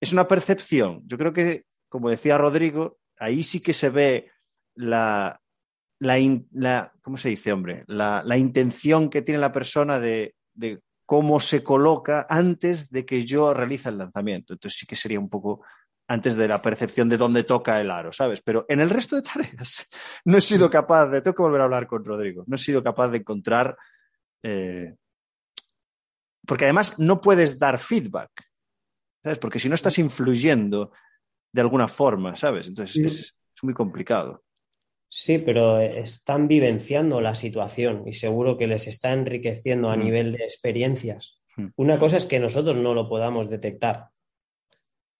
es 0.00 0.12
una 0.12 0.28
percepción. 0.28 1.02
Yo 1.06 1.18
creo 1.18 1.32
que, 1.32 1.64
como 1.88 2.10
decía 2.10 2.38
Rodrigo, 2.38 2.98
ahí 3.18 3.42
sí 3.42 3.60
que 3.60 3.72
se 3.72 3.90
ve 3.90 4.30
la, 4.74 5.40
la, 5.98 6.18
in, 6.18 6.48
la 6.52 6.92
¿cómo 7.02 7.16
se 7.16 7.28
dice, 7.30 7.52
hombre? 7.52 7.84
La, 7.86 8.22
la 8.24 8.36
intención 8.36 9.10
que 9.10 9.22
tiene 9.22 9.40
la 9.40 9.52
persona 9.52 9.98
de, 9.98 10.34
de 10.54 10.80
cómo 11.08 11.40
se 11.40 11.64
coloca 11.64 12.26
antes 12.28 12.90
de 12.90 13.06
que 13.06 13.24
yo 13.24 13.54
realice 13.54 13.88
el 13.88 13.96
lanzamiento. 13.96 14.52
Entonces 14.52 14.78
sí 14.78 14.86
que 14.86 14.94
sería 14.94 15.18
un 15.18 15.30
poco 15.30 15.62
antes 16.06 16.36
de 16.36 16.46
la 16.46 16.60
percepción 16.60 17.08
de 17.08 17.16
dónde 17.16 17.44
toca 17.44 17.80
el 17.80 17.90
aro, 17.90 18.12
¿sabes? 18.12 18.42
Pero 18.42 18.66
en 18.68 18.80
el 18.80 18.90
resto 18.90 19.16
de 19.16 19.22
tareas 19.22 19.88
no 20.26 20.36
he 20.36 20.42
sido 20.42 20.68
capaz 20.68 21.06
de, 21.06 21.22
tengo 21.22 21.34
que 21.34 21.42
volver 21.42 21.62
a 21.62 21.64
hablar 21.64 21.86
con 21.86 22.04
Rodrigo, 22.04 22.44
no 22.46 22.56
he 22.56 22.58
sido 22.58 22.84
capaz 22.84 23.08
de 23.08 23.18
encontrar, 23.18 23.74
eh, 24.42 24.96
porque 26.46 26.66
además 26.66 26.98
no 26.98 27.22
puedes 27.22 27.58
dar 27.58 27.78
feedback, 27.78 28.30
¿sabes? 29.24 29.38
Porque 29.38 29.58
si 29.58 29.70
no 29.70 29.76
estás 29.76 29.98
influyendo 29.98 30.92
de 31.50 31.62
alguna 31.62 31.88
forma, 31.88 32.36
¿sabes? 32.36 32.68
Entonces 32.68 32.96
es, 32.96 33.36
es 33.56 33.62
muy 33.62 33.72
complicado. 33.72 34.44
Sí, 35.10 35.38
pero 35.38 35.80
están 35.80 36.48
vivenciando 36.48 37.20
la 37.20 37.34
situación 37.34 38.02
y 38.06 38.12
seguro 38.12 38.58
que 38.58 38.66
les 38.66 38.86
está 38.86 39.12
enriqueciendo 39.12 39.90
a 39.90 39.96
mm. 39.96 40.04
nivel 40.04 40.32
de 40.32 40.44
experiencias. 40.44 41.40
Mm. 41.56 41.68
Una 41.76 41.98
cosa 41.98 42.18
es 42.18 42.26
que 42.26 42.38
nosotros 42.38 42.76
no 42.76 42.92
lo 42.92 43.08
podamos 43.08 43.48
detectar, 43.48 44.08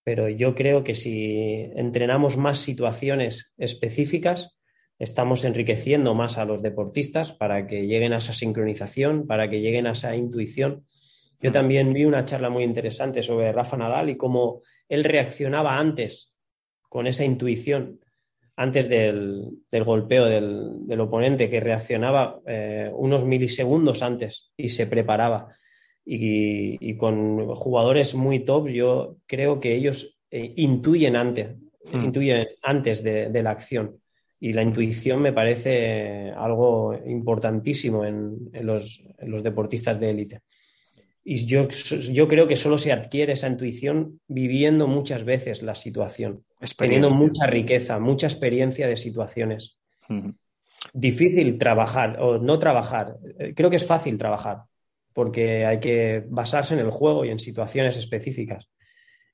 pero 0.03 0.29
yo 0.29 0.53
creo 0.53 0.83
que 0.83 0.93
si 0.93 1.35
entrenamos 1.75 2.37
más 2.37 2.59
situaciones 2.59 3.51
específicas, 3.57 4.57
estamos 4.99 5.43
enriqueciendo 5.43 6.13
más 6.13 6.37
a 6.37 6.45
los 6.45 6.61
deportistas 6.61 7.31
para 7.31 7.65
que 7.65 7.87
lleguen 7.87 8.13
a 8.13 8.17
esa 8.17 8.33
sincronización, 8.33 9.25
para 9.25 9.49
que 9.49 9.59
lleguen 9.59 9.87
a 9.87 9.91
esa 9.91 10.15
intuición. 10.15 10.85
Yo 11.41 11.49
mm. 11.49 11.53
también 11.53 11.93
vi 11.93 12.05
una 12.05 12.25
charla 12.25 12.51
muy 12.51 12.63
interesante 12.63 13.23
sobre 13.23 13.51
Rafa 13.51 13.75
Nadal 13.75 14.11
y 14.11 14.17
cómo 14.17 14.61
él 14.87 15.03
reaccionaba 15.03 15.79
antes 15.79 16.35
con 16.89 17.07
esa 17.07 17.25
intuición 17.25 18.01
antes 18.59 18.89
del, 18.89 19.51
del 19.71 19.83
golpeo 19.85 20.25
del, 20.25 20.85
del, 20.85 20.99
oponente, 20.99 21.49
que 21.49 21.61
reaccionaba 21.61 22.41
eh, 22.45 22.91
unos 22.93 23.23
milisegundos 23.23 24.03
antes 24.03 24.51
y 24.57 24.67
se 24.67 24.85
preparaba. 24.85 25.55
Y, 26.03 26.75
y, 26.85 26.97
con 26.97 27.55
jugadores 27.55 28.15
muy 28.15 28.39
top, 28.39 28.67
yo 28.67 29.15
creo 29.27 29.61
que 29.61 29.75
ellos 29.75 30.19
eh, 30.29 30.51
intuyen 30.57 31.15
antes, 31.15 31.55
mm. 31.93 32.03
intuyen 32.03 32.47
antes 32.61 33.01
de, 33.01 33.29
de, 33.29 33.43
la 33.43 33.51
acción. 33.51 34.01
Y 34.41 34.51
la 34.51 34.63
intuición 34.63 35.21
me 35.21 35.31
parece 35.31 36.31
algo 36.35 36.93
importantísimo 37.05 38.03
en, 38.03 38.49
en, 38.51 38.65
los, 38.65 39.01
en 39.19 39.31
los, 39.31 39.41
deportistas 39.41 40.01
de 40.01 40.09
élite. 40.09 40.41
Y 41.31 41.45
yo, 41.45 41.67
yo, 41.69 42.27
creo 42.27 42.47
que 42.47 42.55
solo 42.55 42.79
se 42.79 42.91
adquiere 42.91 43.33
esa 43.33 43.47
intuición 43.47 44.19
viviendo 44.27 44.87
muchas 44.87 45.23
veces 45.23 45.61
la 45.61 45.75
situación, 45.75 46.43
teniendo 46.75 47.11
mucha 47.11 47.45
riqueza, 47.45 47.99
mucha 47.99 48.25
experiencia 48.25 48.87
de 48.87 48.95
situaciones. 48.95 49.77
Uh 50.09 50.13
-huh. 50.13 50.35
Difícil 50.91 51.59
trabajar 51.59 52.17
o 52.19 52.39
no 52.39 52.57
trabajar. 52.57 53.17
Eh, 53.37 53.53
creo 53.55 53.69
que 53.69 53.75
es 53.75 53.85
fácil 53.85 54.17
trabajar 54.17 54.63
porque 55.13 55.67
hay 55.67 55.79
que 55.79 56.23
basarse 56.27 56.73
en 56.73 56.79
el 56.79 56.89
juego 56.89 57.23
y 57.25 57.29
en 57.29 57.39
situaciones 57.39 57.95
específicas. 57.97 58.67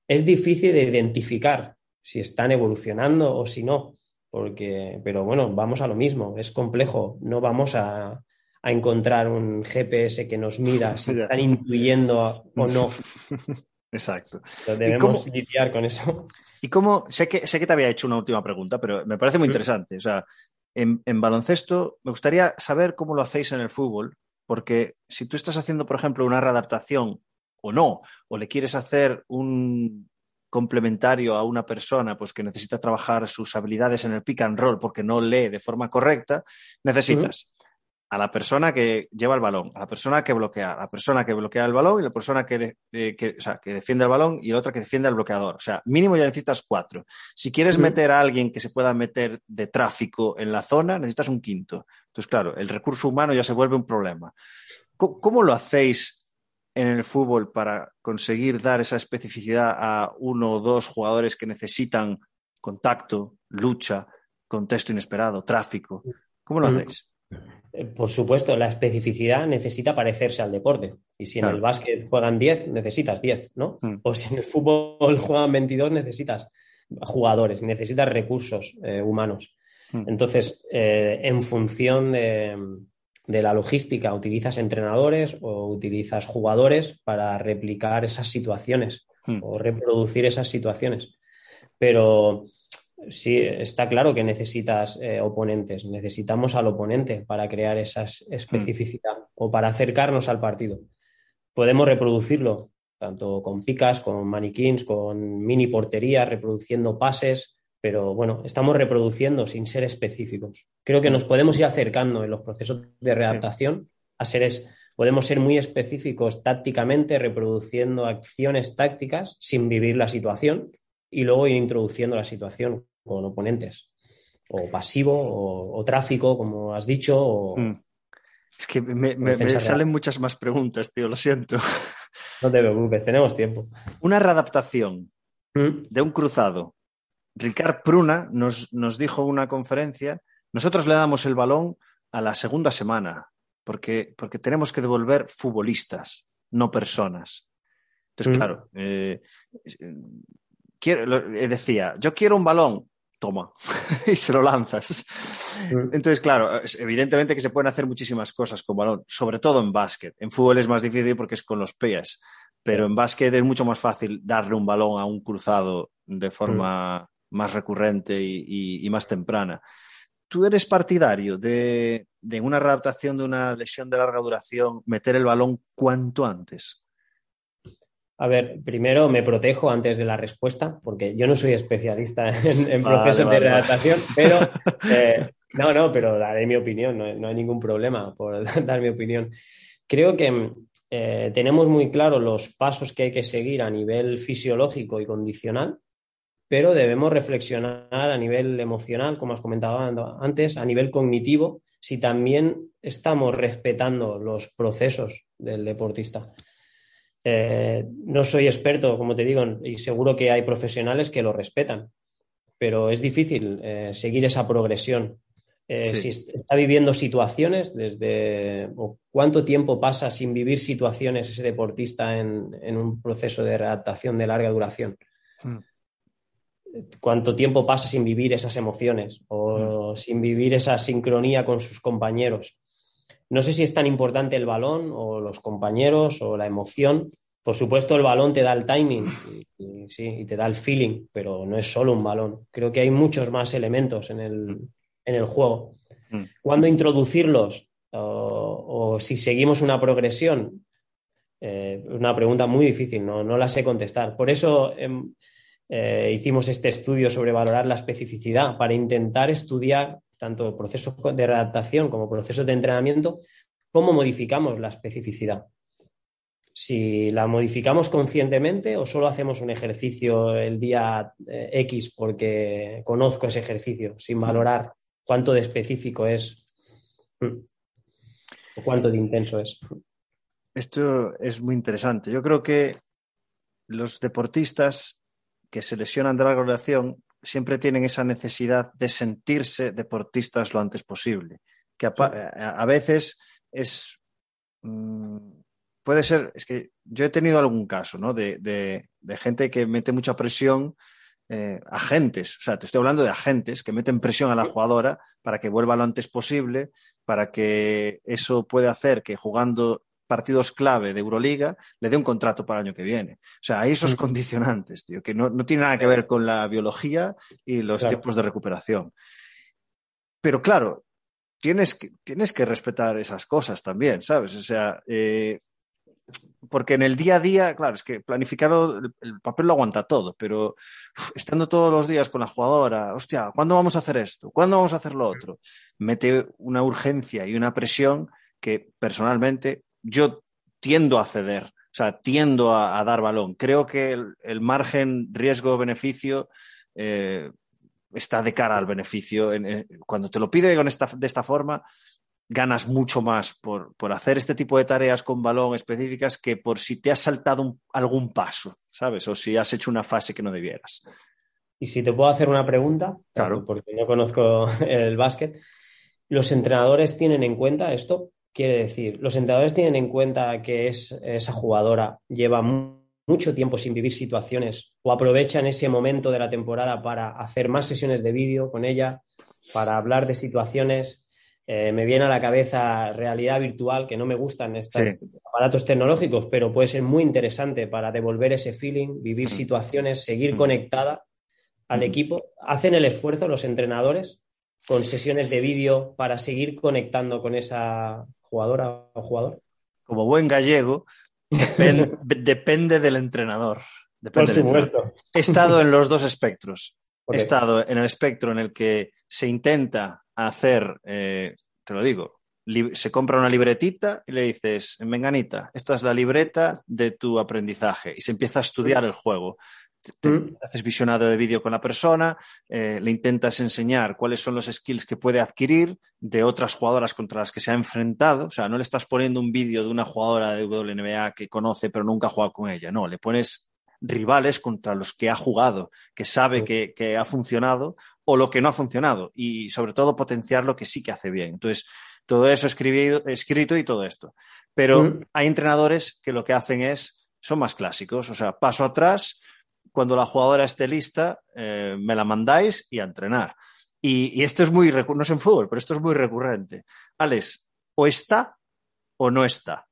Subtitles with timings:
[0.05, 3.95] Es difícil de identificar si están evolucionando o si no,
[4.29, 8.21] porque, pero bueno, vamos a lo mismo, es complejo, no vamos a,
[8.65, 12.89] a encontrar un GPS que nos mira si están intuyendo o no.
[13.91, 14.41] Exacto.
[14.65, 16.27] Pero debemos lidiar con eso.
[16.61, 19.37] Y cómo, sé que, sé que te había hecho una última pregunta, pero me parece
[19.37, 19.97] muy interesante.
[19.97, 20.25] O sea,
[20.73, 25.35] en, en, baloncesto, me gustaría saber cómo lo hacéis en el fútbol, porque si tú
[25.35, 27.21] estás haciendo, por ejemplo, una readaptación
[27.61, 30.09] o no, o le quieres hacer un
[30.49, 34.79] complementario a una persona pues que necesita trabajar sus habilidades en el pick and roll
[34.79, 36.43] porque no lee de forma correcta,
[36.83, 37.51] necesitas
[38.15, 41.25] a la persona que lleva el balón, a la persona que bloquea, a la persona
[41.25, 44.05] que bloquea el balón y la persona que, de, de, que, o sea, que defiende
[44.05, 45.55] el balón y la otra que defiende al bloqueador.
[45.55, 47.05] O sea, mínimo ya necesitas cuatro.
[47.35, 51.27] Si quieres meter a alguien que se pueda meter de tráfico en la zona, necesitas
[51.27, 51.85] un quinto.
[52.07, 54.33] Entonces, claro, el recurso humano ya se vuelve un problema.
[54.95, 56.29] ¿Cómo, cómo lo hacéis
[56.73, 62.21] en el fútbol para conseguir dar esa especificidad a uno o dos jugadores que necesitan
[62.61, 64.07] contacto, lucha,
[64.47, 66.01] contexto inesperado, tráfico?
[66.45, 67.09] ¿Cómo lo hacéis?
[67.73, 70.95] Eh, por supuesto, la especificidad necesita parecerse al deporte.
[71.17, 71.55] Y si en Claro.
[71.57, 73.79] el básquet juegan 10, necesitas 10, ¿no?
[73.81, 73.95] Mm.
[74.03, 76.47] O si en el fútbol juegan 22, necesitas
[77.01, 79.55] jugadores, necesitas recursos eh, humanos.
[79.91, 80.03] Mm.
[80.07, 82.55] Entonces, eh, en función de,
[83.27, 89.39] de la logística, utilizas entrenadores o utilizas jugadores para replicar esas situaciones Mm.
[89.41, 91.17] o reproducir esas situaciones.
[91.77, 92.45] Pero
[93.09, 99.51] sí, está claro que necesitas eh, oponentes, necesitamos al oponente para crear esa especificidad o
[99.51, 100.79] para acercarnos al partido.
[101.53, 108.75] Podemos reproducirlo tanto con picas, con maniquíns, con mini porterías, reproduciendo pases, pero bueno, estamos
[108.75, 110.65] reproduciendo sin ser específicos.
[110.83, 115.39] Creo que nos podemos ir acercando en los procesos de readaptación a seres, podemos ser
[115.39, 120.71] muy específicos tácticamente, reproduciendo acciones tácticas sin vivir la situación
[121.11, 123.89] y luego ir introduciendo la situación con oponentes,
[124.49, 127.75] o pasivo, o, o tráfico, como has dicho, o Mm.
[128.57, 129.17] Es que me,
[129.59, 131.57] salen muchas más preguntas, tío, lo siento.
[132.41, 133.67] no te preocupes, tenemos tiempo.
[134.01, 135.11] Una readaptación
[135.57, 136.75] Mm, de un cruzado.
[137.35, 140.19] Ricard Pruna nos, nos dijo en una conferencia,
[140.51, 141.77] nosotros le damos el balón
[142.11, 143.27] a la segunda semana,
[143.63, 147.47] porque, porque tenemos que devolver futbolistas, no personas.
[148.11, 148.35] Entonces, Mm.
[148.37, 149.21] claro, eh,
[149.79, 149.95] eh,
[150.79, 152.89] quiero- eh, decía, yo quiero un balón,
[153.25, 153.51] toma,
[154.07, 155.05] y se lo lanzas.
[155.71, 155.93] Mm.
[155.93, 156.49] Entonces, claro,
[156.79, 160.13] evidentemente que se pueden hacer muchísimas cosas con balón, sobre todo en básquet.
[160.19, 162.21] En fútbol es más difícil porque es con los pies,
[162.63, 167.07] pero en básquet es mucho más fácil darle un balón a un cruzado de forma
[167.31, 169.59] más recurrente y, y- y más temprana.
[170.27, 175.25] ¿Tú eres partidario de, de una readaptación de una lesión de larga duración meter el
[175.25, 176.84] balón cuanto antes?
[178.17, 182.71] A ver, primero me protejo antes de la respuesta, porque yo no soy especialista en,
[182.71, 184.39] en Vale, procesos vale, de redactación, pero
[184.91, 188.89] eh, no, no, pero daré mi opinión, no, no hay ningún problema por dar mi
[188.89, 189.31] opinión.
[189.87, 190.51] Creo que
[190.89, 195.79] eh, tenemos muy claro los pasos que hay que seguir a nivel fisiológico y condicional,
[196.47, 199.79] pero debemos reflexionar a nivel emocional, como has comentado
[200.21, 206.33] antes, a nivel cognitivo, si también estamos respetando los procesos del deportista.
[207.27, 211.89] Eh, no soy experto, como te digo, y seguro que hay profesionales que lo respetan,
[212.59, 215.17] pero es difícil eh, seguir esa progresión.
[215.67, 215.95] Eh, Sí.
[215.97, 222.19] Si est- está viviendo situaciones, desde o cuánto tiempo pasa sin vivir situaciones ese deportista
[222.19, 224.95] en, en un proceso de readaptación de larga duración.
[225.43, 225.57] Mm.
[226.99, 232.57] Cuánto tiempo pasa sin vivir esas emociones o sin vivir esa sincronía con sus compañeros.
[233.29, 237.09] No sé si es tan importante el balón o los compañeros o la emoción.
[237.43, 239.05] Por supuesto, el balón te da el timing
[239.57, 242.47] y, y sí, y te da el feeling, pero no es solo un balón.
[242.51, 244.59] Creo que hay muchos más elementos en el,
[245.05, 245.75] en el juego.
[246.09, 246.23] Mm.
[246.41, 247.67] ¿Cuándo introducirlos?
[247.91, 250.65] O, o si seguimos una progresión.
[251.41, 254.15] Eh, una pregunta muy difícil, no, no la sé contestar.
[254.15, 255.13] Por eso em,
[255.69, 261.89] eh, hicimos este estudio sobre valorar la especificidad, para intentar estudiar tanto procesos de readaptación
[261.89, 263.21] como procesos de entrenamiento,
[263.71, 265.47] cómo modificamos la especificidad.
[266.53, 273.27] Si la modificamos conscientemente o solo hacemos un ejercicio el día eh, X porque conozco
[273.27, 274.71] ese ejercicio, sin valorar
[275.03, 276.45] cuánto de específico es
[277.19, 277.37] mm,
[278.55, 279.59] o cuánto de intenso es.
[280.53, 282.09] Esto es muy interesante.
[282.09, 282.77] Yo creo que
[283.67, 285.01] los deportistas
[285.49, 290.83] que se lesionan de larga duración siempre tienen esa necesidad de sentirse deportistas lo antes
[290.83, 291.39] posible.
[291.77, 293.19] Que a, veces
[293.51, 293.99] es.
[294.61, 295.17] mm,
[295.83, 296.31] puede ser.
[296.35, 298.13] Es que yo he tenido algún caso, ¿no?
[298.13, 300.75] De, de- de gente que mete mucha presión.
[301.27, 304.99] eh, agentes, o sea, te estoy hablando de agentes que meten presión a la jugadora
[305.23, 306.69] para que vuelva lo antes posible,
[307.03, 312.45] para que eso puede hacer que jugando partidos clave de Euroliga le dé un contrato
[312.45, 313.13] para el año que viene.
[313.21, 313.97] O sea, hay esos Mm.
[313.97, 317.89] condicionantes, tío, que no, no tiene nada que ver con la biología y los Claro.
[317.97, 318.93] tiempos de recuperación.
[320.21, 320.85] Pero claro,
[321.39, 324.35] tienes que, tienes que respetar esas cosas también, ¿sabes?
[324.35, 325.39] O sea, eh,
[326.49, 329.83] porque en el día a día, claro, es que planificarlo, el, el papel lo aguanta
[329.83, 330.49] todo, pero
[330.97, 334.29] uf, estando todos los días con la jugadora, hostia, ¿cuándo vamos a hacer esto?
[334.31, 335.39] ¿Cuándo vamos a hacer lo otro?
[335.79, 340.23] Mete una urgencia y una presión que personalmente yo
[340.59, 343.35] tiendo a ceder, o sea, tiendo a, a dar balón.
[343.35, 346.29] Creo que el, el margen riesgo-beneficio
[346.75, 347.29] eh,
[347.93, 349.31] está de cara al beneficio.
[349.33, 351.63] En- en- cuando te lo pide con esta, de esta forma,
[352.27, 356.57] ganas mucho más por, por hacer este tipo de tareas con balón específicas que por
[356.57, 359.07] si te has saltado un- algún paso, ¿sabes?
[359.07, 360.81] O si has hecho una fase que no debieras.
[361.59, 363.45] Y si te puedo hacer una pregunta, Claro.
[363.45, 365.39] porque no conozco el básquet,
[366.09, 368.09] los entrenadores tienen en cuenta esto.
[368.35, 373.57] Quiere decir, los entrenadores tienen en cuenta que es, esa jugadora lleva mu- mucho tiempo
[373.57, 378.11] sin vivir situaciones o aprovechan ese momento de la temporada para hacer más sesiones de
[378.11, 379.01] vídeo con ella,
[379.53, 381.05] para hablar de situaciones.
[381.47, 385.05] Eh, me viene a la cabeza realidad virtual, que no me gustan estos Sí.
[385.23, 391.05] aparatos tecnológicos, pero puede ser muy interesante para devolver ese feeling, vivir situaciones, seguir conectada
[391.69, 392.31] al equipo.
[392.41, 394.21] Hacen el esfuerzo los entrenadores
[394.67, 399.41] con sesiones de vídeo para seguir conectando con esa jugadora o jugador.
[399.83, 400.85] Como buen gallego,
[401.29, 403.61] depen- depende del entrenador.
[404.01, 404.93] Depende del entrenador.
[405.13, 406.77] He estado en los dos espectros.
[407.07, 412.19] He estado en el espectro en el que se intenta hacer, eh, te lo digo,
[412.73, 417.93] se compra una libretita y le dices, Menganita, esta es la libreta de tu aprendizaje
[417.95, 419.37] y se empieza a estudiar el juego.
[419.99, 420.37] Te- Mm.
[420.41, 422.17] haces visionado de vídeo con la persona,
[422.49, 427.19] eh, le intentas enseñar cuáles son los skills que puede adquirir de otras jugadoras contra
[427.19, 428.27] las que se ha enfrentado.
[428.27, 431.69] O sea, no le estás poniendo un vídeo de una jugadora de WNBA que conoce
[431.69, 432.71] pero nunca ha jugado con ella.
[432.71, 433.49] No, le pones
[433.81, 436.43] rivales contra los que ha jugado, que sabe Sí.
[436.45, 437.75] que, que ha funcionado
[438.05, 441.11] o lo que no ha funcionado y sobre todo potenciar lo que sí que hace
[441.11, 441.29] bien.
[441.35, 441.67] Entonces,
[442.07, 444.15] todo eso escribido, escrito y todo esto.
[444.55, 445.01] Pero Mm.
[445.13, 449.21] hay entrenadores que lo que hacen es, son más clásicos, o sea, paso atrás,
[449.75, 453.35] cuando la jugadora esté lista, eh, me la mandáis y a entrenar.
[453.81, 456.63] Y, y esto es muy, no es en fútbol, pero esto es muy recurrente.
[456.97, 458.35] Alex, o está
[458.97, 459.67] o no está.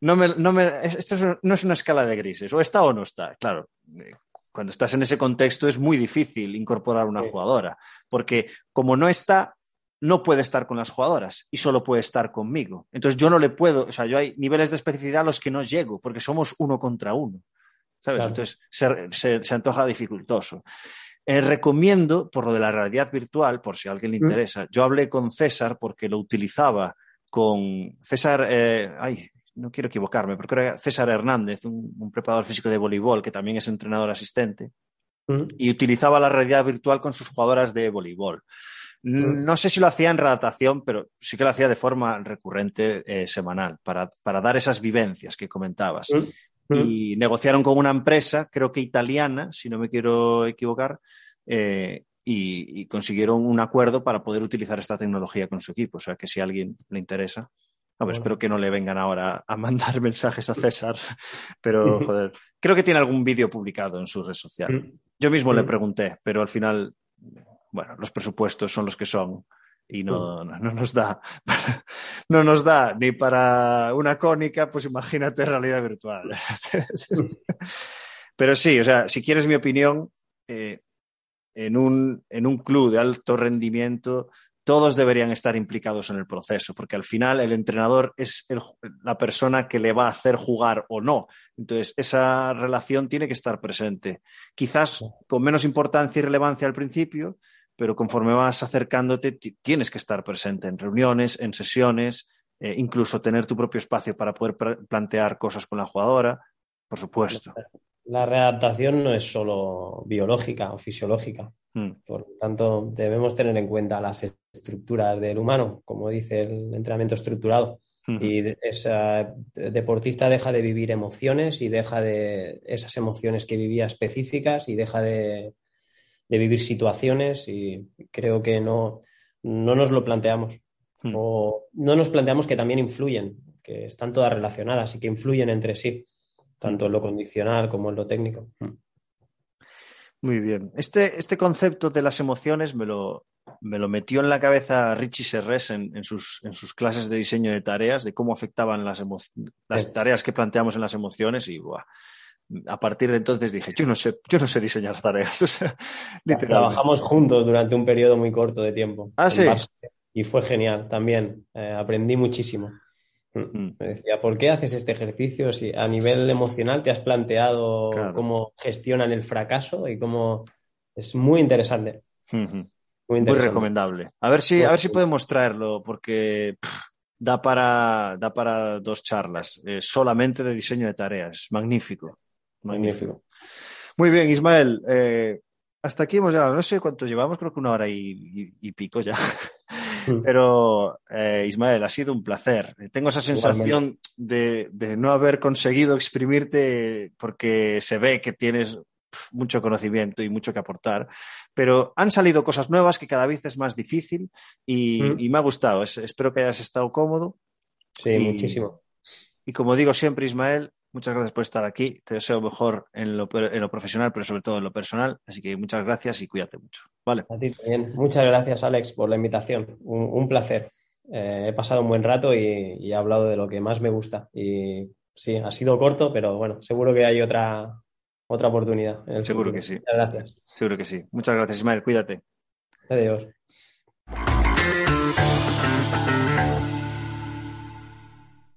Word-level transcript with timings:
No 0.00 0.16
me, 0.16 0.28
no 0.28 0.52
me, 0.52 0.66
esto 0.86 1.14
es- 1.16 1.26
no 1.42 1.54
es 1.54 1.64
una 1.64 1.74
escala 1.74 2.06
de 2.06 2.16
grises, 2.16 2.52
o 2.52 2.60
está 2.60 2.82
o 2.82 2.92
no 2.92 3.02
está. 3.02 3.34
Claro, 3.36 3.68
eh, 3.98 4.14
cuando 4.50 4.70
estás 4.70 4.94
en 4.94 5.02
ese 5.02 5.18
contexto 5.18 5.68
es 5.68 5.78
muy 5.78 5.96
difícil 5.96 6.54
incorporar 6.56 7.06
una 7.06 7.22
Sí. 7.22 7.28
jugadora, 7.30 7.76
porque 8.08 8.50
como 8.72 8.96
no 8.96 9.08
está, 9.08 9.54
no 10.00 10.22
puede 10.22 10.40
estar 10.42 10.66
con 10.66 10.76
las 10.78 10.90
jugadoras 10.90 11.46
y 11.50 11.56
solo 11.58 11.82
puede 11.84 12.00
estar 12.00 12.32
conmigo. 12.32 12.86
Entonces 12.92 13.16
yo 13.20 13.28
no 13.30 13.38
le 13.38 13.50
puedo, 13.50 13.86
o 13.86 13.92
sea, 13.92 14.06
yo 14.06 14.18
hay 14.18 14.34
niveles 14.38 14.70
de 14.70 14.76
especificidad 14.76 15.20
a 15.22 15.24
los 15.24 15.40
que 15.40 15.50
no 15.50 15.62
llego, 15.62 16.00
porque 16.00 16.20
somos 16.20 16.54
uno 16.58 16.78
contra 16.78 17.12
uno. 17.14 17.40
¿Sabes? 18.02 18.18
Claro. 18.18 18.28
Entonces 18.28 18.58
se, 18.68 18.88
se- 19.12 19.44
se 19.44 19.54
antoja 19.54 19.86
dificultoso. 19.86 20.64
Eh, 21.24 21.40
recomiendo, 21.40 22.28
por 22.28 22.46
lo 22.46 22.52
de 22.52 22.58
la 22.58 22.72
realidad 22.72 23.12
virtual, 23.12 23.60
por 23.60 23.76
si 23.76 23.88
a 23.88 23.92
alguien 23.92 24.10
le 24.10 24.18
Mm. 24.18 24.24
interesa, 24.24 24.66
yo 24.70 24.82
hablé 24.82 25.08
con 25.08 25.30
César 25.30 25.78
porque 25.78 26.08
lo 26.08 26.18
utilizaba 26.18 26.96
con 27.30 27.92
César, 28.00 28.46
eh, 28.50 28.92
ay, 28.98 29.28
no 29.54 29.70
quiero 29.70 29.86
equivocarme, 29.86 30.36
pero 30.36 30.48
creo 30.48 30.62
que 30.64 30.68
era 30.70 30.76
César 30.78 31.08
Hernández, 31.10 31.64
un, 31.64 31.94
un 31.96 32.10
preparador 32.10 32.44
físico 32.44 32.68
de 32.70 32.76
voleibol 32.78 33.22
que 33.22 33.30
también 33.30 33.56
es 33.58 33.68
entrenador 33.68 34.10
asistente, 34.10 34.72
Mm. 35.28 35.44
y 35.56 35.70
utilizaba 35.70 36.18
la 36.18 36.28
realidad 36.28 36.64
virtual 36.64 37.00
con 37.00 37.12
sus 37.12 37.28
jugadoras 37.28 37.72
de 37.72 37.88
voleibol. 37.90 38.42
Mm. 39.04 39.44
No 39.44 39.56
sé 39.56 39.70
si 39.70 39.78
lo 39.78 39.86
hacía 39.86 40.10
en 40.10 40.18
redactación, 40.18 40.82
pero 40.84 41.08
sí 41.20 41.36
que 41.36 41.44
lo 41.44 41.50
hacía 41.50 41.68
de 41.68 41.76
forma 41.76 42.18
recurrente 42.18 43.04
eh, 43.06 43.28
semanal, 43.28 43.78
para, 43.84 44.08
para 44.24 44.40
dar 44.40 44.56
esas 44.56 44.80
vivencias 44.80 45.36
que 45.36 45.48
comentabas 45.48 46.08
Y 46.70 47.16
negociaron 47.16 47.62
con 47.62 47.76
una 47.76 47.90
empresa, 47.90 48.48
creo 48.50 48.72
que 48.72 48.80
italiana, 48.80 49.52
si 49.52 49.68
no 49.68 49.78
me 49.78 49.90
quiero 49.90 50.46
equivocar, 50.46 51.00
eh, 51.46 52.04
y, 52.24 52.80
y 52.80 52.86
consiguieron 52.86 53.44
un 53.44 53.60
acuerdo 53.60 54.02
para 54.04 54.22
poder 54.22 54.42
utilizar 54.42 54.78
esta 54.78 54.96
tecnología 54.96 55.48
con 55.48 55.60
su 55.60 55.72
equipo. 55.72 55.96
O 55.98 56.00
sea 56.00 56.16
que 56.16 56.26
si 56.28 56.40
a 56.40 56.44
alguien 56.44 56.76
le 56.88 56.98
interesa, 56.98 57.40
a 57.42 57.44
ver, 57.44 57.50
Bueno. 57.98 58.12
espero 58.12 58.38
que 58.38 58.48
no 58.48 58.58
le 58.58 58.70
vengan 58.70 58.96
ahora 58.96 59.44
a 59.46 59.56
mandar 59.56 60.00
mensajes 60.00 60.48
a 60.48 60.54
César, 60.54 60.94
pero 61.60 62.00
joder, 62.00 62.32
creo 62.60 62.74
que 62.76 62.82
tiene 62.82 62.98
algún 63.00 63.22
vídeo 63.24 63.50
publicado 63.50 63.98
en 64.00 64.06
su 64.06 64.22
red 64.22 64.34
social. 64.34 64.72
Mm. 64.72 64.98
Yo 65.18 65.30
mismo 65.30 65.52
le 65.52 65.62
Mm. 65.62 65.66
pregunté, 65.66 66.16
pero 66.22 66.40
al 66.40 66.48
final, 66.48 66.94
bueno, 67.72 67.96
los 67.98 68.10
presupuestos 68.10 68.72
son 68.72 68.86
los 68.86 68.96
que 68.96 69.04
son 69.06 69.44
y 69.88 70.04
no, 70.04 70.44
no, 70.44 70.58
no 70.58 70.72
nos 70.72 70.92
da 70.92 71.20
no 72.28 72.42
nos 72.42 72.64
da 72.64 72.94
ni 72.94 73.12
para 73.12 73.92
una 73.94 74.18
cónica, 74.18 74.70
pues 74.70 74.86
imagínate 74.86 75.44
realidad 75.44 75.82
virtual. 75.82 76.30
Pero 78.36 78.56
sí, 78.56 78.80
o 78.80 78.84
sea, 78.84 79.08
si 79.08 79.22
quieres 79.22 79.46
mi 79.46 79.54
opinión, 79.54 80.10
eh, 80.48 80.80
en, 81.54 81.76
un, 81.76 82.24
en 82.30 82.46
un 82.46 82.58
club 82.58 82.90
de 82.90 82.98
alto 82.98 83.36
rendimiento, 83.36 84.28
todos 84.64 84.96
deberían 84.96 85.30
estar 85.30 85.56
implicados 85.56 86.08
en 86.10 86.16
el 86.16 86.26
proceso, 86.26 86.74
porque 86.74 86.96
al 86.96 87.04
final 87.04 87.40
el 87.40 87.52
entrenador 87.52 88.14
es 88.16 88.46
el- 88.48 88.60
la 89.02 89.18
persona 89.18 89.68
que 89.68 89.80
le 89.80 89.92
va 89.92 90.06
a 90.06 90.10
hacer 90.12 90.36
jugar 90.36 90.86
o 90.88 91.00
no. 91.00 91.26
Entonces, 91.56 91.94
esa 91.96 92.52
relación 92.52 93.08
tiene 93.08 93.26
que 93.26 93.32
estar 93.34 93.60
presente. 93.60 94.22
Quizás 94.54 95.04
con 95.28 95.42
menos 95.42 95.64
importancia 95.64 96.20
y 96.20 96.22
relevancia 96.22 96.66
al 96.66 96.74
principio, 96.74 97.38
pero 97.82 97.96
conforme 97.96 98.32
vas 98.32 98.62
acercándote, 98.62 99.32
ti- 99.32 99.56
tienes 99.60 99.90
que 99.90 99.98
estar 99.98 100.22
presente 100.22 100.68
en 100.68 100.78
reuniones, 100.78 101.40
en 101.40 101.52
sesiones, 101.52 102.28
eh, 102.60 102.74
incluso 102.76 103.20
tener 103.20 103.44
tu 103.44 103.56
propio 103.56 103.78
espacio 103.78 104.16
para 104.16 104.32
poder 104.32 104.56
plantear 104.88 105.36
cosas 105.36 105.66
con 105.66 105.78
la 105.78 105.84
jugadora, 105.84 106.40
por 106.88 106.96
supuesto. 106.96 107.52
La 108.04 108.24
readaptación 108.24 109.02
no 109.02 109.12
es 109.12 109.24
solo 109.32 110.04
biológica 110.06 110.72
o 110.72 110.78
fisiológica. 110.78 111.52
Mm, 111.74 111.90
Por 112.06 112.20
lo 112.20 112.36
tanto, 112.38 112.88
debemos 112.94 113.34
tener 113.34 113.56
en 113.56 113.66
cuenta 113.66 114.00
las 114.00 114.32
estructuras 114.54 115.20
del 115.20 115.38
humano, 115.38 115.82
como 115.84 116.08
dice 116.08 116.42
el 116.42 116.72
entrenamiento 116.74 117.16
estructurado. 117.16 117.80
ujú. 118.06 118.24
Y 118.24 118.44
esa 118.62 119.34
deportista 119.56 120.28
deja 120.28 120.52
de 120.52 120.62
vivir 120.62 120.92
emociones 120.92 121.60
y 121.60 121.68
deja 121.68 122.00
de 122.00 122.60
esas 122.64 122.96
emociones 122.96 123.44
que 123.44 123.56
vivía 123.56 123.86
específicas 123.86 124.68
y 124.68 124.76
deja 124.76 125.02
de, 125.02 125.54
de 126.32 126.38
vivir 126.38 126.60
situaciones 126.60 127.46
y 127.46 127.90
creo 128.10 128.42
que 128.42 128.58
no, 128.58 129.02
no 129.42 129.74
nos 129.74 129.90
lo 129.90 130.02
planteamos. 130.02 130.58
Mm. 131.02 131.12
O 131.14 131.66
no 131.74 131.94
nos 131.94 132.08
planteamos 132.08 132.46
que 132.46 132.56
también 132.56 132.78
influyen, 132.78 133.36
que 133.62 133.84
están 133.84 134.14
todas 134.14 134.32
relacionadas 134.32 134.94
y 134.94 134.98
que 134.98 135.08
influyen 135.08 135.50
entre 135.50 135.74
sí, 135.74 136.06
tanto 136.58 136.86
en 136.86 136.92
lo 136.92 137.02
condicional 137.02 137.68
como 137.68 137.90
en 137.90 137.96
lo 137.96 138.06
técnico. 138.06 138.48
Muy 140.22 140.40
bien. 140.40 140.72
Este, 140.74 141.18
este 141.18 141.36
concepto 141.36 141.90
de 141.90 142.00
las 142.00 142.18
emociones 142.18 142.74
me 142.74 142.86
lo, 142.86 143.26
me 143.60 143.78
lo 143.78 143.90
metió 143.90 144.20
en 144.20 144.30
la 144.30 144.40
cabeza 144.40 144.94
Richie 144.94 145.24
Serres 145.24 145.70
en, 145.70 145.94
en 145.94 146.02
sus, 146.02 146.40
en 146.44 146.54
sus 146.54 146.72
clases 146.72 147.10
de 147.10 147.18
diseño 147.18 147.52
de 147.52 147.60
tareas, 147.60 148.04
de 148.04 148.14
cómo 148.14 148.32
afectaban 148.32 148.86
las, 148.86 149.04
las 149.68 149.92
tareas 149.92 150.22
que 150.22 150.32
planteamos 150.32 150.76
en 150.76 150.80
las 150.80 150.94
emociones 150.94 151.46
y 151.48 151.58
buah, 151.58 151.84
a 152.66 152.78
partir 152.80 153.10
de 153.10 153.16
entonces 153.18 153.52
dije, 153.52 153.72
yo 153.76 153.86
no 153.86 153.94
sé, 153.94 154.18
yo 154.28 154.38
no 154.38 154.46
sé 154.46 154.60
diseñar 154.60 155.00
tareas. 155.00 155.42
O 155.42 155.46
sea, 155.46 155.74
literalmente. 156.24 156.46
Trabajamos 156.46 157.00
juntos 157.00 157.46
durante 157.46 157.74
un 157.74 157.84
periodo 157.84 158.16
muy 158.16 158.30
corto 158.32 158.62
de 158.62 158.72
tiempo. 158.72 159.12
Ah, 159.16 159.30
sí. 159.30 159.44
Barça, 159.44 159.66
Y 160.14 160.24
fue 160.24 160.42
genial 160.42 160.88
también. 160.88 161.46
Eh, 161.54 161.72
aprendí 161.76 162.16
muchísimo. 162.16 162.70
Mm. 163.34 163.70
Me 163.78 163.86
decía, 163.86 164.20
¿por 164.20 164.36
qué 164.36 164.50
haces 164.50 164.74
este 164.74 164.92
ejercicio 164.92 165.52
si 165.54 165.72
a 165.74 165.86
nivel 165.86 166.28
emocional 166.30 166.82
te 166.82 166.90
has 166.90 167.00
planteado 167.00 167.90
Claro. 167.90 168.14
cómo 168.14 168.52
gestionan 168.58 169.10
el 169.12 169.22
fracaso 169.22 169.88
y 169.88 169.98
cómo 169.98 170.44
es 170.94 171.14
muy 171.14 171.40
interesante. 171.40 172.02
Muy 172.32 172.46
Muy 173.08 173.18
interesante. 173.20 173.48
recomendable. 173.48 174.06
A 174.20 174.28
ver 174.30 174.42
si, 174.42 174.62
a 174.62 174.66
Muy 174.66 174.70
ver 174.72 174.80
si 174.80 174.88
podemos 174.90 175.26
traerlo, 175.26 175.82
porque 175.82 176.56
pff, 176.60 176.80
da 177.18 177.40
para, 177.40 178.16
da 178.18 178.32
para 178.34 178.80
dos 178.80 179.02
charlas, 179.02 179.62
eh, 179.66 179.78
solamente 179.80 180.42
de 180.44 180.52
diseño 180.54 180.86
de 180.86 180.94
tareas. 180.94 181.46
Magnífico. 181.50 182.18
Magnífico. 182.62 183.22
Muy 183.96 184.10
bien, 184.10 184.30
Ismael. 184.30 184.80
eh, 184.88 185.40
hasta 185.82 186.04
aquí 186.04 186.18
hemos 186.18 186.32
llegado. 186.32 186.54
No 186.54 186.62
sé 186.62 186.78
cuánto 186.80 187.06
llevamos, 187.06 187.38
creo 187.38 187.52
que 187.52 187.60
una 187.60 187.72
hora 187.72 187.88
y, 187.88 187.94
y- 188.10 188.50
y 188.68 188.72
pico 188.72 189.00
ya. 189.00 189.14
Mm. 190.06 190.22
Pero, 190.24 191.00
eh, 191.10 191.44
Ismael, 191.48 191.82
ha 191.82 191.88
sido 191.88 192.12
un 192.12 192.22
placer. 192.22 192.74
Tengo 192.92 193.08
esa 193.08 193.20
sensación 193.20 193.98
de, 194.16 194.68
de 194.72 194.96
no 194.96 195.10
haber 195.12 195.38
conseguido 195.40 195.94
exprimirte 195.94 197.12
porque 197.18 197.80
se 197.80 197.98
ve 197.98 198.20
que 198.20 198.32
tienes 198.32 198.78
mucho 199.32 199.60
conocimiento 199.60 200.22
y 200.22 200.30
mucho 200.30 200.54
que 200.54 200.58
aportar, 200.58 201.06
pero 201.52 201.92
han 201.96 202.10
salido 202.10 202.42
cosas 202.44 202.70
nuevas 202.70 202.98
que 202.98 203.06
cada 203.06 203.26
vez 203.26 203.44
es 203.44 203.58
más 203.58 203.76
difícil 203.76 204.30
y, 204.64 205.02
Mm. 205.02 205.20
y 205.20 205.28
me 205.28 205.36
ha 205.38 205.42
gustado. 205.42 205.82
Es- 205.82 205.98
espero 205.98 206.32
que 206.32 206.40
hayas 206.40 206.60
estado 206.60 206.90
cómodo. 206.90 207.36
Sí, 207.92 208.18
muchísimo. 208.18 208.80
Y 209.44 209.52
como 209.52 209.76
digo 209.76 209.92
siempre, 209.92 210.24
Ismael, 210.24 210.72
muchas 210.92 211.14
gracias 211.14 211.32
por 211.32 211.42
estar 211.42 211.64
aquí. 211.64 211.98
Te 212.04 212.14
deseo 212.14 212.40
mejor 212.40 212.86
en 212.92 213.16
lo, 213.16 213.28
en 213.32 213.60
lo 213.60 213.70
profesional, 213.70 214.12
pero 214.12 214.24
sobre 214.24 214.42
todo 214.42 214.58
en 214.58 214.64
lo 214.64 214.72
personal. 214.72 215.18
Así 215.26 215.40
que 215.40 215.56
muchas 215.56 215.84
gracias 215.84 216.22
y 216.22 216.28
cuídate 216.28 216.58
mucho. 216.58 216.82
Vale. 217.04 217.24
A 217.28 217.38
ti 217.38 217.50
también. 217.50 217.92
Muchas 217.94 218.24
gracias, 218.24 218.62
Alex, 218.64 218.92
por 218.92 219.08
la 219.08 219.16
invitación. 219.16 219.76
Un, 219.80 220.08
un 220.12 220.28
placer. 220.28 220.72
Eh, 221.12 221.46
he 221.48 221.52
pasado 221.52 221.80
un 221.82 221.88
buen 221.88 222.02
rato 222.02 222.32
y, 222.32 222.76
y 222.78 222.92
he 222.92 222.94
hablado 222.94 223.28
de 223.28 223.36
lo 223.36 223.48
que 223.48 223.60
más 223.60 223.80
me 223.80 223.90
gusta. 223.90 224.28
Y 224.32 224.90
sí, 225.14 225.36
ha 225.36 225.50
sido 225.50 225.78
corto, 225.78 226.12
pero 226.12 226.36
bueno, 226.38 226.62
seguro 226.62 226.94
que 226.94 227.04
hay 227.04 227.20
otra, 227.20 227.80
otra 228.28 228.48
oportunidad. 228.48 229.06
en 229.08 229.16
el 229.16 229.24
Seguro 229.24 229.50
futuro. 229.50 229.54
que 229.56 229.62
sí. 229.62 229.74
Muchas 229.74 229.94
gracias. 229.94 230.38
Seguro 230.54 230.76
que 230.76 230.84
sí. 230.84 231.04
Muchas 231.10 231.34
gracias, 231.34 231.58
Ismael. 231.58 231.82
Cuídate. 231.82 232.22
Adiós. 232.88 233.26